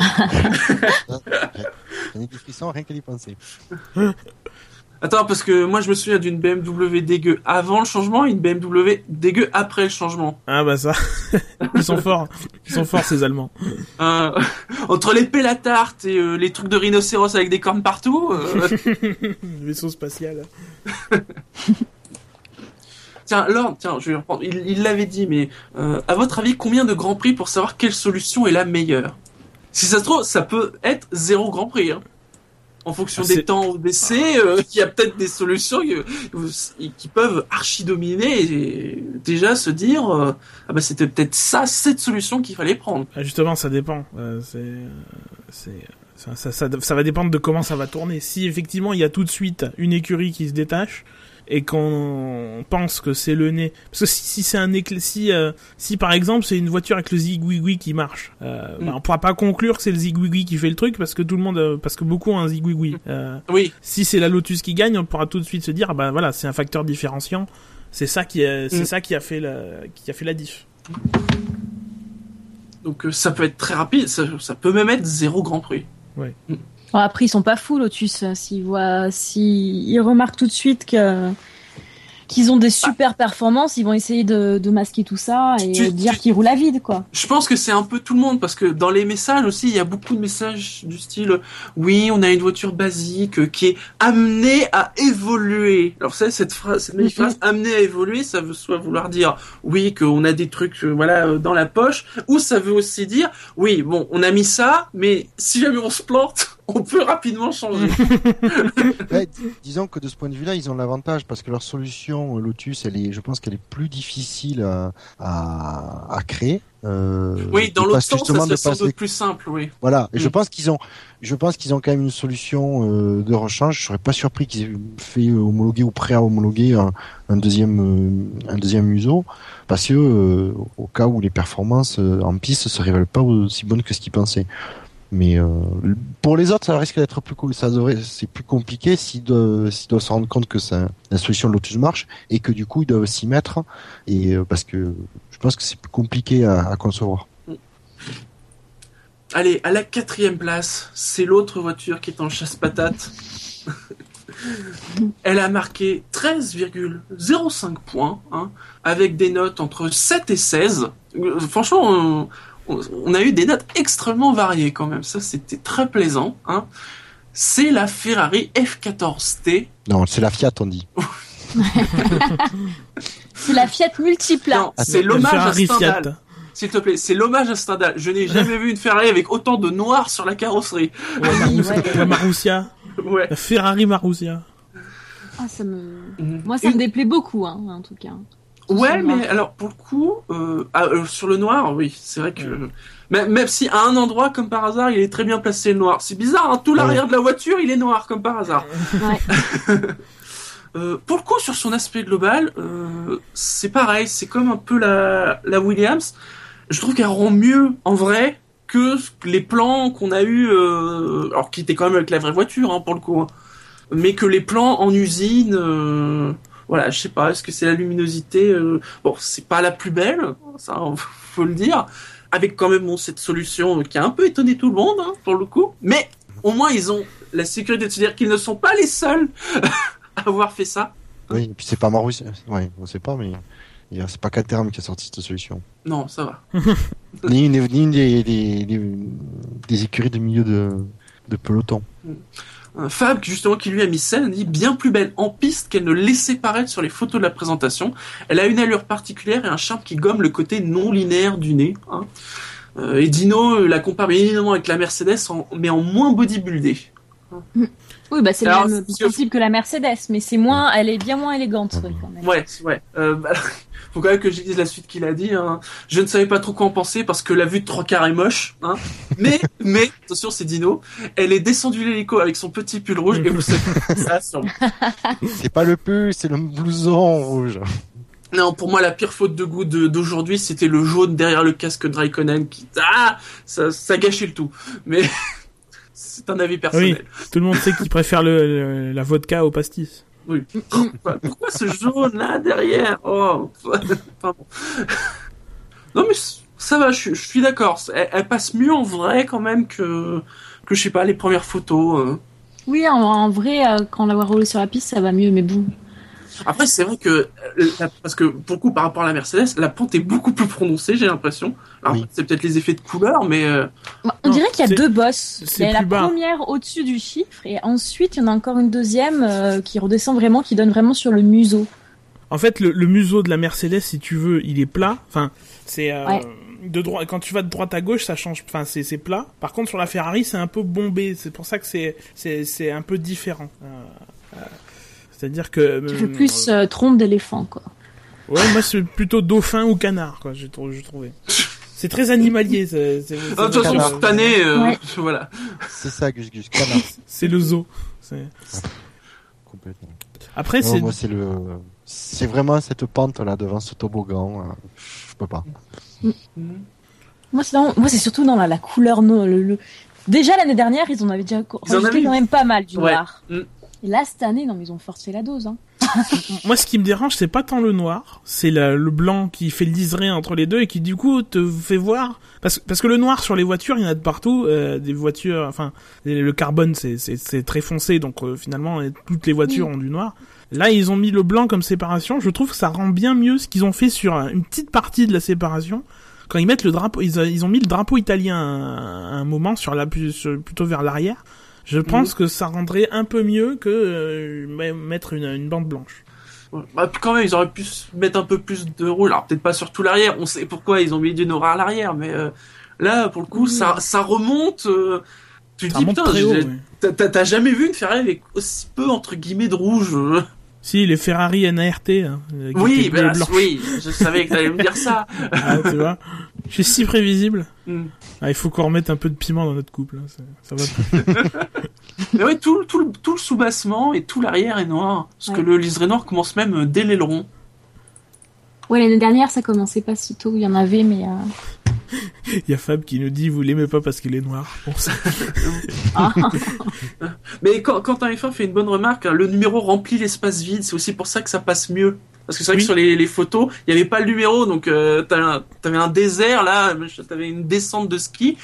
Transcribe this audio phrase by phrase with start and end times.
[2.15, 3.37] J'en ai des frissons rien qu'à y penser.
[5.01, 8.39] Attends, parce que moi je me souviens d'une BMW dégueu avant le changement et une
[8.39, 10.39] BMW dégueu après le changement.
[10.47, 10.93] Ah bah ça,
[11.75, 12.27] ils sont forts,
[12.65, 13.51] ils sont forts ces Allemands.
[14.01, 14.31] Euh,
[14.89, 15.29] entre les
[15.61, 18.31] tarte et euh, les trucs de rhinocéros avec des cornes partout.
[18.33, 18.67] euh,
[19.43, 20.43] Vaisseau spatial.
[23.25, 24.43] tiens, Lord, tiens, je vais reprendre.
[24.43, 27.77] Il il l'avait dit, mais euh, à votre avis, combien de grands prix pour savoir
[27.77, 29.15] quelle solution est la meilleure?
[29.71, 31.91] Si ça se trouve, ça peut être zéro grand prix.
[31.91, 32.01] Hein.
[32.87, 37.07] En fonction Ah, des temps d'essai, euh, il y a peut-être des solutions qui, qui
[37.09, 40.31] peuvent archi dominer et déjà se dire euh,
[40.69, 43.05] ah bah c'était peut-être ça cette solution qu'il fallait prendre.
[43.13, 44.05] Ah, justement, ça dépend.
[44.17, 44.87] Euh, c'est, euh,
[45.49, 45.81] c'est,
[46.15, 48.21] ça, ça, ça, ça va dépendre de comment ça va tourner.
[48.21, 51.03] Si effectivement il y a tout de suite une écurie qui se détache
[51.49, 55.51] et qu'on pense que c'est le nez, parce que si, si c'est un si, euh,
[55.77, 58.85] si par exemple c'est une voiture avec le zigouigoui qui marche, euh, Mm.
[58.85, 61.21] bah, on pourra pas conclure que c'est le zigouigoui qui fait le truc parce que
[61.21, 62.97] tout le monde, euh, parce que beaucoup ont un zigouigoui.
[63.07, 65.93] Euh, Oui, si c'est la Lotus qui gagne, on pourra tout de suite se dire,
[65.95, 67.47] bah voilà, c'est un facteur différenciant.
[67.91, 68.85] C'est ça qui, est, c'est Mm.
[68.85, 69.55] ça qui a fait la,
[69.95, 70.65] qui a fait la diff.
[72.83, 75.85] donc ça peut être très rapide, ça, ça peut même être zéro grand prix.
[76.93, 78.23] Bon, après, ils sont pas fous, Lotus.
[78.33, 81.29] S'ils voient, s'ils ils remarquent tout de suite que
[82.27, 85.91] qu'ils ont des super performances, ils vont essayer de, de masquer tout ça et Tu-
[85.93, 87.05] dire tu- qu'ils roulent à vide, quoi.
[87.13, 89.69] Je pense que c'est un peu tout le monde parce que dans les messages aussi,
[89.69, 91.41] il y a beaucoup de messages du style euh,
[91.77, 95.95] oui, on a une voiture basique euh, qui est amenée à évoluer.
[96.01, 97.25] Alors ça, cette phrase, cette magnifique Mhm.
[97.29, 100.89] phrase amenée à évoluer, ça veut soit vouloir dire oui qu'on a des trucs euh,
[100.91, 104.43] voilà euh, dans la poche, ou ça veut aussi dire oui, bon, on a mis
[104.43, 107.87] ça, mais si jamais on se plante, on peut rapidement changer.
[109.11, 109.27] Ouais,
[109.63, 112.41] disons que de ce point de vue-là, ils ont l'avantage parce que leur solution euh,
[112.41, 116.61] Lotus, elle est, je pense qu'elle est plus difficile à, à, à créer.
[116.83, 119.69] Euh, oui, dans l'autre sens, ça serait sans doute plus simple, oui.
[119.81, 120.31] Voilà, et je Mm.
[120.31, 120.77] pense qu'ils ont,
[121.21, 123.79] je pense qu'ils ont quand même une solution euh, de rechange.
[123.79, 126.91] Je serais pas surpris qu'ils aient fait homologuer ou prêt à homologuer un,
[127.29, 127.79] un deuxième,
[128.49, 129.25] euh, un deuxième museau,
[129.67, 133.65] parce que euh, au cas où les performances euh, en piste se révèlent pas aussi
[133.65, 134.45] bonnes que ce qu'ils pensaient.
[135.11, 135.47] Mais euh,
[136.21, 137.35] pour les autres, ça risque d'être plus.
[137.53, 137.69] Ça
[138.03, 142.07] c'est plus compliqué s'ils doivent, doivent se rendre compte que ça, la solution Lotus marche
[142.29, 143.63] et que du coup ils doivent s'y mettre.
[144.05, 144.93] Et euh, parce que
[145.31, 147.27] je pense que c'est plus compliqué à, concevoir.
[149.33, 153.11] Allez, à la quatrième place, c'est l'autre voiture qui est en chasse-patate.
[155.23, 158.51] Elle a marqué 13,05 points, hein,
[158.83, 160.89] avec des notes entre 7 et 16.
[161.17, 162.29] Euh, Franchement,
[162.67, 165.03] on a eu des notes extrêmement variées quand même.
[165.03, 166.35] Ça, c'était très plaisant.
[166.45, 166.65] Hein.
[167.33, 169.67] C'est la Ferrari F14T.
[169.89, 170.87] Non, c'est la Fiat, on dit.
[173.35, 174.57] C'est la Fiat Multipla.
[174.57, 176.03] Non, c'est l'hommage à Ferrari Stendhal.
[176.03, 176.17] Fiat.
[176.53, 177.93] S'il te plaît, c'est l'hommage à Stendhal.
[177.97, 180.91] Je n'ai jamais vu une Ferrari avec autant de noir sur la carrosserie.
[181.21, 181.75] Ouais, Marussia.
[181.75, 181.97] ouais.
[181.97, 182.65] Ouais, Marussia.
[183.05, 183.27] Ouais.
[183.29, 184.41] La Ferrari Marussia.
[185.39, 185.77] Ah, ça me...
[186.17, 186.41] Mhm.
[186.45, 188.13] Moi, ça me déplaît beaucoup, hein, en tout cas.
[188.69, 192.33] Ouais, mais alors pour le coup, euh, ah, euh, sur le noir, oui, c'est vrai
[192.33, 192.69] que
[193.09, 195.79] même, même si à un endroit comme par hasard, il est très bien placé le
[195.79, 196.01] noir.
[196.01, 198.65] C'est bizarre, hein, tout l'arrière de la voiture, il est noir comme par hasard.
[198.93, 199.79] Ouais.
[200.75, 204.77] Euh, pour le coup, sur son aspect global, euh, c'est pareil, c'est comme un peu
[204.77, 206.13] la, la Williams.
[206.69, 211.49] Je trouve qu'elle rend mieux en vrai que les plans qu'on a eu, euh, alors
[211.49, 213.27] qui étaient quand même avec la vraie voiture hein, pour le coup, hein.
[213.91, 216.35] mais que les plans en usine.
[216.67, 219.91] Voilà, je sais pas, est-ce que c'est la luminosité euh, Bon, c'est pas la plus
[219.91, 220.21] belle,
[220.57, 221.85] ça, faut le dire.
[222.31, 225.13] Avec quand même bon, cette solution qui a un peu étonné tout le monde, hein,
[225.23, 225.73] pour le coup.
[225.81, 226.09] Mais
[226.43, 227.03] au moins, ils ont
[227.33, 229.29] la sécurité de se dire qu'ils ne sont pas les seuls
[230.15, 230.93] à avoir fait ça.
[231.29, 232.23] Oui, et puis c'est pas Marus.
[232.47, 233.31] Ouais, on sait pas, mais
[234.07, 235.61] c'est pas Caterham qui a sorti cette solution.
[235.85, 236.43] Non, ça va.
[237.29, 238.81] ni une, ni des, des, des,
[239.67, 240.69] des écuries de milieu de,
[241.29, 241.81] de peloton.
[242.05, 242.13] Un
[242.89, 245.91] Fab, justement, qui lui a mis celle, dit bien plus belle en piste qu'elle ne
[245.91, 247.93] laissait paraître sur les photos de la présentation.
[248.29, 251.53] Elle a une allure particulière et un charme qui gomme le côté non linéaire du
[251.53, 251.73] nez.
[251.91, 252.05] hein.
[252.77, 255.17] Euh, et Dino euh, la compare bien évidemment avec la Mercedes,
[255.55, 256.77] mais en moins bodybuildé.
[258.11, 261.17] Oui, bah, c'est le même principe que la Mercedes, mais c'est moins, elle est bien
[261.17, 262.25] moins élégante, oui, quand même.
[262.27, 262.81] Ouais, ouais.
[262.97, 263.33] Euh, bah,
[263.93, 265.33] faut quand même que je dise la suite qu'il a dit.
[265.33, 265.59] hein.
[265.87, 268.05] Je ne savais pas trop quoi en penser parce que la vue de trois quarts
[268.05, 268.55] est moche.
[268.61, 268.75] Hein.
[269.17, 270.81] Mais, mais, attention, c'est Dino.
[271.15, 273.59] Elle est descendue l'hélico avec son petit pull rouge et vous savez
[273.97, 274.41] ça sur
[275.41, 277.59] C'est pas le pull, c'est le blouson rouge.
[278.33, 281.87] Non, pour moi, la pire faute de goût d'aujourd'hui, c'était le jaune derrière le casque
[281.87, 284.51] de Raikkonen qui, ah, ça, ça gâchait le tout.
[284.85, 285.01] Mais
[285.99, 287.03] c'est un avis personnel.
[287.31, 290.05] Tout le monde sait qu'il préfère le, le- la vodka au pastis.
[290.27, 290.43] Oui.
[291.23, 292.99] Pourquoi ce jaune là derrière?
[293.03, 293.49] Oh,
[294.21, 294.45] pardon.
[295.95, 296.13] Non mais
[296.57, 297.79] ça va, je, je suis d'accord.
[297.93, 300.21] Elle, elle passe mieux en vrai quand même que
[300.65, 302.07] que je sais pas les premières photos.
[302.07, 302.15] euh.
[302.67, 305.11] Oui, en, en vrai, euh, quand on la voit rouler sur la piste, ça va
[305.13, 305.63] mieux, mais bon.
[306.45, 307.27] Après, c'est vrai que, euh,
[307.79, 310.31] la- parce que pour le coup, par rapport à la Mercedes, la pente est beaucoup
[310.33, 311.55] plus prononcée, j'ai l'impression.
[311.83, 312.05] Alors, Oui.
[312.11, 313.65] c'est peut-être les effets de couleur, mais euh,
[314.03, 315.43] Bah, On Non, dirait qu'il y a deux bosses.
[315.45, 316.03] c'est Il y a la bas.
[316.07, 319.79] première au-dessus du chiffre, et ensuite, il y en a encore une deuxième euh, qui
[319.79, 321.65] redescend vraiment, qui donne vraiment sur le museau.
[322.29, 324.97] En fait, le, le museau de la Mercedes, si tu veux, il est plat.
[325.07, 325.31] Enfin,
[325.65, 326.21] c'est euh, Ouais.
[326.65, 327.07] de droite.
[327.07, 328.43] Quand tu vas de droite à gauche, ça change.
[328.47, 329.27] Enfin, c'est c'est plat.
[329.39, 331.15] Par contre, sur la Ferrari, c'est un peu bombé.
[331.15, 333.49] C'est pour ça que c'est c'est c'est un peu différent.
[335.17, 337.63] C'est-à-dire que fait euh, plus euh, trompe d'éléphant, quoi.
[338.29, 340.33] Ouais, moi c'est plutôt dauphin ou canard, quoi.
[340.33, 341.11] J'ai trou- j'ai trouvé.
[341.75, 342.65] C'est très animalier.
[342.67, 343.89] c'est- de toute façon, canard.
[343.89, 344.77] cette année, euh, Ouais.
[344.97, 345.29] voilà.
[345.69, 346.49] C'est ça, Gus Gus.
[346.49, 346.77] Canard.
[347.05, 347.65] C'est le zoo.
[349.45, 349.89] Complètement.
[350.35, 351.27] Après, c'est moi, c'est le,
[351.85, 354.41] c'est vraiment cette pente là devant ce toboggan.
[354.41, 355.43] euh, Je peux pas.
[357.33, 359.01] Moi, c'est dans- moi, c'est surtout dans la, la couleur.
[359.01, 359.59] no- le, le-
[360.07, 362.77] Déjà, l'année dernière, ils en avaient déjà Ils en avaient quand même pas mal du
[362.77, 362.91] Ouais.
[362.93, 363.23] noir.
[363.29, 363.39] Mm.
[363.83, 365.47] Et là, cette année, non, mais ils ont forcé la dose.
[365.47, 365.57] Hein.
[366.45, 369.63] moi ce qui me dérange, c'est pas tant le noir, c'est le blanc qui fait
[369.65, 372.87] le liseré entre les deux et qui du coup te fait voir parce, parce que
[372.87, 375.71] le noir sur les voitures, il y en a de partout, euh, des voitures, enfin
[376.03, 379.75] le carbone c'est très foncé donc euh, finalement euh, toutes les voitures Oui.
[379.75, 380.13] ont du noir.
[380.51, 382.19] Là, ils ont mis le blanc comme séparation.
[382.21, 384.71] Je trouve que ça rend bien mieux ce qu'ils ont fait sur euh, une petite
[384.71, 385.83] partie de la séparation.
[386.29, 389.15] Quand ils mettent le drapeau, ils, ils ont mis le drapeau italien à un, à
[389.15, 391.23] un moment sur la sur- plutôt vers l'arrière.
[391.67, 395.65] Je pense que ça rendrait un peu mieux que euh, me- mettre une, une bande
[395.67, 396.03] blanche.
[396.53, 396.63] Ouais.
[396.73, 399.11] Bah, quand même, ils auraient pu mettre un peu plus de rouge.
[399.11, 400.15] Alors peut-être pas sur tout l'arrière.
[400.17, 402.29] On sait pourquoi ils ont mis du noir à l'arrière, mais euh,
[402.79, 404.65] là, pour le coup, ça, ça remonte.
[404.67, 405.01] euh,
[405.57, 406.03] tu te dis putain,
[406.83, 406.93] ouais.
[407.11, 410.21] t'as jamais vu une Ferrari avec aussi peu entre guillemets de rouge euh.
[410.67, 411.79] Si, les Ferrari NART.
[411.89, 413.25] Hein, euh, Oui, bah, blanc.
[413.31, 415.07] oui, je savais que t'allais me dire ça.
[415.31, 415.97] Ah, tu vois
[416.49, 417.45] Je suis si prévisible.
[417.67, 417.85] Hmm.
[418.19, 419.97] Ah, il faut qu'on remette un peu de piment dans notre couple.
[420.03, 421.29] hein, Ça, ça va plus.
[422.17, 425.07] Mais oui, tout, tout, le- tout le sous-bassement et tout l'arrière est noir.
[425.17, 425.47] Parce que Ouais.
[425.47, 427.25] le liseré noir commence même euh, dès l'aileron.
[428.69, 430.33] Ouais, l'année dernière, ça commençait pas si tôt.
[430.35, 431.05] Il y en avait, mais.
[431.05, 431.15] euh,
[432.25, 434.55] Il y a Fab qui nous dit vous l'aimez pas parce qu'il est noir.
[434.65, 434.91] Bon, ça-
[435.95, 436.13] ah.
[437.41, 440.63] Mais quand, quand un F1 fait une bonne remarque, hein, le numéro remplit l'espace vide,
[440.63, 441.97] c'est aussi pour ça que ça passe mieux.
[442.25, 442.63] Parce que c'est vrai Oui.
[442.63, 445.87] que sur les, les photos, il n'y avait pas le numéro, donc euh, t'avais un-
[445.87, 446.75] désert là,
[447.07, 448.37] t'avais une descente de ski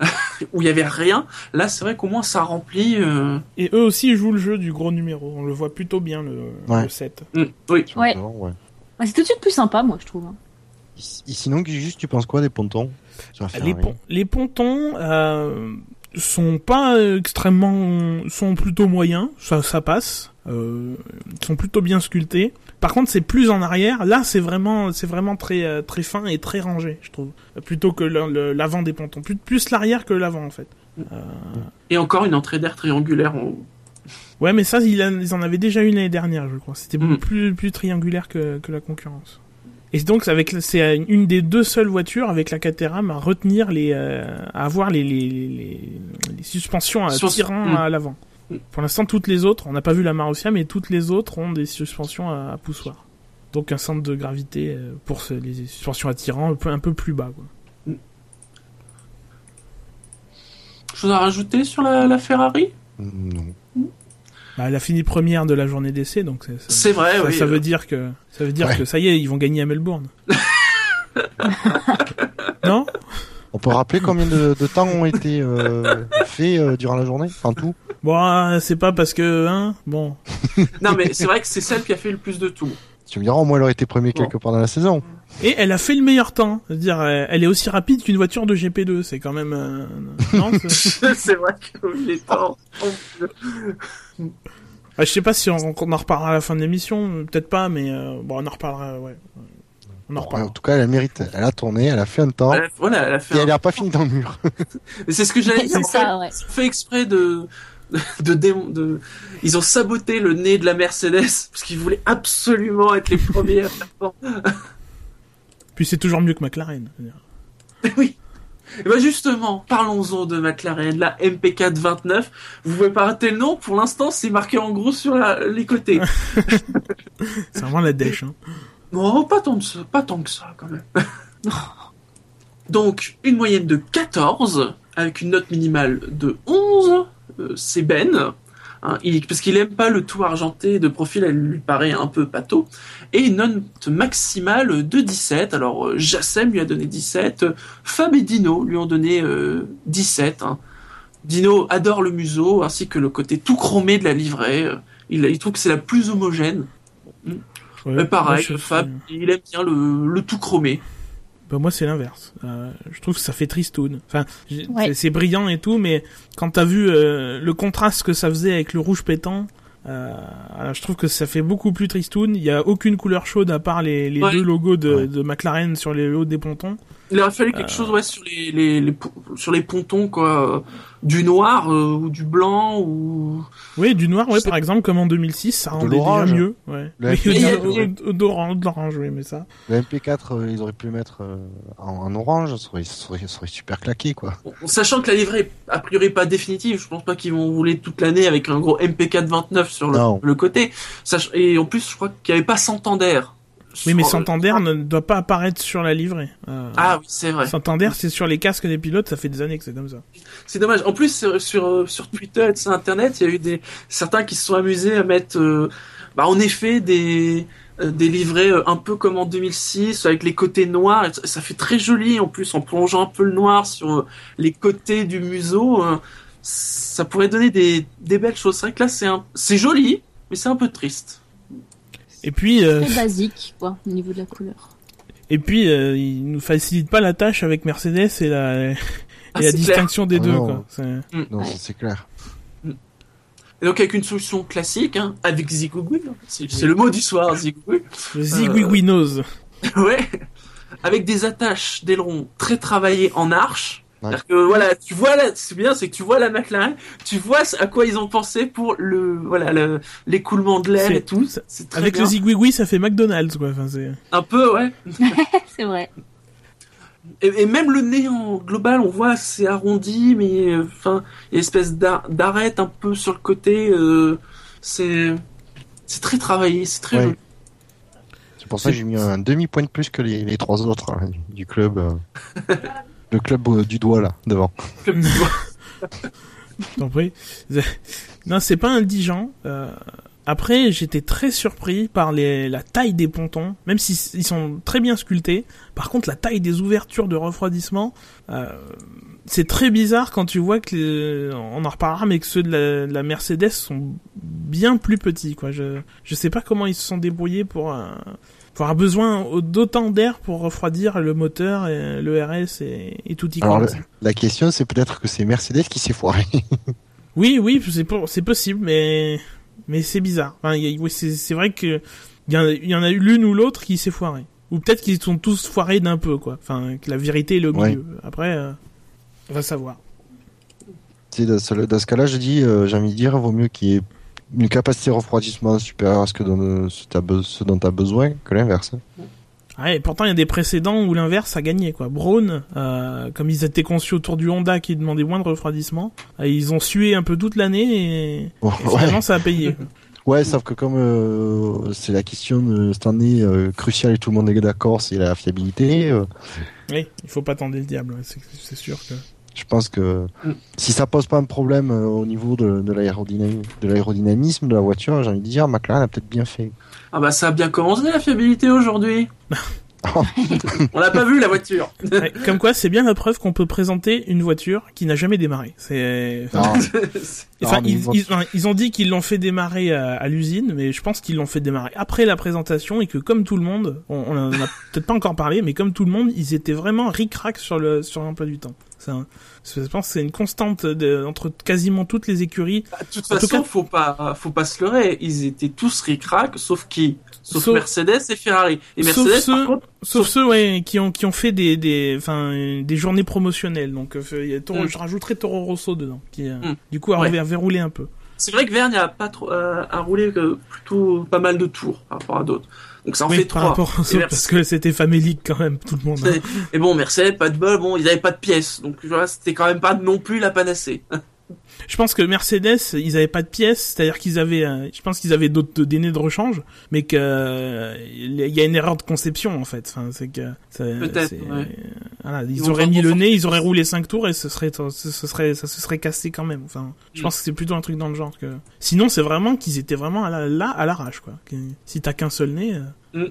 [0.54, 1.26] où il y avait rien.
[1.52, 2.96] Là, c'est vrai qu'au moins ça remplit.
[2.96, 3.38] Euh...
[3.58, 5.34] Et eux aussi jouent le jeu du gros numéro.
[5.36, 6.84] On le voit plutôt bien le, Ouais.
[6.84, 7.24] le set.
[7.34, 7.84] mm, oui.
[7.94, 8.14] Ouais.
[9.04, 10.24] C'est tout de suite plus sympa, moi, je trouve.
[10.24, 10.34] hein.
[10.96, 12.90] Et sinon, juste, tu penses quoi des pontons
[13.64, 15.74] Les, pon- les pontons euh,
[16.14, 20.32] sont pas extrêmement, sont plutôt moyens, ça, ça passe.
[20.48, 20.94] Euh,
[21.40, 22.54] ils sont plutôt bien sculptés.
[22.80, 24.04] Par contre, c'est plus en arrière.
[24.06, 27.30] Là, c'est vraiment, c'est vraiment très, euh, très fin et très rangé, je trouve.
[27.64, 29.22] Plutôt que l'avant des pontons.
[29.22, 30.68] Plus, plus l'arrière que l'avant, en fait.
[31.90, 33.34] Et encore une entrée d'air triangulaire.
[33.34, 33.54] En...
[34.40, 36.74] Ouais, mais ça, ils en avaient déjà une l'année dernière, je crois.
[36.74, 37.18] C'était Mm.
[37.18, 39.40] plus, plus triangulaire que, que la concurrence.
[39.92, 43.70] Et donc, c'est avec, c'est une des deux seules voitures avec la Caterham à retenir
[43.70, 45.80] les, euh, à avoir les, les, les,
[46.36, 47.76] les suspensions à Sur- tirant Mm.
[47.76, 48.16] à l'avant.
[48.50, 48.56] Mm.
[48.72, 51.38] Pour l'instant, toutes les autres, on n'a pas vu la Marussia, mais toutes les autres
[51.38, 53.04] ont des suspensions à, à poussoir.
[53.52, 56.92] Donc, un centre de gravité euh, pour ce- les suspensions attirant un peu, un peu
[56.92, 57.44] plus bas, quoi.
[60.94, 62.68] Chose à rajouter sur la, la Ferrari?
[62.98, 63.46] Non.
[64.58, 67.24] Bah, elle a fini première de la journée d'essai, donc c'est- c'est- C'est vrai, ça,
[67.26, 67.34] oui.
[67.34, 68.76] ça veut dire que ça veut dire Ouais.
[68.76, 70.06] que ça y est, ils vont gagner à Melbourne.
[72.64, 72.86] non?
[73.52, 77.28] On peut rappeler combien de, de temps ont été euh, faits euh, durant la journée
[77.42, 77.74] En tout?
[78.02, 80.14] Bon, c'est pas parce que hein, bon.
[80.82, 82.70] Non, mais c'est vrai que c'est celle qui a fait le plus de tout.
[83.06, 85.02] Tu me diras, au moins elle aurait été premier quelque part dans la saison.
[85.42, 88.46] Et elle a fait le meilleur temps, c'est-à-dire euh, elle est aussi rapide qu'une voiture
[88.46, 89.86] de GP2, c'est quand même euh,
[90.32, 91.54] non c'est- vrai
[91.94, 92.56] qu'il est temps.
[94.98, 97.50] Ah, je sais pas si on, on en reparlera à la fin de l'émission, peut-être
[97.50, 99.16] pas, mais euh, bon, on en reparlera, ouais.
[100.08, 100.48] On en Bon, reparlera.
[100.48, 101.22] en tout cas, elle mérite.
[101.34, 102.52] Elle a tourné, elle a fait un temps.
[102.54, 103.34] Elle a- Voilà, elle a fait.
[103.34, 104.38] Et un- elle n'a pas fini dans le mur.
[105.06, 105.70] Mais c'est ce que j'allais dire.
[105.70, 106.28] C'est en ça, ouais.
[106.48, 107.46] Fait exprès de,
[108.20, 109.00] de,
[109.42, 111.20] ils ont saboté le nez de la Mercedes
[111.50, 114.14] parce qu'ils voulaient absolument être les premiers à faire fort.
[115.74, 116.88] Puis c'est toujours mieux que McLaren.
[117.96, 118.16] Oui.
[118.80, 122.30] Et ben justement, parlons-en de McLaren, la MP4 29.
[122.64, 125.64] Vous pouvez pas rater le nom, pour l'instant c'est marqué en gros sur la- les
[125.66, 126.00] côtés.
[127.52, 128.24] C'est vraiment la dèche.
[128.24, 128.34] Hein.
[128.92, 130.82] Non, pas tant, de ça, pas tant que ça quand même.
[132.68, 137.02] Donc, une moyenne de 14, avec une note minimale de 11, euh,
[137.56, 138.34] c'est Ben.
[138.82, 142.06] Hein, il- parce qu'il aime pas le tout argenté de profil, elle lui paraît un
[142.06, 142.68] peu pâteau.
[143.12, 145.54] Et une note maximale de 17.
[145.54, 147.42] Alors, euh, Jassem lui a donné 17.
[147.42, 147.52] euh,
[147.84, 150.42] Fab et Dino lui ont donné euh, 17.
[150.42, 150.58] hein.
[151.24, 154.64] Dino adore le museau, ainsi que le côté tout chromé de la livrée.
[154.64, 154.76] euh,
[155.10, 156.66] Il, il trouve que c'est la plus homogène.
[157.26, 160.80] Ouais, Mais pareil, Fab, il aime bien le, le tout chromé.
[161.50, 162.34] Bah, moi c'est l'inverse.
[162.44, 164.00] Euh, je trouve que ça fait tristoun.
[164.08, 164.86] Enfin, Ouais.
[164.88, 166.02] c'est- c'est brillant et tout, mais
[166.36, 169.46] quand t'as vu euh, le contraste que ça faisait avec le rouge pétant,
[169.88, 170.12] euh,
[170.58, 172.34] alors, je trouve que ça fait beaucoup plus tristoun.
[172.34, 174.32] Il y a aucune couleur chaude à part les, les Ouais.
[174.32, 175.06] deux logos de, Ouais.
[175.06, 176.76] de McLaren sur les hauts des pontons.
[177.12, 177.72] Il aurait fallu quelque Euh.
[177.72, 178.94] chose ouais, sur les, les, les
[179.36, 180.64] sur les pontons, quoi.
[181.06, 183.44] Du noir euh, ou du blanc ou.
[183.78, 186.56] Oui, du noir, ouais, par exemple, comme en 2006, ça rendait déjà mieux.
[186.66, 186.92] Ouais.
[186.98, 187.86] Le Oui, MP4, de- ouais.
[187.86, 189.46] de- d'orange, de l'orange, oui, mais ça.
[189.68, 191.36] Le MP4, euh, ils auraient pu le mettre euh,
[191.78, 194.34] en, en orange, ça aurait, ça aurait- ça aurait super claqué, quoi.
[194.64, 197.78] Sachant que la livrée est a priori pas définitive, je pense pas qu'ils vont rouler
[197.78, 200.72] toute l'année avec un gros MP4 29 sur le, le côté.
[201.34, 203.20] Et en plus, je crois qu'il n'y avait pas Santander.
[203.84, 206.28] Oui, mais Santander ne doit pas apparaître sur la livrée.
[206.48, 207.46] Euh, Ah oui, c'est vrai.
[207.46, 210.02] Santander, c'est sur les casques des pilotes, ça fait des années que c'est comme ça.
[210.46, 210.82] C'est dommage.
[210.86, 213.60] En plus, sur, sur, euh, sur Twitter et sur Internet, il y a eu des
[213.88, 215.68] certains qui se sont amusés à mettre, euh,
[216.16, 217.46] bah, en effet, des
[217.80, 221.14] euh, des livrets un peu comme en 2006 avec les côtés noirs.
[221.14, 224.06] Ça- ça fait très joli en plus en plongeant un peu le noir sur
[224.38, 225.84] les côtés du museau.
[226.42, 228.56] ça pourrait donner des des belles choses.
[228.56, 228.88] C'est vrai que là,
[229.34, 231.20] c'est joli, mais c'est un peu triste.
[232.26, 234.70] Et puis, euh, Très basique, quoi, au niveau de la couleur.
[235.30, 238.76] et puis, euh, il nous facilite pas la tâche avec Mercedes et la, et
[239.32, 239.52] Ah, la c'est clair.
[239.54, 240.46] distinction des Ah deux, non.
[240.46, 240.64] quoi.
[240.68, 241.44] C'est- Non, Ouais.
[241.44, 242.06] ça, c'est clair.
[243.62, 246.12] Et donc avec une solution classique, hein, avec Zigugui, hein.
[246.28, 247.78] c'est c'est le mot du soir, Zigugui.
[248.14, 249.22] Le zigouigouinose.
[249.76, 249.98] Ouais.
[250.82, 253.85] Avec des attaches d'aileron très travaillées en arche.
[254.10, 257.18] C'est-à-dire que voilà, tu vois là, c'est bien, c'est que tu vois la McLaren, tu
[257.18, 261.02] vois à quoi ils ont pensé pour le voilà le- l'écoulement de l'air C'est- et
[261.02, 261.26] tout.
[261.26, 262.02] c'est- C'est très Avec bien.
[262.02, 263.50] le zigouigoui, ça fait McDonald's, quoi.
[263.50, 263.90] Enfin, c'est...
[264.12, 264.72] Un peu, ouais.
[265.56, 265.90] C'est vrai.
[267.22, 271.34] Et, et même le nez en global, on voit c'est arrondi, mais euh, enfin, il
[271.34, 273.70] y a une espèce d'ar- d'arête un peu sur le côté.
[273.70, 274.18] euh,
[274.60, 275.14] c'est
[275.86, 277.02] c'est très travaillé, c'est très Ouais.
[277.04, 277.16] joli.
[278.38, 280.90] C'est pour ça que j'ai mis un demi-point de plus que les, les trois autres
[280.92, 281.78] hein, du- du club.
[281.78, 281.90] euh,
[283.12, 284.50] le club euh, du doigt, là, devant.
[284.84, 285.30] Comme tu vois.
[286.78, 287.12] T'en prie.
[288.26, 289.30] Non, c'est pas indigent.
[289.44, 289.70] Euh,
[290.24, 294.80] Après, j'étais très surpris par les, la taille des pontons, même s'ils ils sont très
[294.80, 295.44] bien sculptés.
[295.74, 297.94] Par contre, la taille des ouvertures de refroidissement,
[298.30, 298.46] euh,
[299.26, 302.50] c'est très bizarre quand tu vois que les- on en reparlera, mais que ceux de
[302.50, 305.34] la, de la Mercedes sont bien plus petits.
[305.36, 305.52] Quoi.
[305.52, 307.86] Je je sais pas comment ils se sont débrouillés pour euh,
[308.64, 313.42] avoir besoin d'autant d'air pour refroidir le moteur, et le RS et, et tout y
[313.42, 313.60] Alors.
[314.02, 316.24] La question, c'est peut-être que c'est Mercedes qui s'est foiré.
[317.16, 317.62] Oui, oui,
[318.06, 319.18] c'est possible, mais
[319.68, 320.36] mais c'est bizarre.
[320.42, 321.80] Enfin, il c'est vrai que
[322.28, 324.26] il y, en a- il y en a eu l'une ou l'autre qui s'est foirée.
[324.50, 326.38] Ou peut-être qu'ils sont tous foirés d'un peu, quoi.
[326.42, 327.70] Enfin, que la vérité est Ouais.
[327.70, 327.84] milieu.
[328.02, 328.52] Après, euh,
[329.30, 329.76] on va savoir.
[331.18, 333.74] Dans ce, ce cas-là, je dis, euh, j'ai envie de dire, vaut mieux qu'il y
[333.76, 333.82] ait
[334.36, 336.84] une capacité de refroidissement supérieure à ce, que dont, ce,
[337.22, 338.72] ce dont tu as besoin que l'inverse.
[339.58, 341.88] Ouais, et pourtant, il y a des précédents où l'inverse a gagné, quoi.
[341.88, 346.26] Braun, euh, comme ils étaient conçus autour du Honda qui demandait moins de refroidissement, euh,
[346.28, 349.00] ils ont sué un peu toute l'année et, et Bon, finalement, ouais.
[349.00, 349.56] ça a payé.
[350.06, 354.10] ouais, sauf que comme euh, c'est la question de cette année euh, cruciale et tout
[354.10, 355.90] le monde est d'accord, c'est la fiabilité.
[355.90, 356.04] euh,
[356.70, 358.94] oui, il faut pas tendre le diable, c'est sûr que...
[359.36, 360.06] je pense que
[360.56, 364.54] si ça pose pas un problème euh, au niveau de, de l'aérodynamisme, de l'aérodynamisme de
[364.54, 366.50] la voiture, j'ai envie de dire, McLaren a peut-être bien fait.
[366.90, 369.08] Ah bah ça a bien commencé la fiabilité aujourd'hui.
[370.72, 371.70] On l'a pas vu la voiture.
[371.92, 375.18] Ouais, comme quoi, c'est bien la preuve qu'on peut présenter une voiture qui n'a jamais
[375.18, 375.54] démarré.
[375.56, 376.28] C'est...
[376.34, 376.42] Non,
[377.44, 377.60] Enfin,
[378.34, 381.26] ils, ont dit qu'ils l'ont fait démarrer à, à l'usine, mais je pense qu'ils l'ont
[381.26, 384.46] fait démarrer après la présentation et que comme tout le monde, on, on en a
[384.72, 387.82] peut-être pas encore parlé, mais comme tout le monde, ils étaient vraiment ric-rac sur le
[387.82, 388.54] sur l'emploi du temps.
[389.44, 392.64] Je pense que c'est une constante de- entre quasiment toutes les écuries.
[392.70, 394.98] Bah, De toute En tout façon, cas- faut pas, faut pas se leurrer.
[395.00, 396.98] Ils étaient tous ric-rac, sauf qui?
[397.22, 398.60] Sauf, Sauf- Mercedes et Ferrari.
[398.76, 401.56] Et Sauf Mercedes, ceux- par contre, Sauf ceux ouais, qui ont qui ont fait des
[401.56, 402.32] des enfin
[402.62, 403.72] des journées promotionnelles.
[403.72, 404.68] Donc euh, Toro- Mm.
[404.68, 406.56] je rajouterai Toro Rosso dedans, qui euh, Mm.
[406.72, 407.10] du coup a Ouais.
[407.24, 407.86] verroulé un peu.
[408.18, 410.10] c'est vrai que Verne a pas trop, euh, a roulé
[410.48, 412.48] plutôt pas mal de tours par rapport à d'autres.
[412.86, 413.48] Donc ça en Oui, fait par trois.
[413.50, 415.98] rapport aux Et autres, Merce- parce que c'était famélique quand même tout le monde.
[416.06, 416.20] hein.
[416.52, 418.62] Et bon, Mercedes, pas de bol, bon, ils avaient pas de pièces.
[418.62, 420.84] Donc voilà, c'était quand même pas non plus la panacée.
[421.66, 425.00] Je pense que Mercedes, ils avaient pas de pièces, c'est-à-dire qu'ils avaient, euh, je pense
[425.00, 428.82] qu'ils avaient d'autres délais de rechange, mais que euh, il y a une erreur de
[428.82, 429.72] conception en fait.
[429.74, 431.48] Enfin, c'est que Peut-être, ouais.
[432.02, 434.90] Voilà, ils, auraient mis le nez, ils auraient roulé 5 tours et ce serait, ce,
[434.90, 436.42] serait, ça se serait cassé quand même.
[436.44, 437.02] Enfin, je Mm.
[437.02, 438.26] pense que c'est plutôt un truc dans le genre que.
[438.60, 441.14] Sinon, c'est vraiment qu'ils étaient vraiment à la- là à l'arrache quoi.
[441.24, 442.54] Que- Si t'as qu'un seul nez.
[442.94, 443.08] euh,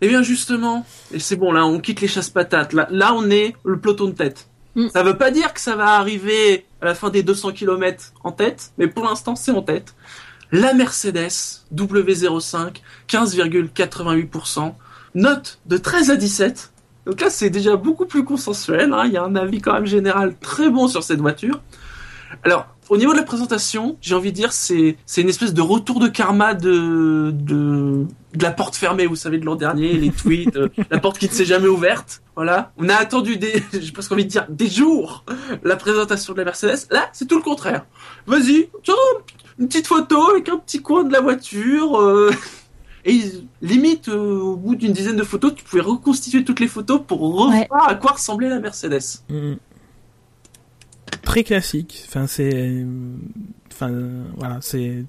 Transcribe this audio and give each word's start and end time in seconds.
Eh 0.00 0.08
bien 0.08 0.22
justement, 0.22 0.84
et 1.14 1.20
c'est 1.20 1.36
bon 1.36 1.52
là, 1.52 1.64
on 1.64 1.78
quitte 1.78 2.00
les 2.00 2.08
chasses 2.08 2.30
patates. 2.30 2.72
Là, 2.72 2.88
là 2.90 3.14
on 3.14 3.30
est 3.30 3.54
le 3.64 3.78
peloton 3.78 4.06
de 4.06 4.12
tête. 4.14 4.48
Mm. 4.74 4.88
Ça 4.88 5.02
veut 5.04 5.16
pas 5.16 5.30
dire 5.30 5.52
que 5.54 5.60
ça 5.60 5.76
va 5.76 5.90
arriver 5.98 6.64
à 6.82 6.86
la 6.86 6.94
fin 6.94 7.08
des 7.10 7.22
200 7.22 7.52
km 7.52 8.12
en 8.24 8.32
tête, 8.32 8.72
mais 8.76 8.88
pour 8.88 9.04
l'instant 9.04 9.36
c'est 9.36 9.52
en 9.52 9.62
tête. 9.62 9.94
La 10.50 10.74
Mercedes 10.74 11.62
W05, 11.74 12.82
15,88%, 13.08 14.74
note 15.14 15.60
de 15.66 15.76
13 15.78 16.10
à 16.10 16.16
17. 16.16 16.72
Donc 17.06 17.20
là 17.20 17.30
c'est 17.30 17.50
déjà 17.50 17.76
beaucoup 17.76 18.06
plus 18.06 18.24
consensuel. 18.24 18.92
hein. 18.92 19.04
Il 19.06 19.12
y 19.12 19.16
a 19.16 19.22
un 19.22 19.34
avis 19.36 19.60
quand 19.60 19.72
même 19.72 19.86
général 19.86 20.36
très 20.38 20.68
bon 20.70 20.88
sur 20.88 21.02
cette 21.02 21.20
voiture. 21.20 21.60
Alors, 22.44 22.66
au 22.88 22.96
niveau 22.96 23.12
de 23.12 23.16
la 23.18 23.22
présentation, 23.22 23.96
j'ai 24.00 24.14
envie 24.14 24.30
de 24.32 24.36
dire, 24.36 24.52
c'est 24.52 24.96
c'est 25.06 25.22
une 25.22 25.28
espèce 25.28 25.54
de 25.54 25.62
retour 25.62 26.00
de 26.00 26.08
karma 26.08 26.54
de 26.54 27.30
de, 27.32 28.06
de 28.34 28.42
la 28.42 28.50
porte 28.50 28.76
fermée, 28.76 29.06
vous 29.06 29.16
savez, 29.16 29.38
de 29.38 29.44
l'an 29.46 29.54
dernier, 29.56 29.92
les 29.94 30.10
tweets, 30.22 30.56
euh, 30.56 30.68
la 30.90 30.98
porte 30.98 31.18
qui 31.18 31.26
ne 31.28 31.32
s'est 31.32 31.44
jamais 31.44 31.68
ouverte. 31.68 32.22
Voilà, 32.36 32.72
on 32.78 32.88
a 32.88 32.94
attendu 32.94 33.36
des, 33.36 33.62
j'ai 33.72 33.92
presque 33.92 34.12
envie 34.12 34.24
de 34.24 34.30
dire 34.30 34.46
des 34.48 34.68
jours, 34.68 35.24
la 35.62 35.76
présentation 35.76 36.32
de 36.32 36.38
la 36.38 36.44
Mercedes. 36.44 36.86
Là, 36.90 37.08
c'est 37.12 37.26
tout 37.28 37.36
le 37.36 37.42
contraire. 37.42 37.84
Vas-y, 38.26 38.68
tiens, 38.82 38.94
une 39.58 39.68
petite 39.68 39.86
photo 39.86 40.30
avec 40.30 40.48
un 40.48 40.56
petit 40.58 40.80
coin 40.82 41.04
de 41.04 41.12
la 41.12 41.20
voiture. 41.20 42.00
euh, 42.00 42.30
Et 43.04 43.20
limite, 43.60 44.08
euh, 44.08 44.38
au 44.40 44.56
bout 44.56 44.76
d'une 44.76 44.92
dizaine 44.92 45.16
de 45.16 45.24
photos, 45.24 45.54
tu 45.54 45.64
pouvais 45.64 45.82
reconstituer 45.82 46.44
toutes 46.44 46.60
les 46.60 46.68
photos 46.68 47.00
pour 47.06 47.20
revoir 47.20 47.50
Ouais. 47.50 47.68
à 47.86 47.94
quoi 47.96 48.12
ressemblait 48.12 48.48
la 48.48 48.60
Mercedes. 48.60 49.02
Mm. 49.28 49.54
Très 51.22 51.44
classique. 51.44 52.04
Enfin, 52.08 52.26
c'est, 52.26 52.84
enfin, 53.72 53.90
voilà, 54.36 54.58
c'est, 54.60 55.04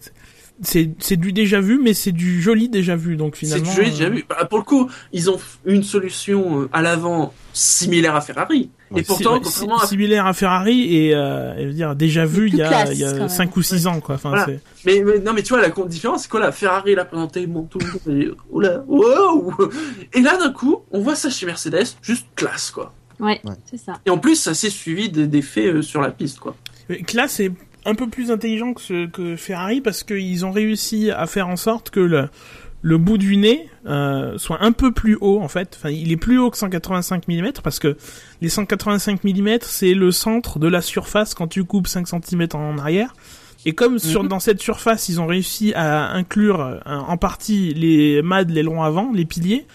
c'est, 0.61 0.91
c'est 0.99 1.18
du 1.18 1.34
déjà 1.34 1.59
vu, 1.59 1.80
mais 1.82 1.93
c'est 1.93 2.11
du 2.11 2.41
joli 2.41 2.70
déjà 2.70 2.95
vu. 2.95 3.16
Donc 3.18 3.36
C'est 3.36 3.45
finalement. 3.47 3.70
du 3.70 3.76
joli, 3.76 3.88
euh, 3.88 3.91
déjà 3.91 4.09
vu. 4.09 4.26
Bah, 4.30 4.45
pour 4.45 4.59
le 4.59 4.64
coup, 4.64 4.89
ils 5.11 5.30
ont 5.32 5.39
une 5.66 5.84
solution 5.84 6.61
euh, 6.61 6.70
à 6.72 6.82
l'avant 6.82 7.34
similaire 7.53 8.16
à 8.16 8.22
Ferrari. 8.22 8.70
Ouais, 8.91 9.01
et 9.01 9.03
pourtant, 9.03 9.39
contrairement 9.39 9.80
à... 9.80 9.88
similaire 9.88 10.28
à 10.28 10.34
Ferrari 10.34 10.95
et, 10.95 11.16
euh, 11.16 11.55
et 11.55 11.64
je 11.64 11.68
veux 11.68 11.74
dire 11.74 11.95
déjà 11.95 12.26
vu 12.26 12.47
il 12.47 12.55
y 12.55 12.61
a, 12.61 12.68
classe, 12.68 12.89
il 12.93 12.99
y 12.99 13.03
a 13.05 13.14
même. 13.14 13.28
5 13.30 13.57
ou 13.57 13.61
6 13.64 13.88
ans 13.88 13.99
quoi. 13.99 14.16
Enfin, 14.16 14.30
Voilà. 14.30 14.45
c'est- 14.45 14.59
mais, 14.86 15.01
mais 15.03 15.20
non, 15.20 15.34
mais 15.34 15.41
tu 15.41 15.49
vois, 15.53 15.61
la 15.61 15.70
grande 15.70 15.88
différence, 15.89 16.24
c'est 16.24 16.30
quoi 16.30 16.39
la 16.39 16.51
Ferrari 16.51 16.93
l'a 16.93 17.05
présenté, 17.05 17.47
bon, 17.47 17.64
tout 17.64 17.80
est, 18.07 18.28
oula, 18.51 18.84
wow 18.88 19.51
Et 20.14 20.22
là, 20.22 20.38
d'un 20.38 20.51
coup, 20.51 20.84
on 20.91 21.01
voit 21.01 21.16
ça 21.16 21.32
chez 21.32 21.45
Mercedes, 21.47 21.95
juste 22.03 22.28
classe, 22.36 22.70
quoi. 22.70 22.93
Ouais, 23.20 23.39
Ouais. 23.43 23.53
c'est 23.66 23.78
ça. 23.78 23.93
Et 24.05 24.09
en 24.09 24.18
plus, 24.18 24.36
ça 24.36 24.53
s'est 24.53 24.70
suivi 24.70 25.09
des, 25.09 25.41
faits 25.41 25.76
euh, 25.76 25.82
sur 25.82 26.01
la 26.01 26.11
piste, 26.11 26.39
quoi. 26.39 26.55
Mais 26.89 26.97
Classe 27.01 27.39
est 27.39 27.51
un 27.86 27.95
peu 27.95 28.07
plus 28.09 28.32
intelligent 28.32 28.74
que, 28.74 28.82
ce, 28.82 29.05
que 29.07 29.36
Ferrari 29.36 29.82
parce 29.82 30.03
qu'ils 30.03 30.45
ont 30.45 30.51
réussi 30.51 31.11
à 31.11 31.26
faire 31.28 31.47
en 31.47 31.55
sorte 31.57 31.89
que 31.89 31.99
le, 31.99 32.30
le 32.82 32.97
bout 32.97 33.18
du 33.18 33.36
nez 33.38 33.68
euh, 33.86 34.38
soit 34.38 34.61
un 34.64 34.72
peu 34.72 34.91
plus 34.91 35.18
haut 35.20 35.39
en 35.41 35.47
fait. 35.49 35.76
Enfin, 35.78 35.89
il 35.89 36.11
est 36.11 36.18
plus 36.18 36.38
haut 36.39 36.49
que 36.49 36.57
185 36.57 37.28
mm 37.28 37.51
parce 37.64 37.80
que 37.80 37.97
les 38.41 38.49
185 38.49 39.24
mm 39.24 39.57
c'est 39.61 39.93
le 39.93 40.11
centre 40.11 40.59
de 40.59 40.68
la 40.68 40.82
surface 40.82 41.34
quand 41.34 41.47
tu 41.47 41.64
coupes 41.66 41.88
5 41.88 42.07
cm 42.07 42.47
en 42.53 42.78
arrière. 42.78 43.14
Et 43.66 43.74
comme 43.74 43.97
sur, 43.99 44.24
Mhm. 44.24 44.30
dans 44.30 44.39
cette 44.41 44.61
surface, 44.61 45.07
ils 45.07 45.22
ont 45.22 45.26
réussi 45.28 45.74
à 45.74 46.11
inclure 46.11 46.59
euh, 46.61 46.80
en 46.86 47.16
partie 47.18 47.74
les 47.74 48.22
mâts 48.22 48.43
de 48.43 48.51
l'aileron 48.53 48.84
avant, 48.84 49.11
les 49.14 49.24
piliers, 49.26 49.66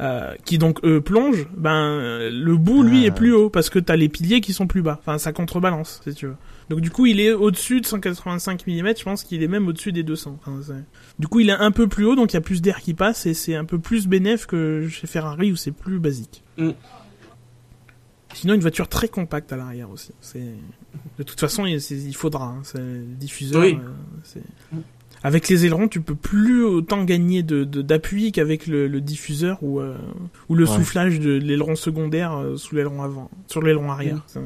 euh, 0.00 0.34
qui 0.44 0.58
donc 0.58 0.84
eux 0.84 1.00
plongent, 1.00 1.46
ben 1.56 1.70
euh, 1.74 2.30
le 2.30 2.56
bout 2.56 2.82
lui 2.82 3.04
Ah. 3.04 3.06
est 3.06 3.10
plus 3.10 3.32
haut 3.32 3.48
parce 3.48 3.70
que 3.70 3.78
t'as 3.78 3.96
les 3.96 4.08
piliers 4.10 4.40
qui 4.40 4.52
sont 4.52 4.66
plus 4.66 4.82
bas. 4.82 4.98
Enfin, 5.00 5.16
ça 5.18 5.32
contrebalance 5.32 6.00
si 6.06 6.14
tu 6.14 6.26
veux. 6.26 6.36
Donc 6.68 6.80
du 6.80 6.90
coup, 6.90 7.06
il 7.06 7.20
est 7.20 7.32
au-dessus 7.32 7.80
de 7.80 7.86
185 7.86 8.66
mm. 8.66 8.72
Je 8.98 9.04
pense 9.04 9.22
qu'il 9.24 9.42
est 9.42 9.48
même 9.48 9.68
au-dessus 9.68 9.92
des 9.92 10.02
200. 10.02 10.38
Enfin, 10.44 10.60
du 11.18 11.28
coup, 11.28 11.40
il 11.40 11.48
est 11.48 11.52
un 11.52 11.70
peu 11.70 11.86
plus 11.86 12.04
haut, 12.04 12.14
donc 12.16 12.32
il 12.32 12.34
y 12.34 12.38
a 12.38 12.42
plus 12.42 12.60
d'air 12.60 12.80
qui 12.80 12.92
passe 12.92 13.24
et 13.26 13.34
c'est 13.34 13.54
un 13.54 13.64
peu 13.64 13.78
plus 13.78 14.06
bénéf 14.08 14.46
que 14.46 14.88
chez 14.90 15.06
Ferrari 15.06 15.52
où 15.52 15.56
c'est 15.56 15.70
plus 15.72 15.98
basique. 15.98 16.42
Mm. 16.58 16.70
Sinon, 18.34 18.52
une 18.54 18.60
voiture 18.60 18.88
très 18.88 19.08
compacte 19.08 19.50
à 19.52 19.56
l'arrière 19.56 19.88
aussi. 19.90 20.10
C'est 20.20 20.44
de 21.18 21.22
toute 21.22 21.40
façon, 21.40 21.64
il, 21.64 21.80
faudra. 22.14 22.46
hein. 22.48 22.60
C'est 22.64 23.16
diffuseur. 23.18 23.62
Oui. 23.62 23.78
euh, 23.82 24.40
Avec 25.26 25.48
les 25.48 25.66
ailerons, 25.66 25.88
tu 25.88 26.00
peux 26.00 26.14
plus 26.14 26.62
autant 26.64 27.02
gagner 27.02 27.42
de 27.42 27.64
de- 27.64 27.82
d'appui 27.82 28.30
qu'avec 28.30 28.68
le, 28.68 28.86
le 28.86 29.00
diffuseur 29.00 29.58
ou 29.60 29.80
euh, 29.80 29.96
ou 30.48 30.54
le 30.54 30.64
Ouais. 30.68 30.70
soufflage 30.76 31.18
de 31.18 31.32
l'aileron 31.32 31.74
secondaire 31.74 32.36
euh, 32.36 32.56
sous 32.56 32.76
l'aileron 32.76 33.02
avant, 33.02 33.28
sur 33.48 33.60
l'aileron 33.60 33.90
arrière. 33.90 34.22
Ça- 34.28 34.40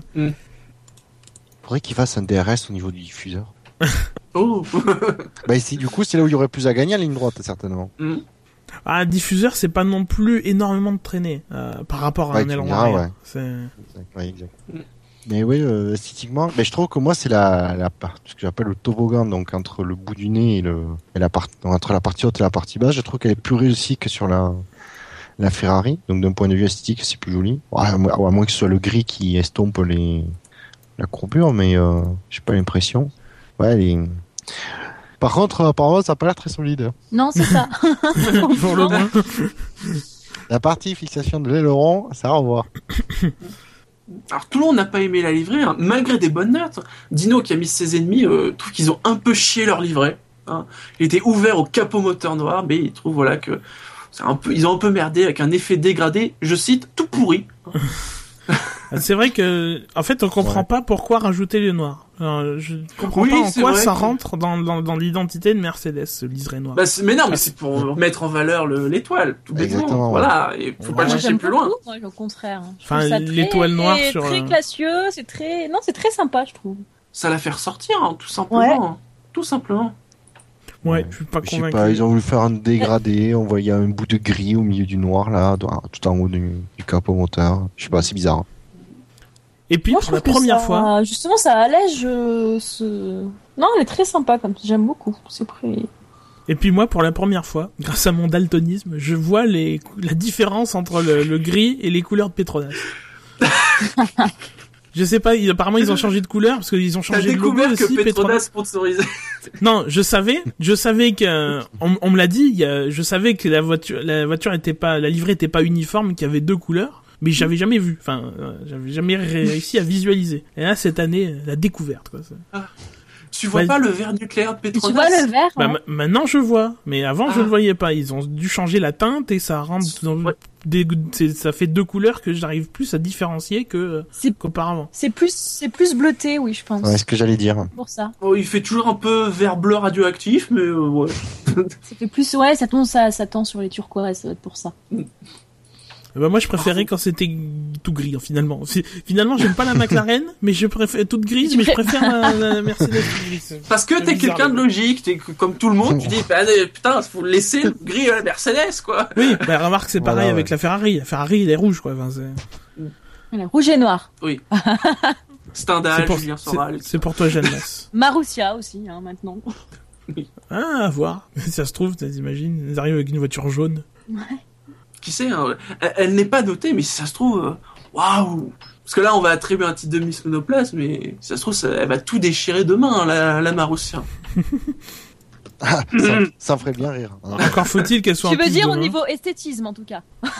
faudrait 1.62 1.81
qu'il 1.81 1.94
fasse 1.94 2.16
un 2.19 2.23
DRS 2.23 2.70
au 2.70 2.73
niveau 2.73 2.90
du 2.90 3.01
diffuseur. 3.01 3.52
Oh. 4.32 4.62
Bah 5.48 5.57
ici, 5.57 5.77
du 5.77 5.89
coup, 5.89 6.05
c'est 6.05 6.16
là 6.16 6.23
où 6.23 6.28
il 6.28 6.31
y 6.31 6.35
aurait 6.36 6.47
plus 6.47 6.69
à 6.69 6.73
gagner 6.73 6.94
à 6.94 6.98
la 6.98 7.02
ligne 7.02 7.15
droite, 7.15 7.43
certainement. 7.43 7.90
Hmm. 7.98 8.19
Ah, 8.86 9.05
diffuseur, 9.05 9.57
c'est 9.57 9.69
pas 9.69 9.82
non 9.82 10.05
plus 10.05 10.40
énormément 10.47 10.93
de 10.93 11.01
traîner 11.02 11.43
euh, 11.51 11.82
par 11.82 11.98
rapport 11.98 12.31
à 12.31 12.36
Ouais, 12.36 12.43
un 12.44 12.48
aileron 12.48 12.66
diras, 12.66 12.81
arrière. 12.82 13.01
ouais. 13.01 13.09
C'est- 13.24 13.40
Ouais, 14.16 14.28
exact. 14.28 14.55
Mais 15.27 15.43
oui, 15.45 15.61
euh, 15.61 15.93
esthétiquement, 15.95 16.51
mais 16.57 16.65
je 16.65 16.73
trouve 16.73 16.89
que 16.89 16.99
moi 16.99 17.15
c'est 17.15 17.29
la, 17.29 17.75
la 17.77 17.91
part, 17.91 18.15
ce 18.25 18.35
que 18.35 18.41
j'appelle 18.41 18.69
le 18.69 18.75
toboggan, 18.75 19.27
donc 19.27 19.53
entre 19.53 19.85
le 19.85 19.95
bout 19.95 20.15
du 20.15 20.29
nez 20.31 20.59
et 20.59 20.63
le, 20.63 20.85
et 21.15 21.19
la 21.19 21.29
part, 21.29 21.47
entre 21.65 21.93
la 21.93 22.01
partie 22.01 22.25
haute 22.27 22.41
et 22.41 22.43
la 22.43 22.51
partie 22.51 22.79
basse, 22.79 22.95
je 22.95 23.03
trouve 23.03 23.19
qu'elle 23.21 23.33
est 23.33 23.41
plus 23.41 23.55
réussie 23.55 23.97
que 23.99 24.09
sur 24.09 24.27
la, 24.29 24.53
la 25.39 25.51
Ferrari. 25.51 25.99
Donc 26.09 26.23
d'un 26.23 26.33
point 26.33 26.49
de 26.49 26.55
vue 26.55 26.65
esthétique, 26.65 27.05
c'est 27.05 27.19
plus 27.19 27.33
joli. 27.33 27.61
Ouais, 27.71 27.87
à, 27.87 27.99
moins- 27.99 28.13
à 28.15 28.31
moins 28.31 28.47
que 28.47 28.51
ce 28.53 28.59
soit 28.59 28.69
le 28.69 28.79
gris 28.79 29.05
qui 29.05 29.37
estompe 29.37 29.79
les, 29.79 30.25
la 30.99 31.05
courbure, 31.07 31.53
mais 31.53 31.77
euh, 31.77 32.01
j'ai 32.31 32.41
pas 32.41 32.55
l'impression. 32.55 33.11
Ouais, 33.59 33.73
elle 33.73 33.83
est- 33.83 33.99
Par 35.21 35.33
contre, 35.35 35.61
apparemment, 35.67 36.01
ça 36.01 36.13
a 36.13 36.17
pas 36.17 36.27
l'air 36.27 36.35
très 36.35 36.49
solide. 36.51 36.93
Non, 37.13 37.31
c'est 37.31 37.45
ça. 37.45 37.69
Pour 38.61 38.75
le 38.75 38.89
moins. 38.89 39.09
La 40.49 40.61
partie 40.61 40.95
fixation 40.95 41.41
de 41.41 41.51
l'aileron, 41.51 42.09
ça 42.13 42.29
à 42.29 42.33
revoir. 42.33 42.65
Alors 44.31 44.47
tout 44.47 44.59
le 44.59 44.66
monde 44.66 44.77
n'a 44.77 44.85
pas 44.85 45.01
aimé 45.01 45.23
la 45.23 45.32
livrée, 45.32 45.62
hein, 45.62 45.77
malgré 45.78 46.19
des 46.19 46.28
bonnes 46.28 46.53
notes. 46.53 46.81
Dino 47.11 47.43
qui 47.43 47.53
a 47.53 47.57
mis 47.57 47.66
ses 47.66 47.97
ennemis 47.97 48.24
euh, 48.27 48.53
trouve 48.57 48.73
qu'ils 48.73 48.91
ont 48.91 49.01
un 49.05 49.16
peu 49.16 49.35
chié 49.35 49.65
leur 49.66 49.81
livret. 49.81 50.19
hein. 50.47 50.66
Il 50.99 51.07
était 51.07 51.20
ouvert 51.24 51.59
au 51.59 51.65
capot 51.65 52.01
moteur 52.01 52.37
noir, 52.37 52.65
mais 52.66 52.77
il 52.77 52.93
trouve 52.93 53.15
voilà 53.15 53.37
que 53.37 53.61
un 54.19 54.35
peu, 54.35 54.53
ils 54.53 54.66
ont 54.66 54.74
un 54.74 54.78
peu 54.78 54.91
merdé 54.91 55.23
avec 55.23 55.41
un 55.41 55.51
effet 55.53 55.77
dégradé. 55.77 56.35
Je 56.43 56.55
cite 56.57 56.89
tout 56.97 57.07
pourri. 57.07 57.47
C'est 58.99 59.15
vrai 59.15 59.31
que, 59.31 59.83
en 59.95 60.03
fait, 60.03 60.23
on 60.23 60.29
comprend 60.29 60.61
Ouais. 60.61 60.67
pas 60.67 60.83
pourquoi 60.83 61.19
rajouter 61.21 61.61
le 61.61 61.73
noir. 61.73 62.07
Alors, 62.19 62.59
je 62.59 62.77
comprends 62.99 63.23
Oui, 63.23 63.31
pas 63.31 63.37
en 63.37 63.47
c'est 63.47 63.61
quoi 63.62 63.75
ça 63.77 63.93
que- 63.93 63.99
rentre 63.99 64.37
dans, 64.37 64.59
dans, 64.59 64.83
dans 64.83 64.97
l'identité 64.97 65.55
de 65.55 65.61
Mercedes, 65.61 66.07
ce 66.07 66.27
liseré 66.27 66.61
noir. 66.61 66.75
Bah, 66.75 66.87
c'est- 66.87 67.03
mais 67.03 67.15
non, 67.15 67.25
mais 67.31 67.37
c'est 67.37 67.55
pour 67.55 67.97
mettre 67.97 68.23
en 68.25 68.29
valeur 68.29 68.67
le- 68.67 68.89
l'étoile, 68.89 69.37
tout 69.45 69.55
bêtement. 69.55 69.75
Exactement, 69.77 70.05
ouais. 70.07 70.19
Voilà, 70.21 70.53
et 70.59 70.77
faut 70.83 70.93
pas 70.93 71.05
le 71.05 71.11
chercher 71.11 71.35
plus 71.35 71.49
loin. 71.51 71.67
beaucoup, 71.69 71.79
moi, 71.87 71.97
au 72.05 72.11
contraire. 72.11 72.62
Je 72.79 72.85
Enfin, 72.85 73.19
l'étoile 73.21 73.73
noire 73.73 73.97
sur, 74.11 74.25
Très 74.25 74.41
euh, 74.41 74.45
classieux, 74.47 75.11
c'est 75.11 75.27
très. 75.27 75.69
Non, 75.69 75.79
c'est 75.83 75.93
très 75.95 76.11
sympa, 76.11 76.45
je 76.47 76.53
trouve. 76.55 76.77
Ça 77.12 77.31
la 77.31 77.39
fait 77.39 77.51
ressortir, 77.51 77.97
hein, 78.03 78.17
tout 78.19 78.29
simplement. 78.29 78.99
Tout 79.33 79.45
simplement. 79.45 79.95
ouais, 80.85 81.07
je 81.11 81.17
suis 81.17 81.25
pas 81.25 81.41
Je 81.45 81.51
sais 81.51 81.57
convaincu. 81.57 81.73
pas, 81.77 81.89
ils 81.91 82.03
ont 82.03 82.09
voulu 82.09 82.21
faire 82.21 82.41
un 82.41 82.51
dégradé, 82.51 83.35
on 83.35 83.45
voyait 83.45 83.71
un 83.73 83.89
bout 83.89 84.07
de 84.07 84.17
gris 84.17 84.57
au 84.57 84.62
milieu 84.62 84.87
du 84.87 84.97
noir 84.97 85.31
là, 85.31 85.57
tout 85.93 86.09
en 86.09 86.19
haut 86.19 86.29
du, 86.29 86.51
du 86.77 86.85
capot 86.85 87.15
moteur. 87.15 87.69
Je 87.77 87.85
sais 87.85 87.91
pas, 87.91 88.03
c'est 88.03 88.15
bizarre. 88.15 88.45
Et 89.73 89.79
puis, 89.79 89.93
Moi, 89.93 90.01
pour 90.01 90.13
la 90.15 90.21
première 90.21 90.59
ça- 90.61 90.67
fois, 90.67 91.03
Justement, 91.05 91.37
ça 91.37 91.53
allège 91.53 92.03
euh, 92.05 92.59
ce. 92.61 92.85
Non, 93.57 93.69
elle 93.77 93.83
est 93.83 93.87
très 93.87 94.05
sympa 94.05 94.39
comme 94.39 94.55
ça. 94.57 94.63
J'aime 94.65 94.85
beaucoup. 94.87 95.17
C'est 95.29 95.47
près. 95.47 95.77
et 96.49 96.55
puis 96.57 96.71
moi, 96.73 96.89
pour 96.89 97.03
la 97.03 97.13
première 97.13 97.47
fois, 97.47 97.71
grâce 97.81 98.07
à 98.07 98.13
mon 98.13 98.27
daltonisme, 98.27 98.95
je 98.99 99.15
vois 99.15 99.47
les, 99.47 99.79
la 100.03 100.15
différence 100.15 100.75
entre 100.75 101.03
le, 101.03 101.23
le 101.23 101.39
gris 101.39 101.79
et 101.83 101.91
les 101.91 102.03
couleurs 102.03 102.31
de 102.31 102.35
Petronas. 102.35 102.69
je 104.95 105.05
sais 105.05 105.21
pas, 105.21 105.37
ils- 105.37 105.51
apparemment 105.51 105.79
ils 105.79 105.93
ont 105.93 105.97
changé 105.97 106.21
de 106.21 106.27
couleur 106.27 106.57
parce 106.57 106.71
qu'ils 106.71 106.99
ont 106.99 107.03
changé 107.03 107.33
de 107.33 107.37
logo 107.37 107.51
découvert 107.55 107.79
que 107.79 107.85
aussi. 107.85 107.95
Petronas 107.97 108.41
sponsorisait. 108.41 109.05
Non, 109.63 109.85
je 109.87 110.03
savais, 110.03 110.43
je 110.59 110.75
savais 110.75 111.13
que 111.13 111.61
on, 111.81 111.97
on 112.03 112.11
me 112.11 112.19
l'a 112.19 112.27
dit. 112.27 112.51
il 112.53 112.59
y 112.59 112.65
a- 112.65 112.91
je 112.91 113.03
savais 113.03 113.35
que 113.35 113.49
la 113.49 113.63
voiture, 113.63 114.01
la 114.03 114.27
voiture 114.27 114.53
était 114.53 114.75
pas, 114.75 114.99
la 114.99 115.09
livrée 115.09 115.33
était 115.33 115.49
pas 115.49 115.63
uniforme, 115.63 116.15
qu'il 116.15 116.27
y 116.27 116.31
avait 116.31 116.43
deux 116.43 116.57
couleurs, 116.59 117.05
mais 117.21 117.31
j'avais 117.31 117.57
jamais 117.57 117.79
vu. 117.79 117.97
Enfin, 118.01 118.33
euh, 118.39 118.55
j'avais 118.67 118.91
jamais 118.91 119.17
ré- 119.17 119.45
réussi 119.45 119.79
à 119.79 119.83
visualiser. 119.83 120.45
Et 120.57 120.63
là, 120.63 120.75
cette 120.77 120.99
année, 120.99 121.35
la 121.47 121.57
découverte, 121.57 122.09
quoi. 122.09 122.21
c'est- 122.23 122.61
Tu 123.33 123.47
vois 123.47 123.65
pas 123.65 123.79
le 123.79 123.89
verre 123.89 124.13
nucléaire 124.13 124.55
de 124.55 124.61
Tu 124.69 124.73
Petronas 124.73 124.93
vois 124.95 125.09
le 125.09 125.31
vert 125.31 125.49
Bah, 125.57 125.67
ouais. 125.69 125.73
ma- 125.87 125.95
maintenant, 126.07 126.27
je 126.27 126.37
vois, 126.39 126.75
mais 126.85 127.05
avant, 127.05 127.31
je 127.31 127.39
Ah. 127.39 127.43
le 127.45 127.49
voyais 127.49 127.75
pas. 127.75 127.93
Ils 127.93 128.13
ont 128.13 128.25
dû 128.25 128.49
changer 128.49 128.81
la 128.81 128.91
teinte 128.93 129.31
et 129.31 129.39
ça 129.39 129.63
rentre 129.63 129.87
dans 130.03 130.17
Ouais. 130.21 130.33
des, 130.67 130.85
ça 131.33 131.53
fait 131.53 131.69
deux 131.69 131.85
couleurs 131.85 132.23
que 132.23 132.33
j'arrive 132.33 132.69
plus 132.71 132.93
à 132.93 132.99
différencier 132.99 133.67
que 133.67 134.03
C'est- 134.11 134.37
qu'auparavant. 134.37 134.89
C'est 134.91 135.11
plus, 135.11 135.33
c'est 135.33 135.69
plus 135.69 135.95
bleuté, 135.95 136.41
oui, 136.41 136.55
je 136.55 136.65
pense. 136.65 136.83
Ouais, 136.83 136.91
c'est 136.91 136.99
ce 136.99 137.05
que 137.05 137.15
j'allais 137.15 137.37
dire. 137.37 137.67
Pour 137.77 137.89
ça. 137.89 138.11
Oh, 138.21 138.35
il 138.35 138.45
fait 138.45 138.61
toujours 138.63 138.89
un 138.89 138.95
peu 138.95 139.29
vert 139.29 139.57
bleu 139.57 139.77
radioactif, 139.77 140.51
mais 140.51 140.63
euh, 140.63 140.81
ouais. 140.89 141.09
Ça 141.47 141.95
fait 141.97 142.09
plus, 142.09 142.35
ouais, 142.35 142.57
ça 142.57 142.67
tend, 142.67 142.85
ça, 142.85 143.13
ça 143.13 143.27
tend 143.27 143.45
sur 143.45 143.61
les 143.61 143.69
turquoises, 143.69 144.19
ça 144.19 144.23
doit 144.29 144.33
être 144.33 144.41
pour 144.41 144.57
ça. 144.57 144.73
Bah, 146.16 146.28
moi, 146.28 146.41
je 146.41 146.49
préférais 146.49 146.85
quand 146.85 146.97
c'était 146.97 147.31
tout 147.82 147.93
gris, 147.93 148.15
hein, 148.16 148.20
finalement. 148.20 148.61
Finalement, 149.07 149.37
j'aime 149.37 149.55
pas 149.55 149.65
la 149.65 149.74
McLaren, 149.74 150.24
mais 150.43 150.53
je 150.53 150.66
préfère 150.66 151.07
toute 151.07 151.24
grise, 151.24 151.57
mais 151.57 151.62
je 151.65 151.73
pré- 151.73 151.85
préfère 151.85 152.03
la, 152.03 152.32
la 152.35 152.62
Mercedes 152.62 152.91
grise. 153.27 153.59
Parce 153.69 153.85
que 153.85 153.95
C'est 153.99 154.05
t'es 154.05 154.16
quelqu'un 154.19 154.49
de 154.51 154.57
logique, 154.57 155.03
t'es 155.03 155.16
comme 155.16 155.55
tout 155.55 155.69
le 155.69 155.77
monde, 155.77 155.99
tu 156.01 156.09
dis, 156.09 156.23
bah, 156.28 156.39
putain, 156.73 157.01
faut 157.03 157.24
laisser 157.24 157.62
le 157.62 157.74
gris 157.82 158.11
à 158.11 158.16
la 158.16 158.23
Mercedes, 158.23 158.81
quoi. 158.85 159.09
Oui, 159.16 159.37
bah, 159.47 159.59
remarque, 159.65 159.89
c'est 159.91 160.01
pareil 160.01 160.16
Voilà, 160.16 160.31
avec 160.32 160.47
ouais. 160.47 160.51
la 160.51 160.59
Ferrari. 160.59 160.99
La 160.99 161.05
Ferrari, 161.05 161.43
elle 161.45 161.51
est 161.51 161.57
rouge, 161.57 161.81
quoi. 161.81 161.93
Enfin. 161.95 162.09
Voilà, 163.32 163.47
rouge 163.47 163.69
et 163.69 163.77
noir. 163.77 164.12
c'est 165.53 165.62
Stendhal, 165.62 166.05
pour, 166.05 166.19
Julien 166.19 166.37
c'est- 166.37 166.51
Soral. 166.51 166.78
c'est 166.81 166.99
pour 166.99 167.15
toi, 167.15 167.28
Jeanne. 167.28 167.47
Marussia 167.93 168.55
aussi, 168.57 168.82
hein, 168.89 169.01
maintenant. 169.01 169.39
Ah, 170.51 170.81
à 170.87 170.89
voir. 170.91 171.28
Ça 171.37 171.65
se 171.65 171.73
trouve, 171.73 171.95
t'imagines, 171.95 172.69
ils 172.70 172.78
arrivent 172.81 172.95
avec 172.95 173.09
une 173.11 173.19
voiture 173.19 173.49
jaune. 173.49 173.85
Qui 175.01 175.12
sait, 175.12 175.28
hein, 175.31 175.56
elle, 175.81 175.93
elle 175.97 176.14
n'est 176.14 176.24
pas 176.24 176.43
notée, 176.43 176.72
mais 176.72 176.82
si 176.82 176.93
ça 176.93 177.06
se 177.06 177.14
trouve, 177.14 177.44
euh, 177.44 177.52
waouh! 177.93 178.52
Parce 178.85 178.94
que 178.94 179.01
là, 179.01 179.14
on 179.14 179.20
va 179.20 179.31
attribuer 179.31 179.66
un 179.66 179.72
titre 179.72 179.93
de 179.93 179.98
Miss 180.05 180.24
Monoplace, 180.24 180.72
mais 180.72 181.14
si 181.20 181.28
ça 181.28 181.36
se 181.36 181.40
trouve, 181.43 181.55
ça- 181.55 181.68
elle 181.70 181.89
va 181.89 181.98
tout 181.98 182.18
déchirer 182.18 182.64
demain, 182.64 182.93
hein, 183.02 183.06
la, 183.06 183.40
la 183.40 183.52
Marussia. 183.52 184.02
Ah, 185.62 185.82
ça, 185.98 186.18
ça 186.39 186.55
me 186.55 186.59
ferait 186.60 186.72
bien 186.72 186.90
rire. 186.90 187.18
hein. 187.22 187.36
Encore 187.39 187.66
faut-il 187.66 188.01
qu'elle 188.01 188.16
soit 188.16 188.31
tu 188.31 188.36
veux 188.39 188.48
dire 188.48 188.70
au 188.70 188.77
niveau 188.77 189.05
esthétisme, 189.05 189.66
en 189.66 189.74
tout 189.74 189.85
cas. 189.85 190.02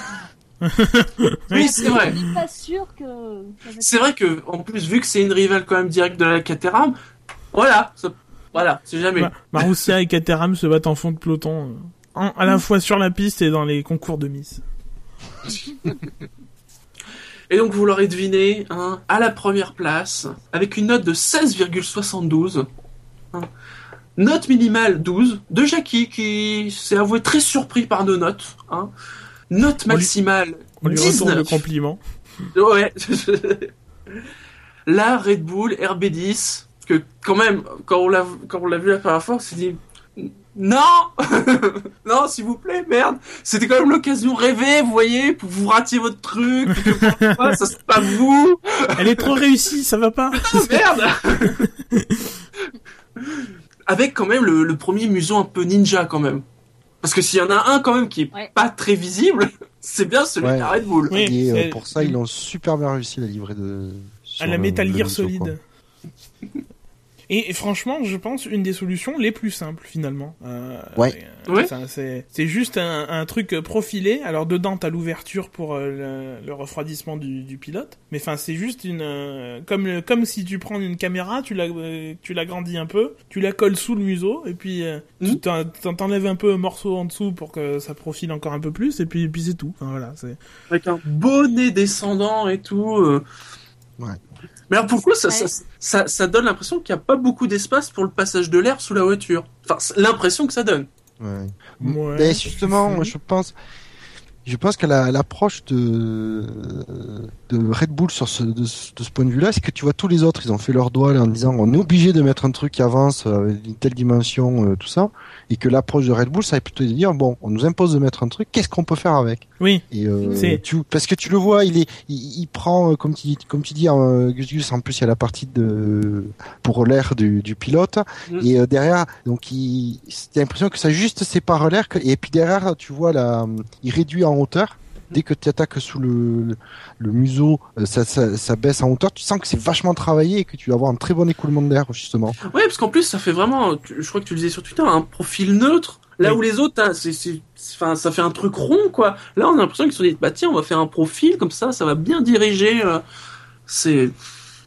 Oui, 1.51 1.69
c'est 1.69 1.89
vrai. 1.89 2.13
Je 2.13 2.19
suis 2.19 2.35
pas 2.35 2.49
sûr 2.49 2.87
que. 2.97 3.05
C'est 3.81 3.99
vrai 3.99 4.15
que, 4.15 4.43
en 4.47 4.59
plus, 4.59 4.87
vu 4.89 5.01
que 5.01 5.07
c'est 5.07 5.23
une 5.23 5.33
rivale 5.33 5.65
quand 5.67 5.77
même 5.77 5.89
directe 5.89 6.19
de 6.19 6.25
la 6.25 6.41
Caterham, 6.41 6.95
voilà, 7.53 7.93
ça- 7.97 8.13
voilà, 8.53 8.81
c'est 8.85 9.01
jamais. 9.01 9.21
Ma- 9.23 9.33
Marussia 9.53 10.01
et 10.01 10.07
Caterham 10.07 10.55
se 10.57 10.67
battent 10.67 10.87
en 10.87 10.95
fond 10.95 11.13
de 11.13 11.19
peloton, 11.19 11.69
euh, 11.69 11.73
en- 12.15 12.31
à 12.37 12.45
la 12.47 12.59
fois 12.59 12.81
sur 12.81 12.99
la 12.99 13.11
piste 13.11 13.43
et 13.43 13.51
dans 13.51 13.65
les 13.65 13.83
concours 13.83 14.19
de 14.19 14.29
Miss. 14.29 14.61
Et 17.53 17.57
donc, 17.57 17.73
vous 17.73 17.85
l'aurez 17.85 18.07
deviné, 18.07 18.67
hein, 18.71 19.01
à 19.09 19.19
la 19.19 19.31
première 19.31 19.75
place, 19.75 20.29
avec 20.53 20.77
une 20.77 20.87
note 20.87 21.05
de 21.05 21.13
16,72. 21.13 22.65
hein. 23.35 23.41
Note 24.17 24.49
minimale 24.49 25.03
12 25.03 25.41
de 25.51 25.65
Jackie, 25.65 26.09
qui 26.09 26.71
s'est 26.71 26.97
avoué 26.97 27.21
très 27.23 27.41
surpris 27.41 27.87
par 27.87 28.05
nos 28.05 28.17
notes. 28.17 28.57
Hein. 28.71 28.91
Note 29.51 29.83
On 29.87 29.91
lui- 29.91 29.97
maximale 29.97 30.55
On 30.83 30.89
lui 30.89 30.97
retourne 30.99 31.31
le 31.31 31.43
19. 31.43 31.49
compliment. 31.49 31.99
Ouais. 32.57 32.93
La 34.87 35.19
Red 35.19 35.45
Bull 35.45 35.73
RB10, 35.75 36.67
que 36.87 37.03
quand 37.23 37.37
même, 37.37 37.63
quand 37.85 37.99
on 37.99 38.09
l'a, 38.09 38.25
quand 38.49 38.61
on 38.63 38.67
l'a 38.67 38.79
vu 38.79 38.89
la 38.91 38.99
première 38.99 39.23
fois, 39.23 39.35
on 39.37 39.39
s'est 39.39 39.57
dit, 39.57 39.77
non, 40.61 40.79
non, 42.07 42.29
s'il 42.29 42.45
vous 42.45 42.57
plaît, 42.57 42.85
merde. 42.89 43.17
C'était 43.43 43.67
quand 43.67 43.81
même 43.81 43.91
l'occasion 43.91 44.35
rêvée, 44.35 44.83
vous 44.83 44.91
voyez, 44.93 45.33
pour 45.33 45.49
vous 45.49 45.67
ratiez 45.69 45.99
votre 45.99 46.21
truc, 46.21 46.69
que 46.85 47.17
parfois, 47.27 47.57
ça 47.57 47.67
c'est 47.67 47.83
pas 47.83 48.01
vous. 48.01 48.61
Elle 48.99 49.09
est 49.09 49.17
trop 49.17 49.33
réussie, 49.35 49.83
ça 49.85 49.97
va 49.97 50.11
pas 50.11 50.31
Oh, 50.55 50.59
merde. 50.71 51.03
Avec 53.87 54.15
quand 54.15 54.27
même 54.27 54.45
le, 54.45 54.63
le 54.63 54.77
premier 54.77 55.09
museau 55.09 55.37
un 55.37 55.45
peu 55.45 55.63
ninja 55.65 56.05
quand 56.05 56.21
même. 56.21 56.43
Parce 57.03 57.15
que 57.15 57.23
s'il 57.23 57.39
y 57.39 57.43
en 57.43 57.51
a 57.51 57.71
un 57.71 57.81
quand 57.81 57.95
même 57.95 58.09
qui 58.09 58.23
est 58.23 58.31
Ouais. 58.35 58.51
pas 58.55 58.69
très 58.69 58.95
visible, 58.95 59.51
c'est 59.81 60.05
bien 60.05 60.25
celui 60.27 60.47
Ouais. 60.47 60.55
de 60.55 60.59
la 60.59 60.69
Red 60.69 60.85
Bull. 60.85 61.09
Oui, 61.11 61.49
Et 61.49 61.67
euh, 61.69 61.71
pour 61.71 61.87
ça, 61.87 62.05
ils 62.05 62.15
ont 62.17 62.27
super 62.27 62.77
bien 62.77 62.93
réussi 62.93 63.21
la 63.21 63.27
livrée 63.27 63.55
de. 63.55 63.91
sur 64.23 64.45
à 64.45 64.47
la 64.47 64.57
le- 64.57 64.63
Metal 64.63 64.95
Gear. 64.95 65.09
Et, 67.33 67.49
et 67.49 67.53
franchement, 67.53 68.03
je 68.03 68.17
pense 68.17 68.45
une 68.45 68.63
des 68.65 68.73
solutions 68.73 69.17
les 69.17 69.31
plus 69.31 69.53
simples 69.53 69.87
finalement. 69.87 70.35
Euh, 70.45 70.81
Ouais. 70.97 71.13
euh, 71.49 71.55
Ouais. 71.55 71.65
C'est 71.87 72.27
c'est 72.29 72.47
juste 72.49 72.77
un, 72.77 73.07
un 73.09 73.25
truc 73.25 73.59
profilé. 73.61 74.21
Alors 74.25 74.47
dedans, 74.47 74.77
t'as 74.77 74.91
l'ouverture 74.91 75.49
pour 75.49 75.75
euh, 75.75 76.37
le, 76.41 76.47
le 76.47 76.53
refroidissement 76.53 77.17
du, 77.17 77.43
du 77.45 77.57
pilote. 77.57 77.99
Mais 78.11 78.19
enfin, 78.21 78.37
c'est 78.37 78.55
juste 78.57 78.85
une 78.85 79.01
euh, 79.01 79.61
comme 79.65 80.03
comme 80.03 80.25
si 80.25 80.45
tu 80.45 80.59
prends 80.59 80.81
une 80.81 80.97
caméra, 80.97 81.41
tu 81.41 81.55
la 81.55 81.65
euh, 81.65 82.15
tu 82.21 82.35
l'agrandis 82.35 82.77
un 82.77 82.87
peu, 82.87 83.15
tu 83.29 83.41
la 83.41 83.53
colles 83.53 83.77
sous 83.77 83.95
le 83.95 84.03
museau 84.03 84.43
et 84.47 84.55
puis 84.55 84.83
euh, 84.83 84.99
tu 85.23 85.31
Mhm. 85.31 85.41
t'en- 85.41 85.65
t'en- 85.65 85.95
t'enlèves 85.95 86.27
un 86.27 86.37
peu 86.37 86.53
un 86.53 86.59
morceau 86.59 86.97
en 86.97 87.05
dessous 87.05 87.31
pour 87.33 87.53
que 87.53 87.79
ça 87.79 87.95
profile 87.95 88.33
encore 88.33 88.53
un 88.55 88.61
peu 88.61 88.73
plus 88.73 88.99
et 89.01 89.07
puis 89.07 89.29
puis 89.29 89.43
c'est 89.43 89.55
tout. 89.55 89.73
Enfin, 89.81 89.93
voilà, 89.93 90.13
c'est 90.17 90.37
avec 90.69 90.87
un 90.89 90.99
bonnet 91.05 91.71
descendant 91.71 92.49
et 92.49 92.59
tout. 92.61 92.97
euh. 92.97 93.23
Ouais. 94.01 94.09
Mais 94.71 94.77
alors 94.77 94.87
pourquoi 94.89 95.15
ça, 95.17 95.31
ça, 95.31 95.47
ça, 95.81 96.07
ça 96.07 96.27
donne 96.29 96.45
l'impression 96.45 96.79
qu'il 96.81 96.95
n'y 96.95 97.01
a 97.01 97.05
pas 97.05 97.17
beaucoup 97.17 97.47
d'espace 97.49 97.91
pour 97.91 98.05
le 98.05 98.11
passage 98.11 98.51
de 98.51 98.59
l'air 98.59 98.81
sous 98.81 98.95
la 98.95 99.03
voiture? 99.03 99.45
Enfin, 99.65 99.77
c'est 99.81 99.97
l'impression 99.97 100.47
que 100.47 100.53
ça 100.53 100.63
donne. 100.63 100.87
Ouais. 101.21 101.27
Ouais, 101.81 102.17
Mais 102.19 102.35
justement, 102.35 102.89
moi, 102.91 103.05
je 103.05 103.19
pense, 103.19 103.55
je 104.47 104.57
pense 104.57 104.77
que 104.77 104.87
la- 104.87 105.11
l'approche 105.13 105.65
de, 105.67 106.47
de 107.51 107.73
Red 107.73 107.91
Bull 107.91 108.11
sur 108.11 108.29
ce, 108.29 108.43
de, 108.43 108.65
ce- 108.65 108.95
de 108.95 109.03
ce 109.03 109.11
point 109.11 109.25
de 109.27 109.31
vue-là, 109.31 109.53
c'est 109.53 109.61
que 109.61 109.71
tu 109.71 109.85
vois 109.85 109.93
tous 109.93 110.09
les 110.09 110.23
autres, 110.23 110.41
ils 110.45 110.53
ont 110.53 110.59
fait 110.59 110.73
leur 110.73 110.91
doigt 110.91 111.13
là, 111.13 111.23
en 111.23 111.27
disant 111.27 111.55
on 111.59 111.73
est 111.75 111.77
obligé 111.77 112.13
de 112.13 112.23
mettre 112.23 112.45
un 112.47 112.51
truc 112.51 112.73
qui 112.73 112.83
avance 112.83 113.27
euh, 113.27 113.41
avec 113.51 113.67
une 113.67 113.75
telle 113.75 113.95
dimension, 113.95 114.65
euh, 114.71 114.77
tout 114.77 114.89
ça, 114.89 115.11
et 115.51 115.57
que 115.57 115.69
l'approche 115.69 116.07
de 116.07 116.13
Red 116.13 116.29
Bull, 116.31 116.43
ça 116.43 116.57
va 116.57 116.61
plutôt 116.63 116.85
de 116.85 116.89
dire 116.91 117.13
bon, 117.13 117.37
on 117.43 117.51
nous 117.51 117.67
impose 117.67 117.93
de 117.93 117.99
mettre 117.99 118.23
un 118.23 118.29
truc, 118.29 118.49
qu'est-ce 118.51 118.69
qu'on 118.71 118.85
peut 118.85 118.97
faire 118.97 119.15
avec? 119.15 119.49
Oui. 119.61 119.83
Et 119.93 120.07
euh, 120.07 120.57
tu, 120.63 120.83
parce 120.89 121.07
que 121.07 121.15
tu 121.15 121.29
le 121.29 121.37
vois, 121.37 121.65
il 121.65 121.77
est, 121.79 121.89
il, 122.09 122.41
il 122.41 122.47
prend 122.47 122.93
euh, 122.93 122.97
comme 122.97 123.15
tu 123.15 123.29
comme 123.47 123.63
tu 123.63 123.75
dis, 123.75 123.89
euh, 123.89 124.31
Gus 124.33 124.49
Gus, 124.49 124.73
en 124.73 124.81
plus 124.81 124.99
il 124.99 125.01
y 125.03 125.05
a 125.05 125.07
la 125.07 125.17
partie 125.17 125.47
de 125.47 126.25
pour 126.63 126.87
l'air 126.87 127.15
du, 127.15 127.43
du 127.43 127.55
pilote, 127.55 127.99
Mm. 128.31 128.39
et 128.43 128.59
euh, 128.59 128.67
derrière, 128.67 129.07
donc 129.27 129.51
il, 129.53 130.01
t'as 130.33 130.41
l'impression 130.41 130.69
que 130.69 130.79
ça 130.79 130.91
juste 130.91 131.25
sépare 131.25 131.69
l'air, 131.69 131.87
et 132.03 132.17
puis 132.17 132.31
derrière, 132.31 132.75
tu 132.77 132.93
vois 132.93 133.13
la, 133.13 133.47
il 133.83 133.93
réduit 133.93 134.25
en 134.25 134.37
hauteur. 134.37 134.77
Dès 135.13 135.25
que 135.25 135.35
tu 135.35 135.49
attaques 135.49 135.75
sous 135.81 135.99
le, 135.99 136.45
le, 136.45 136.57
le 137.01 137.11
museau, 137.11 137.59
euh, 137.77 137.85
ça, 137.85 138.05
ça, 138.05 138.37
ça 138.37 138.55
baisse 138.55 138.81
en 138.81 138.91
hauteur. 138.91 139.11
Tu 139.11 139.25
sens 139.25 139.41
que 139.41 139.49
c'est 139.49 139.59
vachement 139.59 139.93
travaillé 139.93 140.39
et 140.39 140.45
que 140.45 140.57
tu 140.57 140.71
vas 140.71 140.77
avoir 140.77 140.89
un 140.89 140.95
très 140.95 141.15
bon 141.15 141.29
écoulement 141.29 141.63
d'air 141.63 141.85
justement. 141.91 142.29
Ouais, 142.55 142.63
parce 142.63 142.77
qu'en 142.77 142.91
plus, 142.91 143.03
ça 143.03 143.19
fait 143.19 143.33
vraiment, 143.33 143.75
je 143.99 144.09
crois 144.09 144.21
que 144.21 144.27
tu 144.27 144.35
le 144.35 144.39
disais 144.41 144.51
sur 144.53 144.63
Twitter, 144.63 144.85
un 144.87 145.01
profil 145.03 145.55
neutre. 145.59 145.99
Là 146.21 146.33
Oui. 146.33 146.39
où 146.39 146.43
les 146.43 146.61
autres, 146.61 146.81
hein, 146.81 146.93
c'est, 146.95 147.13
c'est, 147.13 147.41
c'est- 147.57 147.75
enfin, 147.83 147.97
ça 147.97 148.13
fait 148.13 148.23
un 148.23 148.31
truc 148.31 148.55
rond, 148.55 148.89
quoi. 148.93 149.17
Là, 149.37 149.49
on 149.49 149.55
a 149.55 149.57
l'impression 149.63 149.85
qu'ils 149.85 149.93
se 149.93 149.99
sont 149.99 150.05
dit, 150.05 150.17
bah 150.21 150.31
tiens, 150.31 150.51
on 150.51 150.55
va 150.55 150.63
faire 150.63 150.79
un 150.79 150.87
profil 150.87 151.37
comme 151.39 151.51
ça, 151.51 151.73
ça 151.73 151.85
va 151.85 151.95
bien 151.97 152.21
diriger. 152.21 152.85
euh, 152.85 152.99
c'est, 153.67 154.11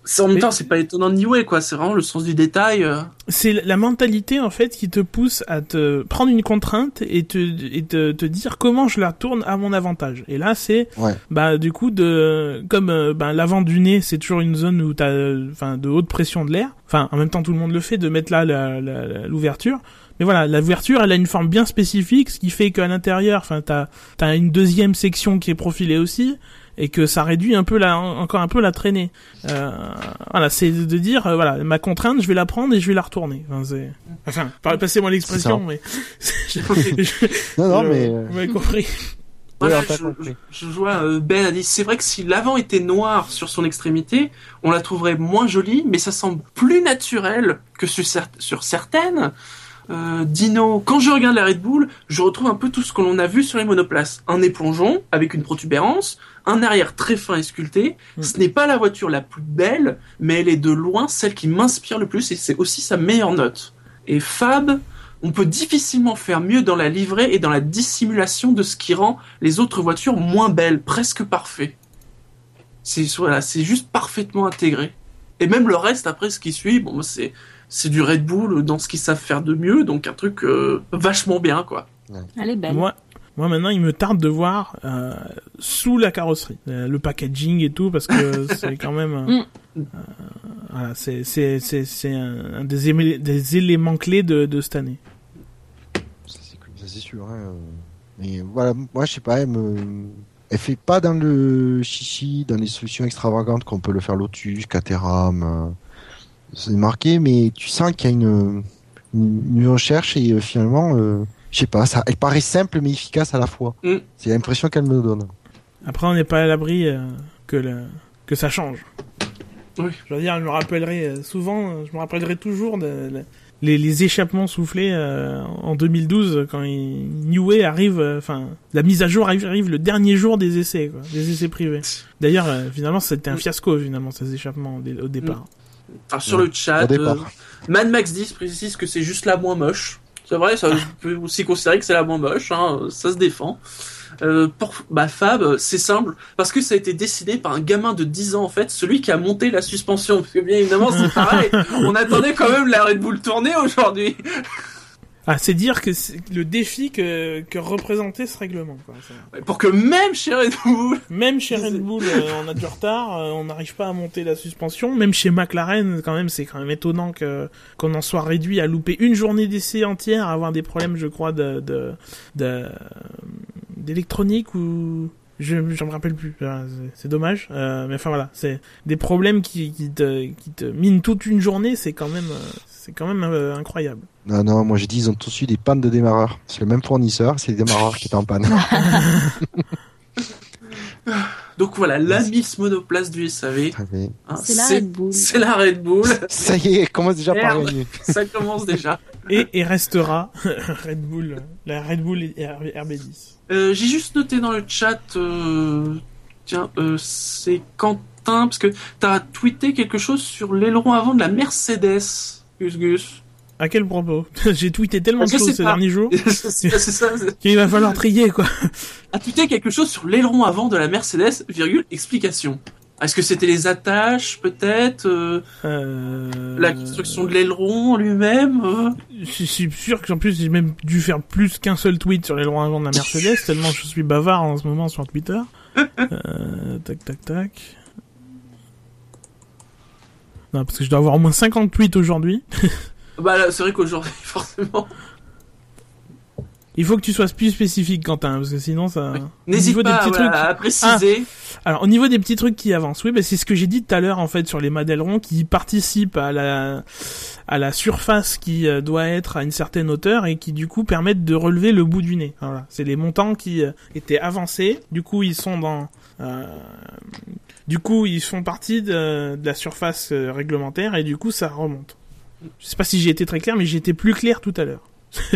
c'est 0.05 0.21
en 0.21 0.27
même 0.27 0.39
temps, 0.39 0.51
c'est 0.51 0.67
pas 0.67 0.77
étonnant 0.79 1.09
de 1.09 1.15
nier, 1.15 1.45
quoi. 1.45 1.61
C'est 1.61 1.75
vraiment 1.77 1.93
le 1.93 2.01
sens 2.01 2.23
du 2.25 2.33
détail. 2.35 2.83
euh. 2.83 2.97
C'est 3.29 3.53
la 3.53 3.77
mentalité 3.77 4.41
en 4.41 4.49
fait 4.49 4.69
qui 4.75 4.89
te 4.89 4.99
pousse 4.99 5.45
à 5.47 5.61
te 5.61 6.01
prendre 6.03 6.29
une 6.29 6.43
contrainte 6.43 7.01
et 7.07 7.23
te 7.23 7.37
et 7.37 7.83
te, 7.85 8.11
te 8.11 8.25
dire 8.25 8.57
comment 8.57 8.89
je 8.89 8.99
la 8.99 9.13
tourne 9.13 9.43
à 9.47 9.55
mon 9.55 9.71
avantage. 9.71 10.25
Et 10.27 10.37
là 10.37 10.55
c'est 10.55 10.89
Ouais. 10.97 11.13
bah 11.31 11.57
du 11.57 11.71
coup 11.71 11.89
de 11.89 12.65
comme 12.69 12.89
euh, 12.89 13.13
ben 13.13 13.31
l'avant 13.31 13.61
du 13.61 13.79
nez 13.79 14.01
c'est 14.01 14.17
toujours 14.17 14.41
une 14.41 14.55
zone 14.55 14.81
où 14.81 14.93
t'as 14.93 15.13
enfin 15.51 15.77
de 15.77 15.87
haute 15.87 16.09
pression 16.09 16.43
de 16.43 16.51
l'air. 16.51 16.67
Enfin 16.85 17.07
en 17.13 17.17
même 17.17 17.29
temps 17.29 17.43
tout 17.43 17.53
le 17.53 17.59
monde 17.59 17.71
le 17.71 17.79
fait 17.79 17.97
de 17.97 18.09
mettre 18.09 18.29
là 18.29 18.43
la- 18.43 18.81
la- 18.81 19.07
la- 19.07 19.27
l'ouverture. 19.27 19.77
Mais 20.23 20.31
voilà, 20.31 20.47
l'ouverture, 20.47 21.01
elle 21.03 21.11
a 21.11 21.15
une 21.15 21.25
forme 21.27 21.49
bien 21.49 21.65
spécifique, 21.65 22.29
ce 22.29 22.39
qui 22.39 22.49
fait 22.49 22.71
qu'à 22.71 22.87
l'intérieur, 22.87 23.41
enfin, 23.41 23.59
t'as, 23.61 23.87
t'as 24.15 24.37
une 24.37 24.51
deuxième 24.51 24.95
section 24.95 25.37
qui 25.37 25.51
est 25.51 25.55
profilée 25.55 25.97
aussi, 25.97 26.37
et 26.77 26.87
que 26.87 27.05
ça 27.05 27.25
réduit 27.25 27.55
un 27.55 27.65
peu 27.65 27.77
la, 27.77 27.97
encore 27.97 28.39
un 28.39 28.47
peu 28.47 28.61
la 28.61 28.71
traînée. 28.71 29.11
Euh, 29.49 29.69
voilà, 30.31 30.49
c'est 30.49 30.71
de 30.71 30.97
dire, 30.97 31.27
euh, 31.27 31.35
voilà, 31.35 31.57
ma 31.63 31.77
contrainte, 31.77 32.21
je 32.21 32.27
vais 32.29 32.33
la 32.33 32.45
prendre 32.45 32.73
et 32.73 32.79
je 32.79 32.87
vais 32.87 32.93
la 32.93 33.01
retourner. 33.01 33.43
Enfin, 33.49 33.63
c'est, 33.65 33.91
enfin, 34.25 34.77
passez-moi 34.77 35.11
l'expression, 35.11 35.59
mais 35.59 35.81
Non, 37.57 37.67
non, 37.67 37.83
je- 37.83 37.87
mais 37.89 38.07
euh, 38.09 38.25
vous 38.29 38.33
m'avez 38.35 38.47
compris. 38.47 38.87
Voilà, 39.59 39.81
je, 39.81 40.03
compris. 40.03 40.35
je- 40.51 40.59
je 40.59 40.65
vois 40.71 41.19
Ben 41.21 41.45
a 41.45 41.51
dit 41.51 41.63
c'est 41.63 41.83
vrai 41.83 41.95
que 41.97 42.03
si 42.03 42.23
l'avant 42.23 42.57
était 42.57 42.79
noir 42.81 43.29
sur 43.29 43.49
son 43.49 43.63
extrémité, 43.65 44.29
on 44.61 44.71
la 44.71 44.81
trouverait 44.81 45.15
moins 45.17 45.47
jolie, 45.47 45.83
mais 45.87 45.97
ça 45.99 46.11
semble 46.11 46.41
plus 46.53 46.81
naturel 46.81 47.59
que 47.77 47.87
sur, 47.87 48.03
cer- 48.03 48.27
sur 48.39 48.63
certaines. 48.63 49.31
Euh, 49.89 50.23
Dino, 50.23 50.79
quand 50.79 50.99
je 50.99 51.11
regarde 51.11 51.35
la 51.35 51.45
Red 51.45 51.61
Bull, 51.61 51.89
je 52.07 52.21
retrouve 52.21 52.47
un 52.47 52.55
peu 52.55 52.69
tout 52.69 52.81
ce 52.81 52.93
que 52.93 53.01
l'on 53.01 53.19
a 53.19 53.27
vu 53.27 53.43
sur 53.43 53.57
les 53.57 53.65
monoplaces. 53.65 54.23
Un 54.27 54.39
nez 54.39 54.49
plongeon 54.49 55.03
avec 55.11 55.33
une 55.33 55.43
protubérance, 55.43 56.17
un 56.45 56.63
arrière 56.63 56.95
très 56.95 57.17
fin 57.17 57.35
et 57.35 57.43
sculpté. 57.43 57.97
Mm. 58.17 58.23
Ce 58.23 58.37
n'est 58.37 58.49
pas 58.49 58.67
la 58.67 58.77
voiture 58.77 59.09
la 59.09 59.21
plus 59.21 59.41
belle, 59.41 59.97
mais 60.19 60.39
elle 60.39 60.49
est 60.49 60.57
de 60.57 60.71
loin 60.71 61.07
celle 61.07 61.33
qui 61.33 61.47
m'inspire 61.47 61.99
le 61.99 62.07
plus 62.07 62.31
et 62.31 62.35
c'est 62.35 62.55
aussi 62.55 62.81
sa 62.81 62.97
meilleure 62.97 63.33
note. 63.33 63.73
Et 64.07 64.19
Fab, 64.19 64.79
on 65.21 65.31
peut 65.31 65.45
difficilement 65.45 66.15
faire 66.15 66.41
mieux 66.41 66.61
dans 66.61 66.75
la 66.75 66.89
livrée 66.89 67.33
et 67.33 67.39
dans 67.39 67.49
la 67.49 67.61
dissimulation 67.61 68.51
de 68.51 68.63
ce 68.63 68.75
qui 68.75 68.93
rend 68.93 69.17
les 69.41 69.59
autres 69.59 69.81
voitures 69.81 70.17
moins 70.17 70.49
belles, 70.49 70.81
presque 70.81 71.23
parfait. 71.23 71.77
C'est 72.83 73.05
voilà, 73.15 73.39
c'est 73.39 73.63
juste 73.63 73.89
parfaitement 73.89 74.45
intégré. 74.45 74.93
Et 75.39 75.47
même 75.47 75.67
le 75.67 75.75
reste 75.75 76.07
après 76.07 76.29
ce 76.29 76.39
qui 76.39 76.51
suit, 76.51 76.79
bon, 76.79 77.01
c'est 77.01 77.33
c'est 77.75 77.89
du 77.89 78.03
Red 78.03 78.23
Bull 78.23 78.63
dans 78.63 78.77
ce 78.77 78.87
qu'ils 78.87 78.99
savent 78.99 79.19
faire 79.19 79.41
de 79.41 79.55
mieux, 79.55 79.83
donc 79.83 80.05
un 80.05 80.13
truc 80.13 80.43
euh, 80.43 80.83
vachement 80.91 81.39
bien 81.39 81.63
quoi. 81.63 81.87
Elle 82.39 82.51
est 82.51 82.55
belle. 82.55 82.75
Moi, 82.75 82.93
moi 83.35 83.49
maintenant, 83.49 83.69
il 83.69 83.81
me 83.81 83.91
tarde 83.93 84.19
de 84.21 84.27
voir 84.27 84.75
euh, 84.85 85.11
sous 85.57 85.97
la 85.97 86.11
carrosserie, 86.11 86.59
euh, 86.67 86.87
le 86.87 86.99
packaging 86.99 87.61
et 87.61 87.71
tout, 87.71 87.89
parce 87.89 88.05
que 88.05 88.45
c'est 88.55 88.77
quand 88.77 88.91
même. 88.91 89.13
euh, 89.15 89.41
Mm. 89.75 89.79
euh, 89.79 89.83
voilà, 90.69 90.93
c'est 90.93 91.23
c'est 91.23 91.59
c'est 91.59 91.83
c'est 91.83 92.13
un, 92.13 92.63
des, 92.63 93.17
des 93.17 93.57
éléments 93.57 93.97
clés 93.97 94.21
de, 94.21 94.45
de 94.45 94.61
cette 94.61 94.75
année. 94.75 94.99
Ça 96.27 96.37
c'est 96.43 96.59
cool, 96.59 96.73
ça, 96.75 96.85
c'est 96.87 96.99
sûr. 96.99 97.27
Hein. 97.27 97.53
Mais 98.19 98.41
voilà, 98.41 98.73
moi 98.93 99.05
je 99.05 99.13
sais 99.13 99.21
pas, 99.21 99.39
elle 99.39 99.47
me... 99.47 99.75
elle 100.51 100.57
fait 100.59 100.75
pas 100.75 100.99
dans 101.01 101.13
le 101.19 101.81
chichi, 101.81 102.45
dans 102.47 102.55
les 102.57 102.67
solutions 102.67 103.03
extravagantes 103.05 103.63
qu'on 103.63 103.79
peut 103.79 103.91
le 103.91 103.99
faire 103.99 104.15
Lotus, 104.15 104.67
Caterham. 104.67 105.73
C'est 106.55 106.71
marqué, 106.71 107.19
mais 107.19 107.51
tu 107.55 107.67
sens 107.69 107.91
qu'il 107.93 108.09
y 108.09 108.13
a 108.13 108.15
une, 108.15 108.63
une, 109.13 109.57
une 109.57 109.67
recherche 109.67 110.15
et 110.17 110.31
euh, 110.33 110.39
finalement, 110.39 110.95
euh, 110.97 111.23
je 111.51 111.59
sais 111.59 111.67
pas, 111.67 111.85
ça, 111.85 112.03
elle 112.07 112.15
paraît 112.17 112.41
simple 112.41 112.79
mais 112.81 112.91
efficace 112.91 113.33
à 113.33 113.39
la 113.39 113.47
fois. 113.47 113.75
Mm. 113.83 113.97
C'est 114.17 114.29
l'impression 114.29 114.69
qu'elle 114.69 114.83
me 114.87 115.01
donne. 115.01 115.27
Après, 115.85 116.07
on 116.07 116.13
n'est 116.13 116.23
pas 116.23 116.43
à 116.43 116.45
l'abri 116.45 116.87
euh, 116.87 116.99
que 117.47 117.55
le, 117.57 117.77
que 118.25 118.35
ça 118.35 118.49
change. 118.49 118.85
Oui. 119.79 119.89
Je 120.07 120.13
veux 120.13 120.21
dire, 120.21 120.37
je 120.39 120.43
me 120.43 120.49
rappellerai 120.49 121.07
euh, 121.07 121.23
souvent, 121.23 121.83
je 121.85 121.91
me 121.93 121.97
rappellerai 121.97 122.35
toujours 122.35 122.77
de, 122.77 123.09
de- 123.09 123.23
les, 123.63 123.77
les 123.77 124.03
échappements 124.03 124.45
soufflés 124.45 124.91
euh, 124.91 125.41
en 125.61 125.75
2012 125.75 126.47
quand 126.51 126.63
il, 126.63 127.07
Newey 127.25 127.63
arrive, 127.63 127.99
euh, 127.99 128.17
enfin, 128.17 128.49
la 128.73 128.83
mise 128.83 129.01
à 129.01 129.07
jour 129.07 129.25
arrive, 129.25 129.45
arrive 129.45 129.69
le 129.69 129.79
dernier 129.79 130.17
jour 130.17 130.37
des 130.37 130.57
essais, 130.59 130.89
quoi, 130.89 130.99
des 131.13 131.31
essais 131.31 131.47
privés. 131.47 131.79
D'ailleurs, 132.21 132.45
euh, 132.47 132.69
finalement, 132.71 132.99
c'était 132.99 133.29
un 133.31 133.35
Mm. 133.35 133.37
fiasco, 133.37 133.79
finalement, 133.79 134.11
ces 134.11 134.33
échappements 134.33 134.77
au, 134.77 134.81
dé- 134.81 134.99
au 135.01 135.07
départ. 135.07 135.45
Alors, 136.11 136.21
sur 136.21 136.37
Ouais, 136.37 136.45
le 136.45 136.51
chat, 136.53 136.89
euh, 136.91 137.15
Mad 137.67 137.89
Max 137.89 138.13
10 138.13 138.33
précise 138.33 138.75
que 138.75 138.85
c'est 138.85 139.01
juste 139.03 139.25
la 139.25 139.37
moins 139.37 139.55
moche. 139.55 139.99
C'est 140.25 140.37
vrai, 140.37 140.57
ça 140.57 140.69
peut 141.01 141.15
aussi 141.15 141.45
considérer 141.45 141.79
que 141.79 141.85
c'est 141.85 141.93
la 141.93 142.03
moins 142.03 142.17
moche, 142.17 142.51
hein, 142.51 142.87
ça 142.89 143.11
se 143.11 143.17
défend. 143.17 143.59
Euh, 144.21 144.47
pour 144.59 144.73
bah, 144.89 145.07
Fab, 145.07 145.57
c'est 145.57 145.77
simple, 145.77 146.15
parce 146.37 146.51
que 146.51 146.61
ça 146.61 146.75
a 146.75 146.77
été 146.77 146.93
dessiné 146.93 147.37
par 147.37 147.53
un 147.53 147.59
gamin 147.59 147.93
de 147.93 148.03
10 148.03 148.35
ans 148.35 148.43
en 148.43 148.49
fait, 148.49 148.69
celui 148.69 149.01
qui 149.01 149.11
a 149.11 149.17
monté 149.17 149.51
la 149.51 149.61
suspension. 149.61 150.21
Parce 150.21 150.31
que 150.31 150.39
bien 150.39 150.57
évidemment, 150.57 150.91
c'est 150.91 151.13
pareil, 151.13 151.49
on 151.73 151.95
attendait 151.95 152.33
quand 152.33 152.49
même 152.49 152.67
la 152.67 152.83
Red 152.83 152.99
Bull 152.99 153.19
tournée 153.21 153.55
aujourd'hui. 153.55 154.15
Ah, 155.25 155.37
c'est 155.37 155.53
dire 155.53 155.81
que 155.81 155.93
c'est 155.93 156.17
le 156.33 156.43
défi 156.43 156.91
que, 156.91 157.41
que 157.41 157.57
représentait 157.57 158.27
ce 158.27 158.37
règlement. 158.37 158.77
Quoi. 158.85 158.95
Pour 159.45 159.57
que 159.57 159.67
même 159.67 160.13
chez 160.13 160.33
Red 160.35 160.53
Bull, 160.65 160.99
Même 161.09 161.39
chez 161.39 161.55
Red 161.55 161.79
Bull, 161.81 162.03
euh, 162.03 162.41
on 162.43 162.47
a 162.49 162.53
du 162.53 162.65
retard, 162.65 163.17
euh, 163.17 163.31
on 163.31 163.45
n'arrive 163.45 163.73
pas 163.75 163.87
à 163.87 163.93
monter 163.93 164.25
la 164.25 164.35
suspension. 164.35 164.93
Même 164.93 165.13
chez 165.13 165.29
McLaren, 165.29 166.01
quand 166.03 166.13
même, 166.13 166.27
c'est 166.27 166.45
quand 166.45 166.59
même 166.59 166.71
étonnant 166.71 167.13
que 167.13 167.49
qu'on 167.77 167.93
en 167.93 168.01
soit 168.01 168.21
réduit 168.21 168.59
à 168.59 168.67
louper 168.67 168.97
une 168.99 169.13
journée 169.15 169.47
d'essai 169.47 169.85
entière, 169.85 170.27
à 170.27 170.33
avoir 170.33 170.51
des 170.51 170.61
problèmes, 170.61 170.97
je 170.97 171.07
crois, 171.07 171.31
de 171.31 171.61
de 171.61 171.93
de- 172.35 172.67
d'électronique 173.77 174.53
ou 174.55 175.09
je 175.39 175.55
j'en 175.71 175.87
me 175.87 175.91
rappelle 175.91 176.15
plus. 176.15 176.35
C'est- 176.93 177.07
dommage, 177.07 177.47
Euh, 177.51 177.87
mais 177.87 177.95
enfin 177.95 178.09
voilà, 178.09 178.29
c'est 178.33 178.59
des 178.85 178.97
problèmes 178.97 179.41
qui 179.41 179.71
qui 179.71 179.89
te 179.89 180.25
qui 180.33 180.51
te 180.51 180.65
minent 180.65 181.01
toute 181.01 181.25
une 181.25 181.39
journée, 181.39 181.75
c'est 181.75 181.93
quand 181.93 182.07
même 182.09 182.29
euh, 182.29 182.51
c'est 182.67 182.91
quand 182.91 183.07
même 183.07 183.23
euh, 183.23 183.55
incroyable. 183.55 184.01
Non, 184.25 184.43
non, 184.43 184.63
moi 184.63 184.77
j'ai 184.77 184.87
dit 184.87 184.97
ils 184.97 185.09
ont 185.09 185.15
tous 185.15 185.41
eu 185.41 185.45
des 185.45 185.57
pannes 185.57 185.81
de 185.81 185.89
démarreurs. 185.89 186.39
C'est 186.47 186.61
le 186.61 186.65
même 186.65 186.81
fournisseur, 186.83 187.35
c'est 187.37 187.51
les 187.51 187.57
démarreurs 187.57 187.97
qui 187.97 188.07
étaient 188.07 188.15
en 188.15 188.23
panne. 188.23 188.45
donc 191.57 191.75
voilà, 191.75 191.99
la 191.99 192.21
Miss 192.21 192.57
Monoplace 192.57 193.11
du 193.11 193.27
SAV. 193.27 193.71
Hein, 193.77 194.35
C'est 194.41 194.55
la 194.55 194.67
Red 194.67 194.91
Bull. 194.91 195.13
C'est 195.13 195.39
la 195.39 195.53
Red 195.53 195.83
Bull, 195.83 196.07
Ça 196.29 196.55
y 196.55 196.75
est, 196.75 196.81
elle 196.81 196.89
commence 196.89 197.17
déjà 197.17 197.35
par 197.35 197.61
gagner. 197.61 197.85
ça 198.03 198.25
commence 198.25 198.65
déjà. 198.65 198.99
Et 199.29 199.47
et 199.53 199.63
restera 199.63 200.31
Red 200.85 201.01
Bull, 201.01 201.41
la 201.65 201.81
Red 201.83 202.01
Bull 202.03 202.23
et 202.23 202.45
RB10. 202.45 203.33
Euh, 203.51 203.73
J'ai 203.73 203.87
juste 203.87 204.15
noté 204.15 204.39
dans 204.39 204.51
le 204.51 204.63
chat, 204.67 205.01
euh, 205.15 205.95
tiens, 206.45 206.69
euh, 206.77 206.97
c'est 206.97 207.61
Quentin, 207.75 208.47
parce 208.47 208.57
que 208.57 208.71
t'as 208.99 209.19
tweeté 209.19 209.73
quelque 209.73 209.97
chose 209.97 210.21
sur 210.21 210.53
l'aileron 210.53 210.93
avant 210.93 211.13
de 211.13 211.19
la 211.19 211.27
Mercedes, 211.27 212.01
Gus 212.59 212.77
Gus. 212.77 213.22
À 213.63 213.69
quel 213.69 213.85
propos 213.85 214.27
J'ai 214.51 214.71
tweeté 214.71 214.99
tellement 214.99 215.23
de 215.23 215.29
choses 215.29 215.55
ces 215.55 215.63
pas. 215.63 215.69
derniers 215.69 215.87
jours 215.87 216.09
qu'il 217.39 217.55
va 217.55 217.67
falloir 217.69 217.93
trier 217.93 218.29
quoi. 218.29 218.43
A 219.13 219.19
tweeté 219.19 219.47
quelque 219.47 219.69
chose 219.69 219.89
sur 219.89 220.05
l'aileron 220.05 220.43
avant 220.43 220.67
de 220.67 220.75
la 220.75 220.89
Mercedes, 220.89 221.45
virgule, 221.47 221.85
explication. 221.89 222.59
Est-ce 223.01 223.15
que 223.15 223.21
c'était 223.21 223.45
les 223.45 223.65
attaches, 223.65 224.41
peut-être 224.41 225.07
euh, 225.07 225.43
Euh... 225.63 226.59
La 226.59 226.73
construction 226.73 227.23
de 227.23 227.31
l'aileron 227.31 227.95
lui-même 227.95 228.59
euh 228.65 228.89
Je 229.17 229.45
suis 229.45 229.71
sûr 229.71 230.01
que 230.01 230.11
en 230.11 230.17
plus 230.17 230.37
j'ai 230.37 230.49
même 230.49 230.73
dû 230.83 230.99
faire 230.99 231.21
plus 231.21 231.57
qu'un 231.57 231.77
seul 231.77 231.97
tweet 231.97 232.25
sur 232.25 232.35
droits 232.35 232.65
avant 232.65 232.81
de 232.81 232.85
la 232.85 232.91
Mercedes 232.91 233.45
tellement 233.45 233.71
je 233.71 233.87
suis 233.87 234.03
bavard 234.03 234.43
en 234.43 234.57
ce 234.57 234.67
moment 234.67 234.89
sur 234.89 235.07
Twitter. 235.07 235.39
Tac 235.75 237.05
tac 237.05 237.21
tac. 237.21 237.77
Non 240.53 240.65
parce 240.65 240.79
que 240.79 240.83
je 240.83 240.89
dois 240.89 240.99
avoir 240.99 241.15
au 241.15 241.19
moins 241.19 241.31
50 241.31 241.71
tweets 241.71 241.95
aujourd'hui. 241.95 242.43
Bah 243.17 243.51
c'est 243.51 243.63
vrai 243.63 243.71
qu'aujourd'hui, 243.73 244.11
forcément. 244.21 244.87
Il 246.75 246.85
faut 246.85 246.95
que 246.95 247.01
tu 247.01 247.13
sois 247.13 247.27
plus 247.27 247.51
spécifique, 247.51 248.03
Quentin, 248.03 248.37
parce 248.37 248.49
que 248.49 248.57
sinon 248.57 248.87
ça. 248.87 249.11
Oui. 249.13 249.19
N'hésite 249.45 249.77
des 249.77 249.83
pas 249.83 249.99
petits 249.99 250.09
voilà, 250.09 250.29
trucs- 250.29 250.41
à 250.49 250.53
préciser. 250.55 251.23
Alors 251.65 251.83
au 251.83 251.87
niveau 251.87 252.07
des 252.07 252.17
petits 252.17 252.35
trucs 252.35 252.55
qui 252.55 252.73
avancent, 252.73 253.03
oui, 253.03 253.11
bah, 253.11 253.21
c'est 253.21 253.37
ce 253.37 253.45
que 253.45 253.53
j'ai 253.53 253.67
dit 253.67 253.83
tout 253.83 253.93
à 253.93 253.99
l'heure 253.99 254.17
en 254.17 254.27
fait 254.27 254.47
sur 254.47 254.59
les 254.59 254.71
modèlerons 254.71 255.19
qui 255.19 255.43
participent 255.43 256.17
à 256.17 256.31
la 256.31 256.83
à 257.47 257.59
la 257.59 257.71
surface 257.71 258.39
qui 258.39 258.67
euh, 258.67 258.81
doit 258.81 259.05
être 259.07 259.37
à 259.37 259.43
une 259.43 259.51
certaine 259.51 259.91
hauteur 259.91 260.25
et 260.25 260.37
qui 260.37 260.51
du 260.51 260.67
coup 260.67 260.83
permettent 260.83 261.23
de 261.23 261.35
relever 261.35 261.73
le 261.73 261.83
bout 261.83 262.01
du 262.01 262.15
nez. 262.15 262.33
Voilà, 262.41 262.65
c'est 262.69 262.83
les 262.85 262.95
montants 262.95 263.35
qui 263.35 263.63
euh, 263.63 263.71
étaient 263.93 264.19
avancés. 264.19 264.79
Du 264.91 265.03
coup, 265.03 265.21
ils 265.21 265.35
sont 265.35 265.59
dans 265.59 265.89
euh, 266.21 266.43
du 267.67 267.77
coup, 267.77 268.07
ils 268.07 268.19
font 268.21 268.41
partie 268.41 268.81
de, 268.81 269.35
de 269.35 269.45
la 269.45 269.53
surface 269.53 270.11
réglementaire 270.11 270.95
et 270.95 271.03
du 271.03 271.17
coup, 271.17 271.29
ça 271.29 271.49
remonte. 271.49 271.97
Je 272.59 272.65
sais 272.65 272.75
pas 272.75 272.83
si 272.83 272.99
j'ai 272.99 273.09
été 273.09 273.25
très 273.25 273.39
clair, 273.39 273.55
mais 273.55 273.65
j'ai 273.65 273.77
été 273.77 273.93
plus 273.93 274.13
clair 274.13 274.41
tout 274.41 274.53
à 274.57 274.65
l'heure. 274.65 274.83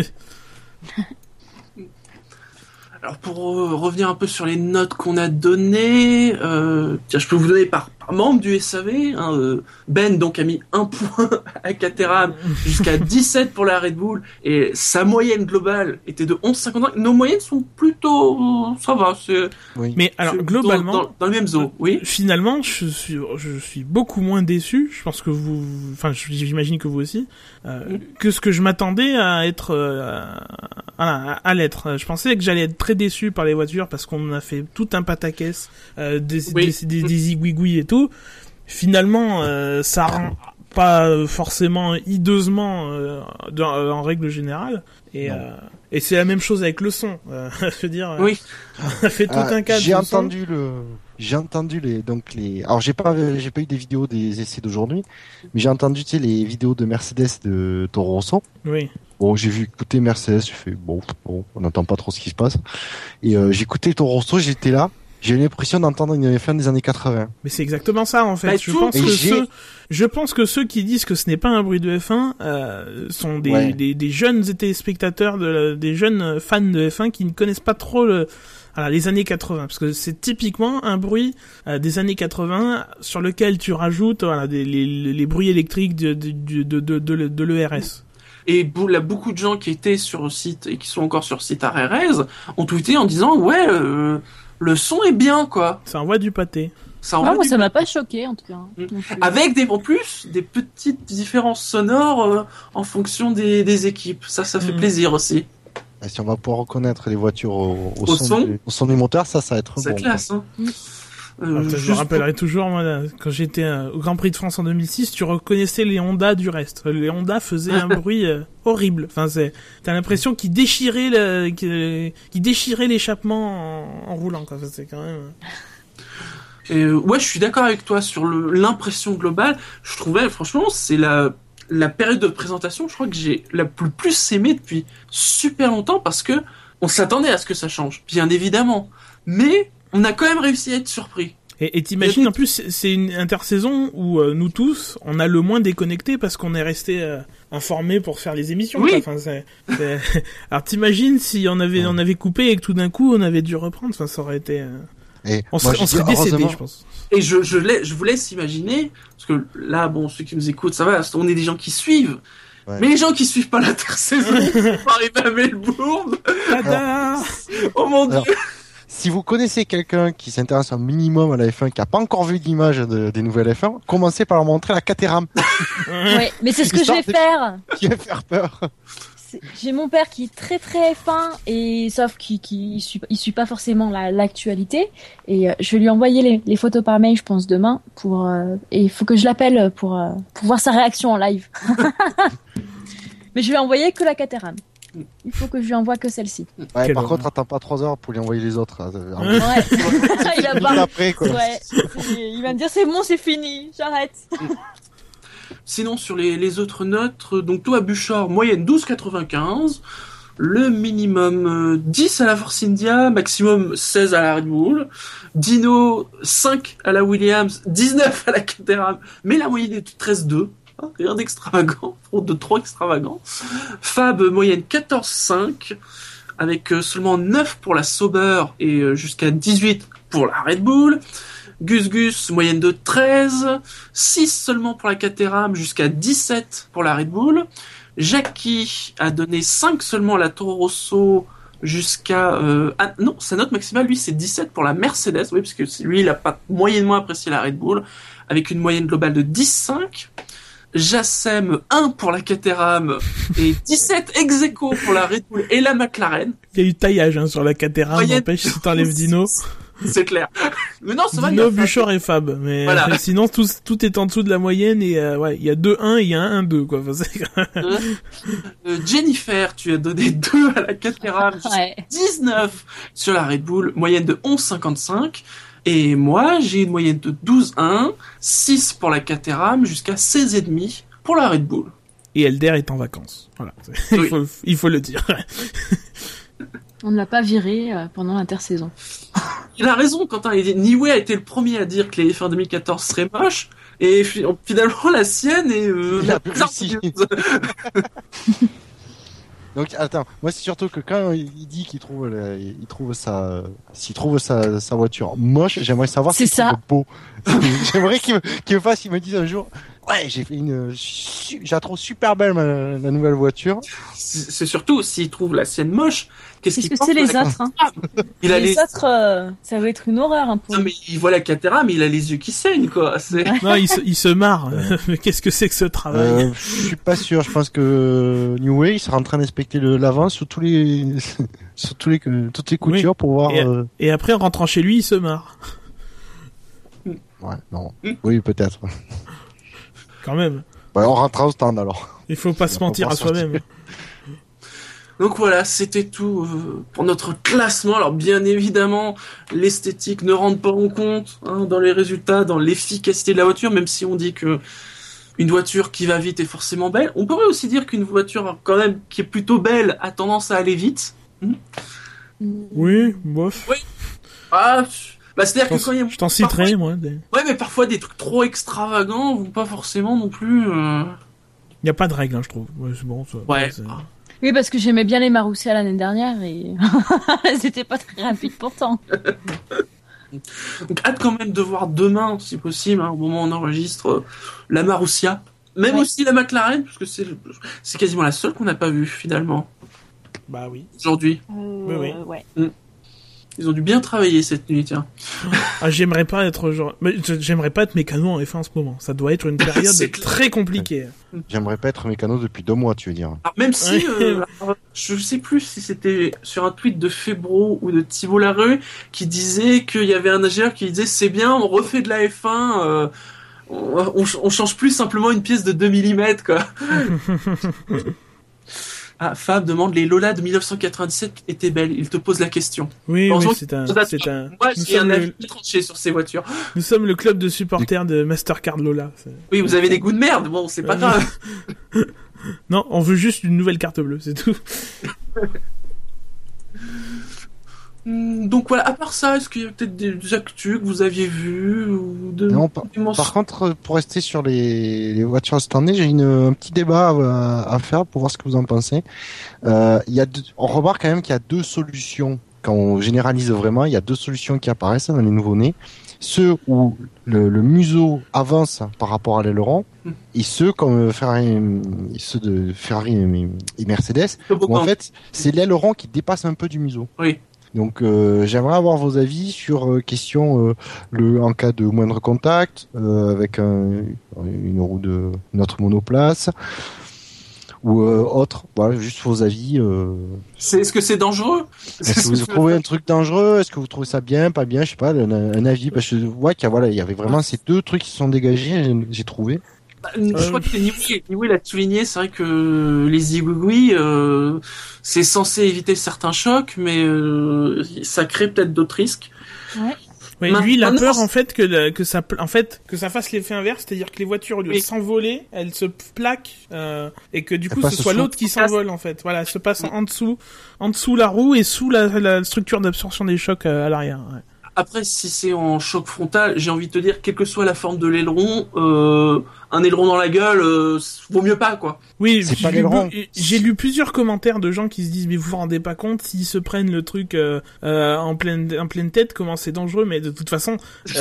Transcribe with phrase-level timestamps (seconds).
[3.02, 7.28] Alors pour euh, revenir un peu sur les notes qu'on a données, euh, tiens, je
[7.28, 8.88] peux vous donner par, par membre du SAV.
[9.16, 11.30] hein, euh, ben donc a mis un point
[11.62, 16.96] à Caterham jusqu'à 17 pour la Red Bull et sa moyenne globale était de 11,55.
[16.98, 18.38] Nos moyennes sont plutôt,
[18.80, 19.94] ça va, c'est Oui.
[19.96, 22.00] Mais alors globalement, dans, dans le même zoo, oui.
[22.02, 24.90] Finalement, je suis, je suis beaucoup moins déçu.
[24.96, 25.62] Je pense que vous,
[25.92, 27.26] enfin, j'imagine que vous aussi,
[27.66, 30.24] euh, que ce que je m'attendais à être, euh,
[30.98, 31.96] à, à, à l'être.
[31.98, 34.88] Je pensais que j'allais être très déçu par les voitures parce qu'on a fait tout
[34.92, 36.74] un pataquès, euh, des, Oui.
[36.82, 37.97] des, des, des zigouigouis et tout.
[38.66, 40.36] Finalement, euh, ça rend
[40.74, 43.20] pas forcément hideusement euh,
[43.50, 44.82] dans- euh, en règle générale.
[45.14, 45.50] Et, euh,
[46.00, 47.18] c'est la même chose avec le son.
[47.30, 48.38] Euh, je veux dire, Oui.
[49.02, 49.80] on a fait tout un cadre.
[49.80, 49.98] J'ai son.
[50.00, 50.70] entendu le,
[51.18, 52.62] j'ai entendu les, donc les.
[52.64, 55.02] Alors j'ai pas, j'ai pas eu des vidéos des essais d'aujourd'hui,
[55.54, 58.42] mais j'ai entendu tu sais les vidéos de Mercedes de Toro Rosso.
[58.66, 58.90] Oui.
[59.18, 62.28] Bon, j'ai vu écouter Mercedes, j'ai fait bon, bon, on n'entend pas trop ce qui
[62.30, 62.58] se passe.
[63.22, 66.68] Et euh, j'ai écouté Toro Rosso, j'étais là, j'ai eu l'impression d'entendre une fin des
[66.68, 67.28] années 80.
[67.44, 68.46] Mais c'est exactement ça en fait.
[68.48, 69.46] Bah, je pense que ceux,
[69.90, 73.06] je pense que ceux qui disent que ce n'est pas un bruit de F1 euh,
[73.10, 73.72] sont des, Ouais.
[73.72, 77.74] des, des jeunes téléspectateurs, de la- des jeunes fans de F1 qui ne connaissent pas
[77.74, 78.26] trop le,
[78.74, 81.34] voilà, les années 80, parce que c'est typiquement un bruit
[81.66, 86.14] euh, des années 80 sur lequel tu rajoutes voilà, des, les, les bruits électriques de,
[86.14, 88.04] de, de, de, de, de, de l'ERS.
[88.46, 91.42] Et beaucoup de gens qui étaient sur le site et qui sont encore sur le
[91.42, 92.24] site RRS
[92.56, 94.18] ont tweeté en disant ouais, euh,
[94.58, 95.80] le son est bien quoi.
[95.84, 96.72] Ça envoie du pâté.
[97.00, 98.54] Ça Ah, moi, du- ça m'a pas choqué en tout cas.
[98.76, 98.82] Mm.
[98.92, 99.16] Non plus.
[99.20, 102.42] Avec des, en plus des petites différences sonores euh,
[102.74, 104.24] en fonction des, des équipes.
[104.26, 104.78] Ça, ça fait Mhm.
[104.78, 105.46] plaisir aussi.
[106.04, 108.70] Et si on va pouvoir reconnaître les voitures au, au Au son, son du, au
[108.70, 110.30] son du moteur, ça, ça va être C'est classe.
[110.32, 110.44] Hein.
[111.40, 114.36] Euh, Ah, je me rappellerai toujours, moi, là, quand j'étais euh, au Grand Prix de
[114.36, 116.84] France en 2006, tu reconnaissais les Honda du reste.
[116.86, 119.06] Les Honda faisaient un bruit euh, horrible.
[119.08, 119.52] Enfin, c'est,
[119.84, 124.58] t'as l'impression qu'ils déchiraient le, qu'ils qu'ils déchiraient l'échappement en, en roulant, quoi.
[124.58, 125.32] Ça, C'est quand même.
[126.70, 129.56] Et, ouais, je suis d'accord avec toi sur le- l'impression globale.
[129.82, 131.34] Je trouvais, franchement, c'est la,
[131.70, 136.00] la période de présentation, je crois que j'ai la plus, plus aimé depuis super longtemps
[136.00, 136.32] parce que
[136.80, 138.90] on s'attendait à ce que ça change, bien évidemment.
[139.26, 141.34] Mais on a quand même réussi à être surpris.
[141.60, 145.40] Et et t'imagines, en plus, c'est- une intersaison où euh, nous tous, on a le
[145.40, 147.18] moins déconnecté parce qu'on est resté euh,
[147.50, 148.78] informés pour faire les émissions.
[148.80, 148.92] Oui.
[148.96, 149.44] Enfin, c'est-
[149.76, 149.98] c'est-
[150.52, 153.42] Alors t'imagines si on avait, on avait coupé et que tout d'un coup on avait
[153.42, 153.92] dû reprendre.
[153.92, 154.60] Enfin, ça aurait été.
[154.60, 154.68] euh,
[155.24, 156.86] Et On moi, serait, je on serait décédé, je pense.
[157.10, 160.74] Et je, je, je vous laisse imaginer, parce que là, bon, ceux qui nous écoutent,
[160.74, 162.18] ça va, on est des gens qui suivent.
[162.68, 162.78] Ouais.
[162.80, 164.28] Mais les gens qui suivent pas l'intersaison,
[164.84, 166.14] pour arriver à Melbourne,
[166.50, 167.16] Tada
[167.74, 168.34] oh mon Alors, dieu!
[168.90, 172.24] Si vous connaissez quelqu'un qui s'intéresse un minimum à la F1, qui a pas encore
[172.24, 175.26] vu d'image de- des nouvelles F1, commencez par leur montrer la Caterham,
[175.88, 177.58] Ouais, mais c'est ce que je vais faire.
[177.76, 178.60] qui va faire peur.
[179.60, 183.32] J'ai mon père qui est très très fin et sauf qu'il qui, suit, il suit
[183.32, 184.90] pas forcément la- l'actualité
[185.26, 188.26] et euh, je vais lui envoyer les, les photos par mail je pense demain pour
[188.26, 191.46] euh, et il faut que je l'appelle pour euh, pour voir sa réaction en live.
[193.34, 194.56] Mais je ai envoyé que la Caterham.
[195.24, 196.46] Il faut que je lui envoie que celle-ci.
[196.58, 197.08] Ouais, par horreur.
[197.08, 198.80] contre, attends pas trois heures pour lui envoyer les autres.
[198.80, 198.90] hein.
[199.16, 199.64] Hein Ouais.
[200.38, 200.80] il a pas.
[200.82, 201.28] après, quoi.
[201.28, 201.60] Ouais.
[202.16, 204.12] Il va me dire c'est bon c'est fini j'arrête.
[205.64, 209.80] Sinon, sur les, les autres notes, euh, donc toi, Bouchard, moyenne 12,95.
[210.40, 214.88] Le minimum euh, 10 à la Force India, maximum 16 à la Red Bull.
[215.34, 220.48] Dino 5 à la Williams, 19 à la Caterham, mais la moyenne est de 13,2.
[220.80, 223.20] Hein, rien d'extravagant, de trop extravagant.
[223.24, 225.76] Fab, euh, moyenne 14,5,
[226.38, 231.00] avec euh, seulement 9 pour la Sauber et euh, jusqu'à 18 pour la Red Bull.
[231.60, 233.60] Gus Gus, moyenne de 13.
[233.92, 237.44] 6 seulement pour la Caterham, jusqu'à 17 pour la Red Bull.
[237.96, 241.26] Jackie a donné 5 seulement à la Toro Rosso,
[241.64, 242.40] jusqu'à...
[242.78, 246.02] ah non, sa note maximale, lui, c'est 17 pour la Mercedes, oui, parce que lui,
[246.02, 247.82] il a pas moyennement apprécié la Red Bull,
[248.28, 250.10] avec une moyenne globale de 10,5.
[250.74, 252.98] Jassem, 1 pour la Caterham,
[253.38, 256.32] et 17 ex aequo pour la Red Bull et la McLaren.
[256.54, 259.26] Il y a eu taillage hein, sur la Caterham, Moyenne- n'empêche si t'enlèves Dino.
[259.86, 260.28] c'est clair.
[260.82, 261.30] Mais non, ça va.
[261.30, 261.50] Dino.
[261.50, 262.36] Buchor et Fab.
[262.40, 262.90] Mais Voilà.
[262.90, 265.50] euh, sinon, tout, tout est en dessous de la moyenne et euh, ouais, il y
[265.50, 266.80] a 2-1 et il y a un 1-2, quoi.
[266.80, 267.22] Enfin, c'est-
[268.66, 271.76] Euh, Jennifer, tu as donné 2 à la Caterham, Ouais.
[271.90, 272.64] 19
[272.94, 275.22] sur la Red Bull, moyenne de 11,55.
[275.64, 281.28] Et moi, j'ai une moyenne de 12,1, 6 pour la Caterham, jusqu'à 16,5 pour la
[281.28, 281.66] Red Bull.
[282.14, 283.30] et Elder est en vacances.
[283.36, 283.52] Voilà.
[283.92, 284.08] il, Oui.
[284.08, 285.06] faut, il faut le dire.
[286.84, 288.70] On ne l'a pas viré euh, pendant l'intersaison.
[289.58, 290.32] Il a raison, Quentin.
[290.34, 293.50] Il dit, Niwe a été le premier à dire que les F1 2014 seraient moches.
[293.80, 295.66] Et fi- finalement, la sienne est...
[295.66, 296.40] Euh, Il a plus.
[299.56, 303.42] Donc attends, moi c'est surtout que quand il dit qu'il trouve, la- il trouve sa,
[303.72, 306.48] s'il trouve sa, sa voiture moche, j'aimerais savoir C'est s'il ça.
[306.68, 306.86] trouve beau.
[307.72, 309.48] j'aimerais qu'il me, qu'il me fasse, il me dise un jour,
[309.88, 310.74] ouais, j'ai fait une,
[311.50, 313.60] la trouve super belle ma, la nouvelle voiture.
[313.94, 316.08] C'est surtout, s'il trouve la sienne moche,
[316.40, 317.52] qu'est-ce qu'il que pense c'est de les la autres hein
[318.22, 318.58] Il a Les les...
[318.58, 320.54] autres, euh, ça va être une horreur un peu.
[320.56, 322.96] Non, mais il voit la Caterham, mais il a les yeux qui saignent, quoi.
[323.42, 324.50] Non, il se, il se marre.
[324.88, 328.36] Mais qu'est-ce que c'est que ce travail Euh, je suis pas sûr, je pense que
[328.40, 330.86] New Way il sera en train d'inspecter le l'avant sur tous les,
[331.54, 333.30] sur tous les, toutes les coutures pour voir.
[333.32, 335.38] Et- euh, Et après, en rentrant chez lui, il se marre.
[337.20, 337.72] Ouais, non.
[337.82, 337.92] Mm.
[338.04, 338.60] Oui, peut-être.
[340.08, 340.42] Quand même.
[340.74, 342.00] Bah, on rentrera au stand alors.
[342.08, 343.40] Il faut pas se mentir à soi-même.
[344.98, 347.76] Donc voilà, c'était tout euh, pour notre classement.
[347.76, 348.96] Alors bien évidemment,
[349.32, 353.50] l'esthétique ne rentre pas en compte hein, dans les résultats, dans l'efficacité de la voiture,
[353.50, 354.40] même si on dit que
[355.18, 356.90] une voiture qui va vite est forcément belle.
[356.94, 360.36] On pourrait aussi dire qu'une voiture quand même qui est plutôt belle a tendance à
[360.36, 360.94] aller vite.
[362.20, 363.48] Oui, bof.
[364.32, 364.64] Ah,
[365.18, 365.84] bah c'est-à-dire Je que quand il y a...
[365.84, 366.74] t'en- je t'en citerai, moi.
[366.74, 370.48] des- Ouais, mais parfois des trucs trop extravagants vont pas forcément non plus...
[370.48, 370.82] euh,
[371.62, 372.46] Il n'y a pas de règle, hein, je trouve.
[372.56, 373.50] Ouais, c'est bon, ça- Ouais.
[373.50, 373.62] c'est-
[374.22, 376.54] Oui, parce que j'aimais bien les Marussia l'année dernière et
[377.24, 378.80] elles étaient pas très rapides pourtant.
[380.68, 383.88] Donc hâte quand même de voir demain, si possible, hein, au moment où on enregistre,
[383.90, 384.04] euh,
[384.48, 385.22] la Marussia.
[385.56, 385.80] Même Ouais.
[385.80, 387.06] aussi la McLaren, parce que c'est
[387.64, 389.48] c'est quasiment la seule qu'on n'a pas vue finalement
[390.28, 390.66] Bah oui.
[390.78, 391.20] aujourd'hui.
[391.28, 391.92] Oui, oui.
[391.96, 392.24] Euh, ouais.
[393.38, 394.84] Ils ont dû bien travailler cette nuit, tiens.
[395.60, 396.74] Ah, j'aimerais pas être genre,
[397.20, 398.76] j'aimerais pas être mécano en F1 en ce moment.
[398.80, 400.86] Ça doit être une période très compliquée.
[401.28, 403.16] J'aimerais pas être mécano depuis deux mois, tu veux dire.
[403.22, 404.24] Alors même si, euh,
[404.74, 408.58] je sais plus si c'était sur un tweet de Febro ou de Thibault Larue
[408.90, 412.06] qui disait qu'il y avait un ingénieur qui disait c'est bien, on refait de la
[412.06, 412.88] F1, euh,
[413.48, 416.38] on, on, on change plus simplement une pièce de 2 mm quoi.
[419.00, 422.68] ah, Fab demande les Lola de 1997 étaient belles, il te pose la question.
[422.88, 424.30] Oui, oui, c'est un, c'est un.
[424.40, 426.24] Moi, j'ai un avis le, tranché sur ces voitures.
[426.56, 428.90] nous sommes le club de supporters de Mastercard Lola.
[429.30, 431.16] Oui, vous avez des goûts de merde, bon, c'est pas Euh, grave.
[432.50, 434.36] Non, on veut juste une nouvelle carte bleue, c'est tout.
[437.86, 440.82] Hmm, Donc voilà, à part ça, est-ce qu'il y a peut-être des actus que vous
[440.82, 442.28] aviez vues ou de...
[442.28, 446.32] Non, par, des par contre, pour rester sur les, les voitures standées, j'ai une, un
[446.32, 448.84] petit débat à, à faire pour voir ce que vous en pensez.
[449.44, 452.18] Euh, il y a deux- on remarque quand même qu'il y a deux solutions.
[452.42, 455.54] Quand on généralise vraiment, il y a deux solutions qui apparaissent dans les nouveaux-nés.
[456.00, 456.76] Ceux où
[457.06, 459.92] le, le museau avance par rapport à l'aileron, Hmm.
[460.16, 461.38] et ceux comme Ferrari,
[461.98, 463.28] ceux de Ferrari et
[463.62, 466.88] et Mercedes, où en fait c'est l'aileron qui dépasse un peu du museau.
[466.98, 467.18] Oui.
[467.54, 470.54] Donc euh, j'aimerais avoir vos avis sur euh, question euh,
[470.90, 473.82] le en cas de moindre contact euh, avec un,
[474.24, 476.30] une roue de notre monoplace
[477.64, 478.44] ou euh, autre.
[478.56, 479.58] Voilà, juste vos avis.
[479.58, 479.94] Euh,
[480.36, 481.46] C'est- Est-ce que c'est dangereux?
[481.80, 483.38] Est-ce que vous trouvez un truc dangereux?
[483.40, 484.62] Est-ce que vous trouvez ça bien, pas bien?
[484.64, 485.70] Je sais pas, un, un avis.
[485.70, 487.82] Parce que je vois qu'il y a, voilà, il y avait vraiment ces deux trucs
[487.82, 488.76] qui se sont dégagés.
[488.90, 489.40] J'ai trouvé.
[489.82, 494.40] Bah, Je crois que Niwi, Niwi l'a souligné, c'est vrai que les zigouigouis, euh,
[494.82, 499.10] c'est censé éviter certains chocs, mais euh, ça crée peut-être d'autres risques.
[500.20, 502.76] Ouais, Ma- lui, il a peur en fait que le- que ça en fait que
[502.76, 504.60] ça fasse l'effet inverse, c'est-à-dire que les voitures au lieu de Oui.
[504.60, 508.78] s'envoler, elles se plaquent euh, et que du coup ce soit l'autre qui s'envole en
[508.78, 509.00] fait.
[509.04, 510.18] Voilà, elles se passe en dessous,
[510.58, 514.00] en dessous la roue et sous la, la structure d'absorption des chocs euh, à l'arrière.
[514.12, 514.20] ouais.
[514.56, 517.54] Après, si c'est en choc frontal, j'ai envie de te dire, quelle que soit la
[517.54, 520.78] forme de l'aileron, euh, un aileron dans la gueule, euh,
[521.10, 521.80] vaut mieux pas, quoi.
[522.00, 522.90] Oui, C'est j'ai pas lu, l'aileron.
[523.16, 526.02] j'ai lu plusieurs commentaires de gens qui se disent mais vous vous rendez pas compte
[526.02, 529.84] s'ils se prennent le truc euh, euh, en pleine en pleine tête comment c'est dangereux
[529.84, 530.56] mais de toute façon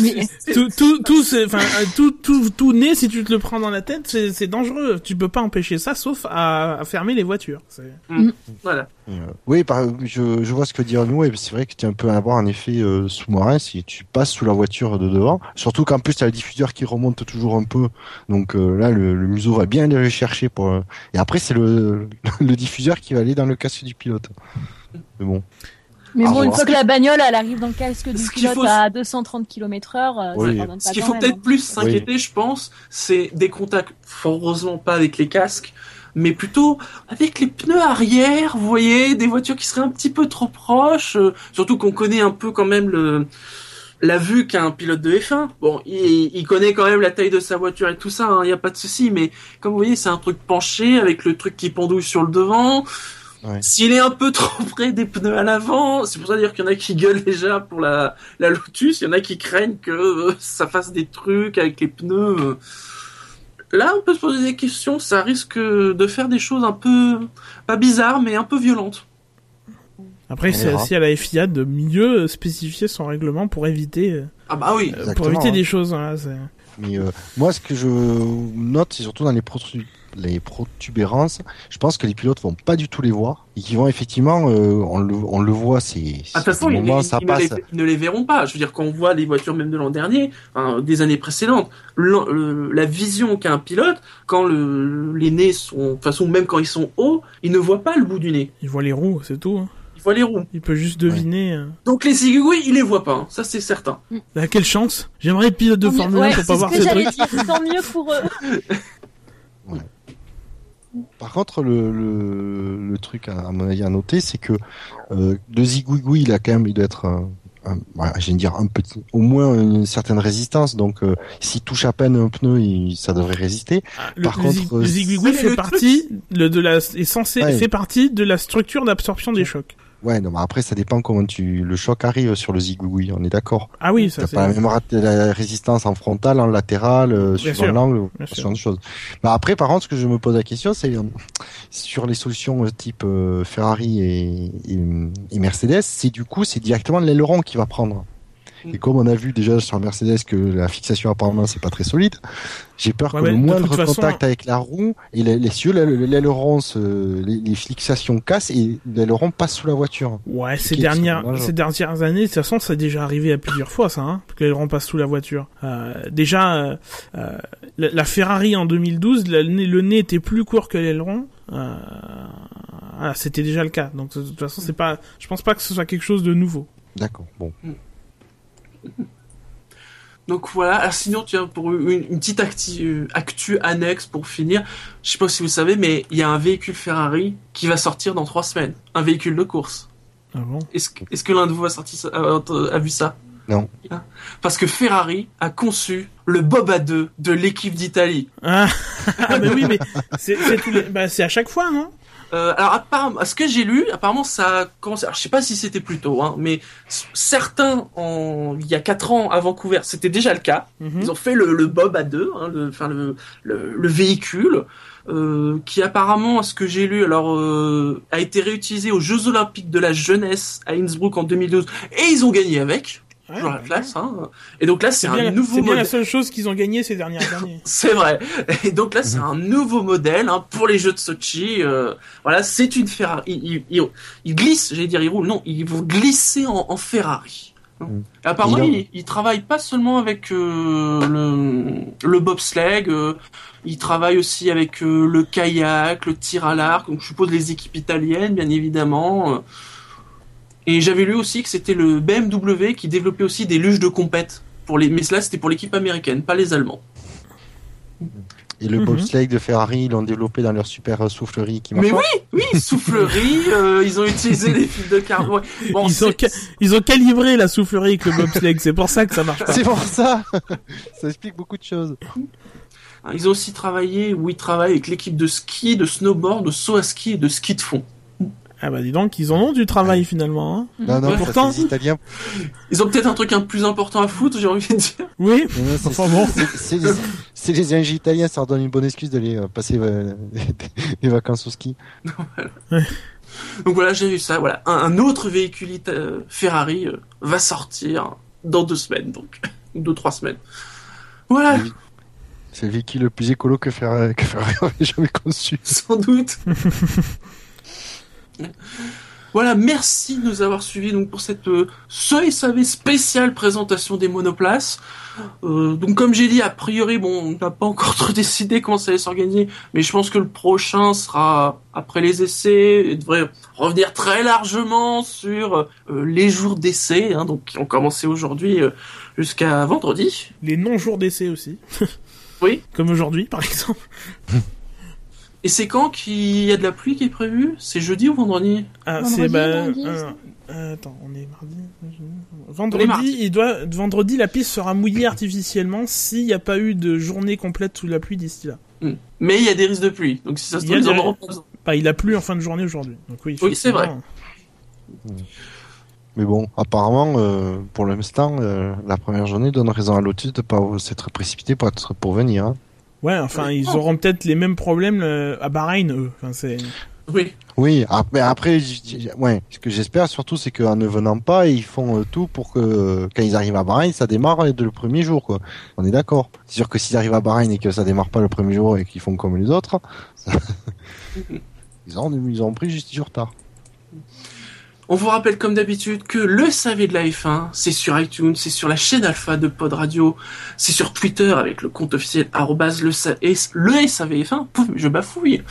[0.00, 3.58] Mais- tout tout tout enfin euh, tout tout tout né si tu te le prends
[3.60, 7.14] dans la tête c'est c'est dangereux tu peux pas empêcher ça sauf à, à fermer
[7.14, 7.90] les voitures c'est
[8.62, 8.88] Voilà.
[9.08, 9.12] Euh,
[9.46, 11.92] oui, par, je, je vois ce que dit nous et c'est vrai que tu un
[11.92, 15.40] peu à avoir un effet euh, sous-marin si tu passes sous la voiture de devant.
[15.54, 17.85] Surtout qu'en plus, tu as le diffuseur qui remonte toujours un peu.
[18.28, 20.48] Donc euh, là, le, le museau va bien aller le chercher.
[20.48, 20.80] Pour, euh,
[21.14, 22.08] Et après, c'est le,
[22.40, 24.28] le diffuseur qui va aller dans le casque du pilote.
[25.18, 25.42] Mais bon.
[26.14, 28.54] Mais bon, une fois que la bagnole, elle arrive dans le casque du Ce pilote
[28.54, 30.52] faut- à 230 km heure, euh, Oui.
[30.52, 31.40] ça pardonne Ce qu'il faut peut-être hein.
[31.44, 35.74] plus s'inquiéter, je pense, c'est des contacts, fort heureusement pas avec les casques,
[36.14, 40.26] mais plutôt avec les pneus arrière, vous voyez, des voitures qui seraient un petit peu
[40.26, 43.26] trop proches, euh, surtout qu'on connaît un peu quand même le
[44.02, 45.48] la vue qu'a un pilote de F1.
[45.60, 48.46] Bon, il, il connaît quand même la taille de sa voiture et tout ça, il
[48.46, 51.36] n'y a pas de souci, mais comme vous voyez, c'est un truc penché avec le
[51.36, 52.84] truc qui pendouille sur le devant.
[53.42, 53.58] Ouais.
[53.62, 56.64] S'il est un peu trop près des pneus à l'avant, c'est pour ça dire qu'il
[56.64, 59.38] y en a qui gueulent déjà pour la, la Lotus, il y en a qui
[59.38, 62.36] craignent que euh, ça fasse des trucs avec les pneus.
[62.38, 62.58] euh.
[63.72, 67.20] Là, on peut se poser des questions, ça risque de faire des choses un peu,
[67.66, 69.06] pas bizarres, mais un peu violentes.
[70.28, 74.56] Après, c'est aussi à la FIA de mieux spécifier son règlement pour éviter, euh, Ah
[74.56, 74.92] bah oui.
[75.14, 75.52] pour éviter hein.
[75.52, 75.90] des choses.
[75.90, 76.30] Voilà, c'est-
[76.78, 79.86] Mais euh, moi, ce que je note, c'est surtout dans les, protu-
[80.16, 81.40] les protubérances,
[81.70, 84.50] je pense que les pilotes vont pas du tout les voir et qu'ils vont effectivement,
[84.50, 86.00] euh, on, le, on le voit, c'est
[86.34, 87.58] Ah, De toute façon, au ils, moment ils- ça ils ne les, passe.
[87.72, 88.44] ils ne les verront pas.
[88.46, 91.16] Je veux dire, quand on voit les voitures même de l'an dernier, enfin, des années
[91.16, 93.96] précédentes, le- la vision qu'a un pilote,
[94.26, 97.58] quand le, les nez sont, de toute façon, même quand ils sont hauts, ils ne
[97.58, 98.50] voient pas le bout du nez.
[98.60, 99.58] Il voit les roues, c'est tout.
[99.58, 99.68] hein.
[99.96, 100.44] Ils voient les roues.
[100.52, 101.52] Il peut juste deviner.
[101.54, 101.66] euh.
[101.84, 103.14] Donc les Zigouis, ils les voient pas.
[103.14, 103.26] hein.
[103.30, 103.98] Ça, c'est certain.
[104.36, 106.76] Ah, quelle chance J'aimerais être pilote de Formule 1 ouais, pour pas ce voir que
[106.76, 107.16] ces j'allais trucs.
[107.16, 107.46] dire.
[107.46, 108.60] Tant mieux pour eux.
[111.18, 114.54] Par contre, le, le, le truc à, à mon avis à noter, c'est que
[115.10, 117.28] euh, le zigouigoui, il a quand même, il doit être, un,
[117.66, 120.74] un- voilà, j'allais dire un petit, au moins une certaine résistance.
[120.74, 123.82] Donc, euh, s'il touche à peine un pneu, il, ça devrait résister.
[124.16, 127.42] Le, Par le contre, euh, le zigouigoui fait le partie le, de la, est censé,
[127.42, 127.58] Ouais.
[127.58, 129.76] fait partie de la structure d'absorption des chocs.
[130.06, 133.10] Ouais, non, mais après, ça dépend comment tu, le choc arrive sur le zigouigoui.
[133.12, 133.68] On est d'accord.
[133.80, 134.36] Ah oui, ça T'as c'est.
[134.36, 138.56] pas la même la résistance en frontal, en latéral, euh, suivant l'angle, ce genre de
[138.56, 138.78] choses.
[139.24, 141.02] Bah après, par contre, ce que je me pose la question, c'est euh,
[141.70, 144.78] sur les solutions euh, type euh, Ferrari et, et,
[145.32, 148.04] et Mercedes, c'est du coup, c'est directement l'aileron qui va prendre.
[148.66, 148.74] Mm.
[148.74, 151.84] Et comme on a vu déjà sur Mercedes que la fixation apparemment c'est pas très
[151.84, 152.16] solide,
[152.76, 155.72] j'ai peur Ouais, que le moindre façon- contact avec la roue et les, les cieux,
[155.72, 160.18] l'aile- l'aileron, se- les, les fixations cassent et l'aileron passe sous la voiture.
[160.26, 163.70] Ouais, ces dernières, ces dernières années, de toute façon, ça a déjà arrivé à plusieurs
[163.70, 165.46] fois, ça, hein, que l'aileron passe sous la voiture.
[165.64, 166.76] Euh, déjà, euh,
[167.16, 167.38] euh,
[167.78, 171.26] la, la Ferrari en 2012, la- le nez- était plus court que l'aileron.
[171.52, 173.90] Euh, c'était déjà le cas.
[173.94, 176.34] Donc, de toute façon, c'est pas, je pense pas que ce soit quelque chose de
[176.34, 176.66] nouveau.
[176.96, 177.26] D'accord.
[177.38, 177.52] Bon.
[180.28, 180.76] Donc voilà.
[180.76, 184.64] Alors, sinon, tu as pour une, une petite acti- euh, actu annexe pour finir.
[185.02, 187.76] Je sais pas si vous savez, mais il y a un véhicule Ferrari qui va
[187.76, 188.74] sortir dans trois semaines.
[188.94, 189.88] Un véhicule de course.
[190.34, 190.58] Ah bon?
[190.72, 190.90] Est-ce
[191.22, 192.42] que, l'un de vous a, sorti ça- a,
[192.74, 193.16] a vu ça?
[193.48, 193.68] Non.
[193.90, 194.02] Hein
[194.42, 198.28] Parce que Ferrari a conçu le Bob à deux de l'équipe d'Italie.
[198.42, 198.66] Ah,
[199.18, 199.78] ah, mais oui, mais
[200.18, 200.36] c'est,
[200.90, 201.90] bah, c'est à chaque fois, non?
[202.32, 205.04] Euh, alors apparemment, à ce que j'ai lu, apparemment ça a commencé.
[205.04, 206.60] Alors, je sais pas si c'était plus tôt, hein, mais
[207.12, 210.66] certains, en, il y a quatre ans à Vancouver, c'était déjà le cas.
[210.80, 211.02] Mhm.
[211.02, 214.64] Ils ont fait le, le Bob à deux, hein, le, enfin le, le, le véhicule,
[215.08, 219.28] euh, qui apparemment, à ce que j'ai lu, alors euh, a été réutilisé aux Jeux
[219.28, 223.02] Olympiques de la jeunesse à Innsbruck en 2012, et ils ont gagné avec.
[223.28, 224.30] Ouais, toujours la bah, classe, hein.
[224.60, 225.86] Et donc là, c'est un nouveau c'est bien la modèle.
[225.86, 227.60] seule chose qu'ils ont gagné ces dernières années.
[227.64, 228.18] C'est vrai.
[228.64, 231.62] Et donc là, c'est un nouveau modèle hein, pour les Jeux de Sochi.
[231.62, 233.22] euh, voilà, c'est une Ferrari.
[233.26, 233.88] Ils, ils, ils-
[234.24, 235.26] ils glissent, j'allais dire ils roulent.
[235.26, 237.52] Non, ils vont glisser en, en Ferrari.
[237.80, 237.84] Mm.
[238.24, 242.84] Et apparemment, ils, ils travaillent pas seulement avec euh, le, le bobsleigh.
[242.88, 243.14] euh,
[243.64, 246.88] ils travaillent aussi avec euh, le kayak, le tir à l'arc.
[246.88, 249.42] Donc je suppose les équipes italiennes, bien évidemment.
[250.66, 254.42] Et j'avais lu aussi que c'était le BMW qui développait aussi des luges de compète.
[254.64, 254.88] Pour les...
[254.88, 256.80] Mais cela, c'était pour l'équipe américaine, pas les Allemands.
[258.60, 258.84] Et le Mhm.
[258.86, 262.04] bobsleigh de Ferrari, ils l'ont développé dans leur super euh, soufflerie qui Mais marche.
[262.32, 265.42] oui, oui, soufflerie, euh, ils ont utilisé les fils de carbone.
[265.72, 268.88] Bon, ils, ont c'est- ca- ils ont calibré la soufflerie avec le bobsleigh, c'est pour
[268.88, 269.52] ça que ça marche pas.
[269.52, 270.24] C'est pour ça.
[271.00, 271.96] ça explique beaucoup de choses.
[273.14, 276.76] ils ont aussi travaillé, ou ils travaillent avec l'équipe de ski, de snowboard, de saut
[276.76, 277.84] à ski et de ski de fond.
[278.62, 280.56] Ah bah dis donc, ils en ont du travail finalement.
[280.58, 280.66] Hein.
[280.78, 281.98] Non, non, Ouais, ça, pourtant- les Italiens.
[282.70, 285.06] Ils ont peut-être un truc un peu plus important à foutre, j'ai envie de dire.
[285.18, 286.26] Oui, non, c'est- bon.
[287.34, 290.14] c'est- les, les italiens, ça leur donne une bonne excuse d'aller euh, passer euh,
[291.02, 291.76] les vacances au ski.
[293.64, 294.38] Donc voilà, j'ai vu ça.
[294.38, 299.40] Voilà, un, un autre véhicule ita- euh, Ferrari euh, va sortir dans deux semaines, donc
[299.74, 300.36] ou deux trois semaines.
[301.28, 301.72] Voilà, Oui.
[302.52, 305.58] C'est le véhicule le plus écolo que Ferrari, que Ferrari avait jamais conçu.
[305.62, 306.38] sans doute.
[309.32, 314.08] Voilà, merci de nous avoir suivis donc pour cette euh, ce SAV spéciale présentation des
[314.08, 314.80] monoplaces.
[315.44, 318.78] Euh, donc comme j'ai dit, a priori, bon, on n'a pas encore trop décidé comment
[318.78, 323.30] ça allait s'organiser, mais je pense que le prochain sera après les essais et devrait
[323.54, 325.56] revenir très largement sur
[325.90, 328.70] euh, les jours d'essai, hein, donc qui ont commencé aujourd'hui euh,
[329.16, 330.32] jusqu'à vendredi.
[330.42, 331.58] Les non-jours d'essai aussi.
[332.40, 332.62] Oui.
[332.74, 333.88] Comme aujourd'hui, par exemple.
[335.46, 337.54] Et c'est quand qu'il y a de la pluie qui est prévue?
[337.56, 338.64] C'est jeudi ou vendredi?
[338.84, 339.72] Ah, Vendredi, c'est bah, euh,
[340.50, 341.54] euh, attends, on est mardi.
[341.84, 343.16] Est Vendredi, mardi.
[343.20, 347.36] il doit vendredi la piste sera mouillée artificiellement s'il n'y a pas eu de journée
[347.36, 348.58] complète sous la pluie d'ici là.
[348.80, 348.94] Hmm.
[349.20, 351.26] Mais il y a des risques de pluie, donc si ça se Il trouve, des-
[351.26, 351.44] besoin.
[351.64, 352.96] Bah, il a plu en fin de journée aujourd'hui.
[353.08, 353.84] Donc oui, Oui, c'est vrai.
[353.84, 355.26] effectivement.
[356.16, 360.42] Mais bon, apparemment, euh, pour l'instant, euh, la première journée donne raison à Lotus de
[360.42, 362.46] pas s'être précipité pour être pour venir.
[362.46, 362.56] hein.
[363.06, 366.10] Ouais, enfin, ils auront peut-être les mêmes problèmes euh, à Bahreïn, eux.
[366.16, 366.56] Enfin, c'est.
[367.14, 367.32] Oui.
[367.56, 368.58] Oui, après, après
[369.16, 372.52] ouais, ce que j'espère surtout, c'est qu'en ne venant pas, ils font euh, tout pour
[372.52, 375.38] que euh, quand ils arrivent à Bahreïn, ça démarre dès le premier jour, quoi.
[375.76, 376.30] On est d'accord.
[376.46, 378.76] C'est sûr que s'ils arrivent à Bahreïn et que ça démarre pas le premier jour
[378.76, 379.80] et qu'ils font comme les autres,
[380.16, 380.32] ça-
[381.86, 383.30] ils ont ils ont pris juste du retard.
[384.88, 388.50] On vous rappelle comme d'habitude que le SAV de la F1, c'est sur iTunes, c'est
[388.50, 390.16] sur la chaîne Alpha de Pod Radio,
[390.56, 395.42] c'est sur Twitter avec le compte officiel le, sa- S- le SAVF1, pouf, je bafouille,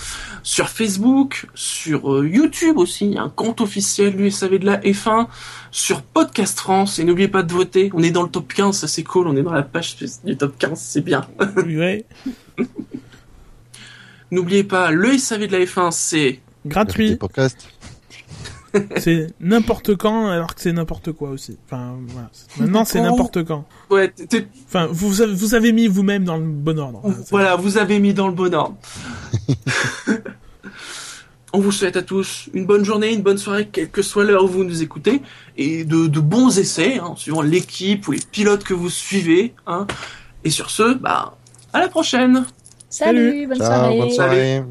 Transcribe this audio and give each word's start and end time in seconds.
sur 0.41 0.69
Facebook, 0.69 1.47
sur 1.53 2.13
euh, 2.13 2.25
YouTube 2.25 2.77
aussi, 2.77 3.07
il 3.07 3.13
y 3.15 3.17
a 3.17 3.23
un 3.23 3.29
compte 3.29 3.59
officiel 3.59 4.15
du 4.15 4.31
SAV 4.31 4.57
de 4.59 4.65
la 4.67 4.77
F1, 4.77 5.27
sur 5.69 6.01
Podcast 6.01 6.57
France, 6.57 6.97
et 6.99 7.03
n'oubliez 7.03 7.27
pas 7.27 7.43
de 7.43 7.51
voter, 7.51 7.89
on 7.93 8.01
est 8.03 8.11
dans 8.11 8.23
le 8.23 8.29
top 8.29 8.53
15, 8.53 8.77
ça 8.79 8.87
c'est 8.87 9.03
cool, 9.03 9.27
on 9.27 9.35
est 9.35 9.43
dans 9.43 9.51
la 9.51 9.63
page 9.63 9.97
du 10.23 10.37
top 10.37 10.57
15, 10.57 10.79
c'est 10.79 11.01
bien. 11.01 11.27
ouais. 11.57 12.05
N'oubliez 14.31 14.63
pas, 14.63 14.91
le 14.91 15.17
SAV 15.17 15.47
de 15.47 15.51
la 15.57 15.65
F1, 15.65 15.91
c'est 15.91 16.39
Gratuit. 16.65 17.15
podcasts. 17.17 17.67
C'est 18.97 19.27
n'importe 19.39 19.95
quand, 19.95 20.27
alors 20.27 20.55
que 20.55 20.61
c'est 20.61 20.73
n'importe 20.73 21.11
quoi 21.11 21.29
aussi. 21.29 21.57
Enfin, 21.65 21.95
voilà. 22.07 22.29
Maintenant, 22.59 22.85
c'est 22.85 23.01
n'importe 23.01 23.43
quand. 23.43 23.65
Ouais, 23.89 24.13
Enfin, 24.67 24.87
vous 24.91 25.21
avez, 25.21 25.33
vous 25.33 25.55
avez 25.55 25.71
mis 25.71 25.87
vous-même 25.87 26.23
dans 26.23 26.37
le 26.37 26.45
bon 26.45 26.79
ordre. 26.79 27.01
Voilà, 27.29 27.55
vous 27.55 27.77
avez 27.77 27.99
mis 27.99 28.13
dans 28.13 28.27
le 28.27 28.33
bon 28.33 28.53
ordre. 28.53 28.75
On 31.53 31.59
vous 31.59 31.71
souhaite 31.71 31.95
à 31.95 32.01
tous 32.01 32.49
une 32.53 32.65
bonne 32.65 32.83
journée, 32.83 33.13
une 33.13 33.21
bonne 33.21 33.37
soirée, 33.37 33.69
quelle 33.71 33.89
que 33.89 34.01
soit 34.01 34.25
l'heure 34.25 34.43
où 34.43 34.47
vous 34.47 34.65
nous 34.65 34.83
écoutez, 34.83 35.21
et 35.55 35.85
de, 35.85 36.07
de 36.07 36.19
bons 36.19 36.59
essais, 36.59 36.99
hein, 36.99 37.13
suivant 37.15 37.41
l'équipe 37.41 38.05
ou 38.09 38.11
les 38.11 38.19
pilotes 38.19 38.65
que 38.65 38.73
vous 38.73 38.89
suivez. 38.89 39.53
Hein. 39.65 39.87
Et 40.43 40.49
sur 40.49 40.69
ce, 40.69 40.95
bah, 40.95 41.37
à 41.71 41.79
la 41.79 41.87
prochaine 41.87 42.45
Salut, 42.89 43.47
bonne 43.47 43.57
Ciao, 43.57 43.67
soirée. 43.67 43.97
bonne 43.99 44.11
soirée. 44.11 44.63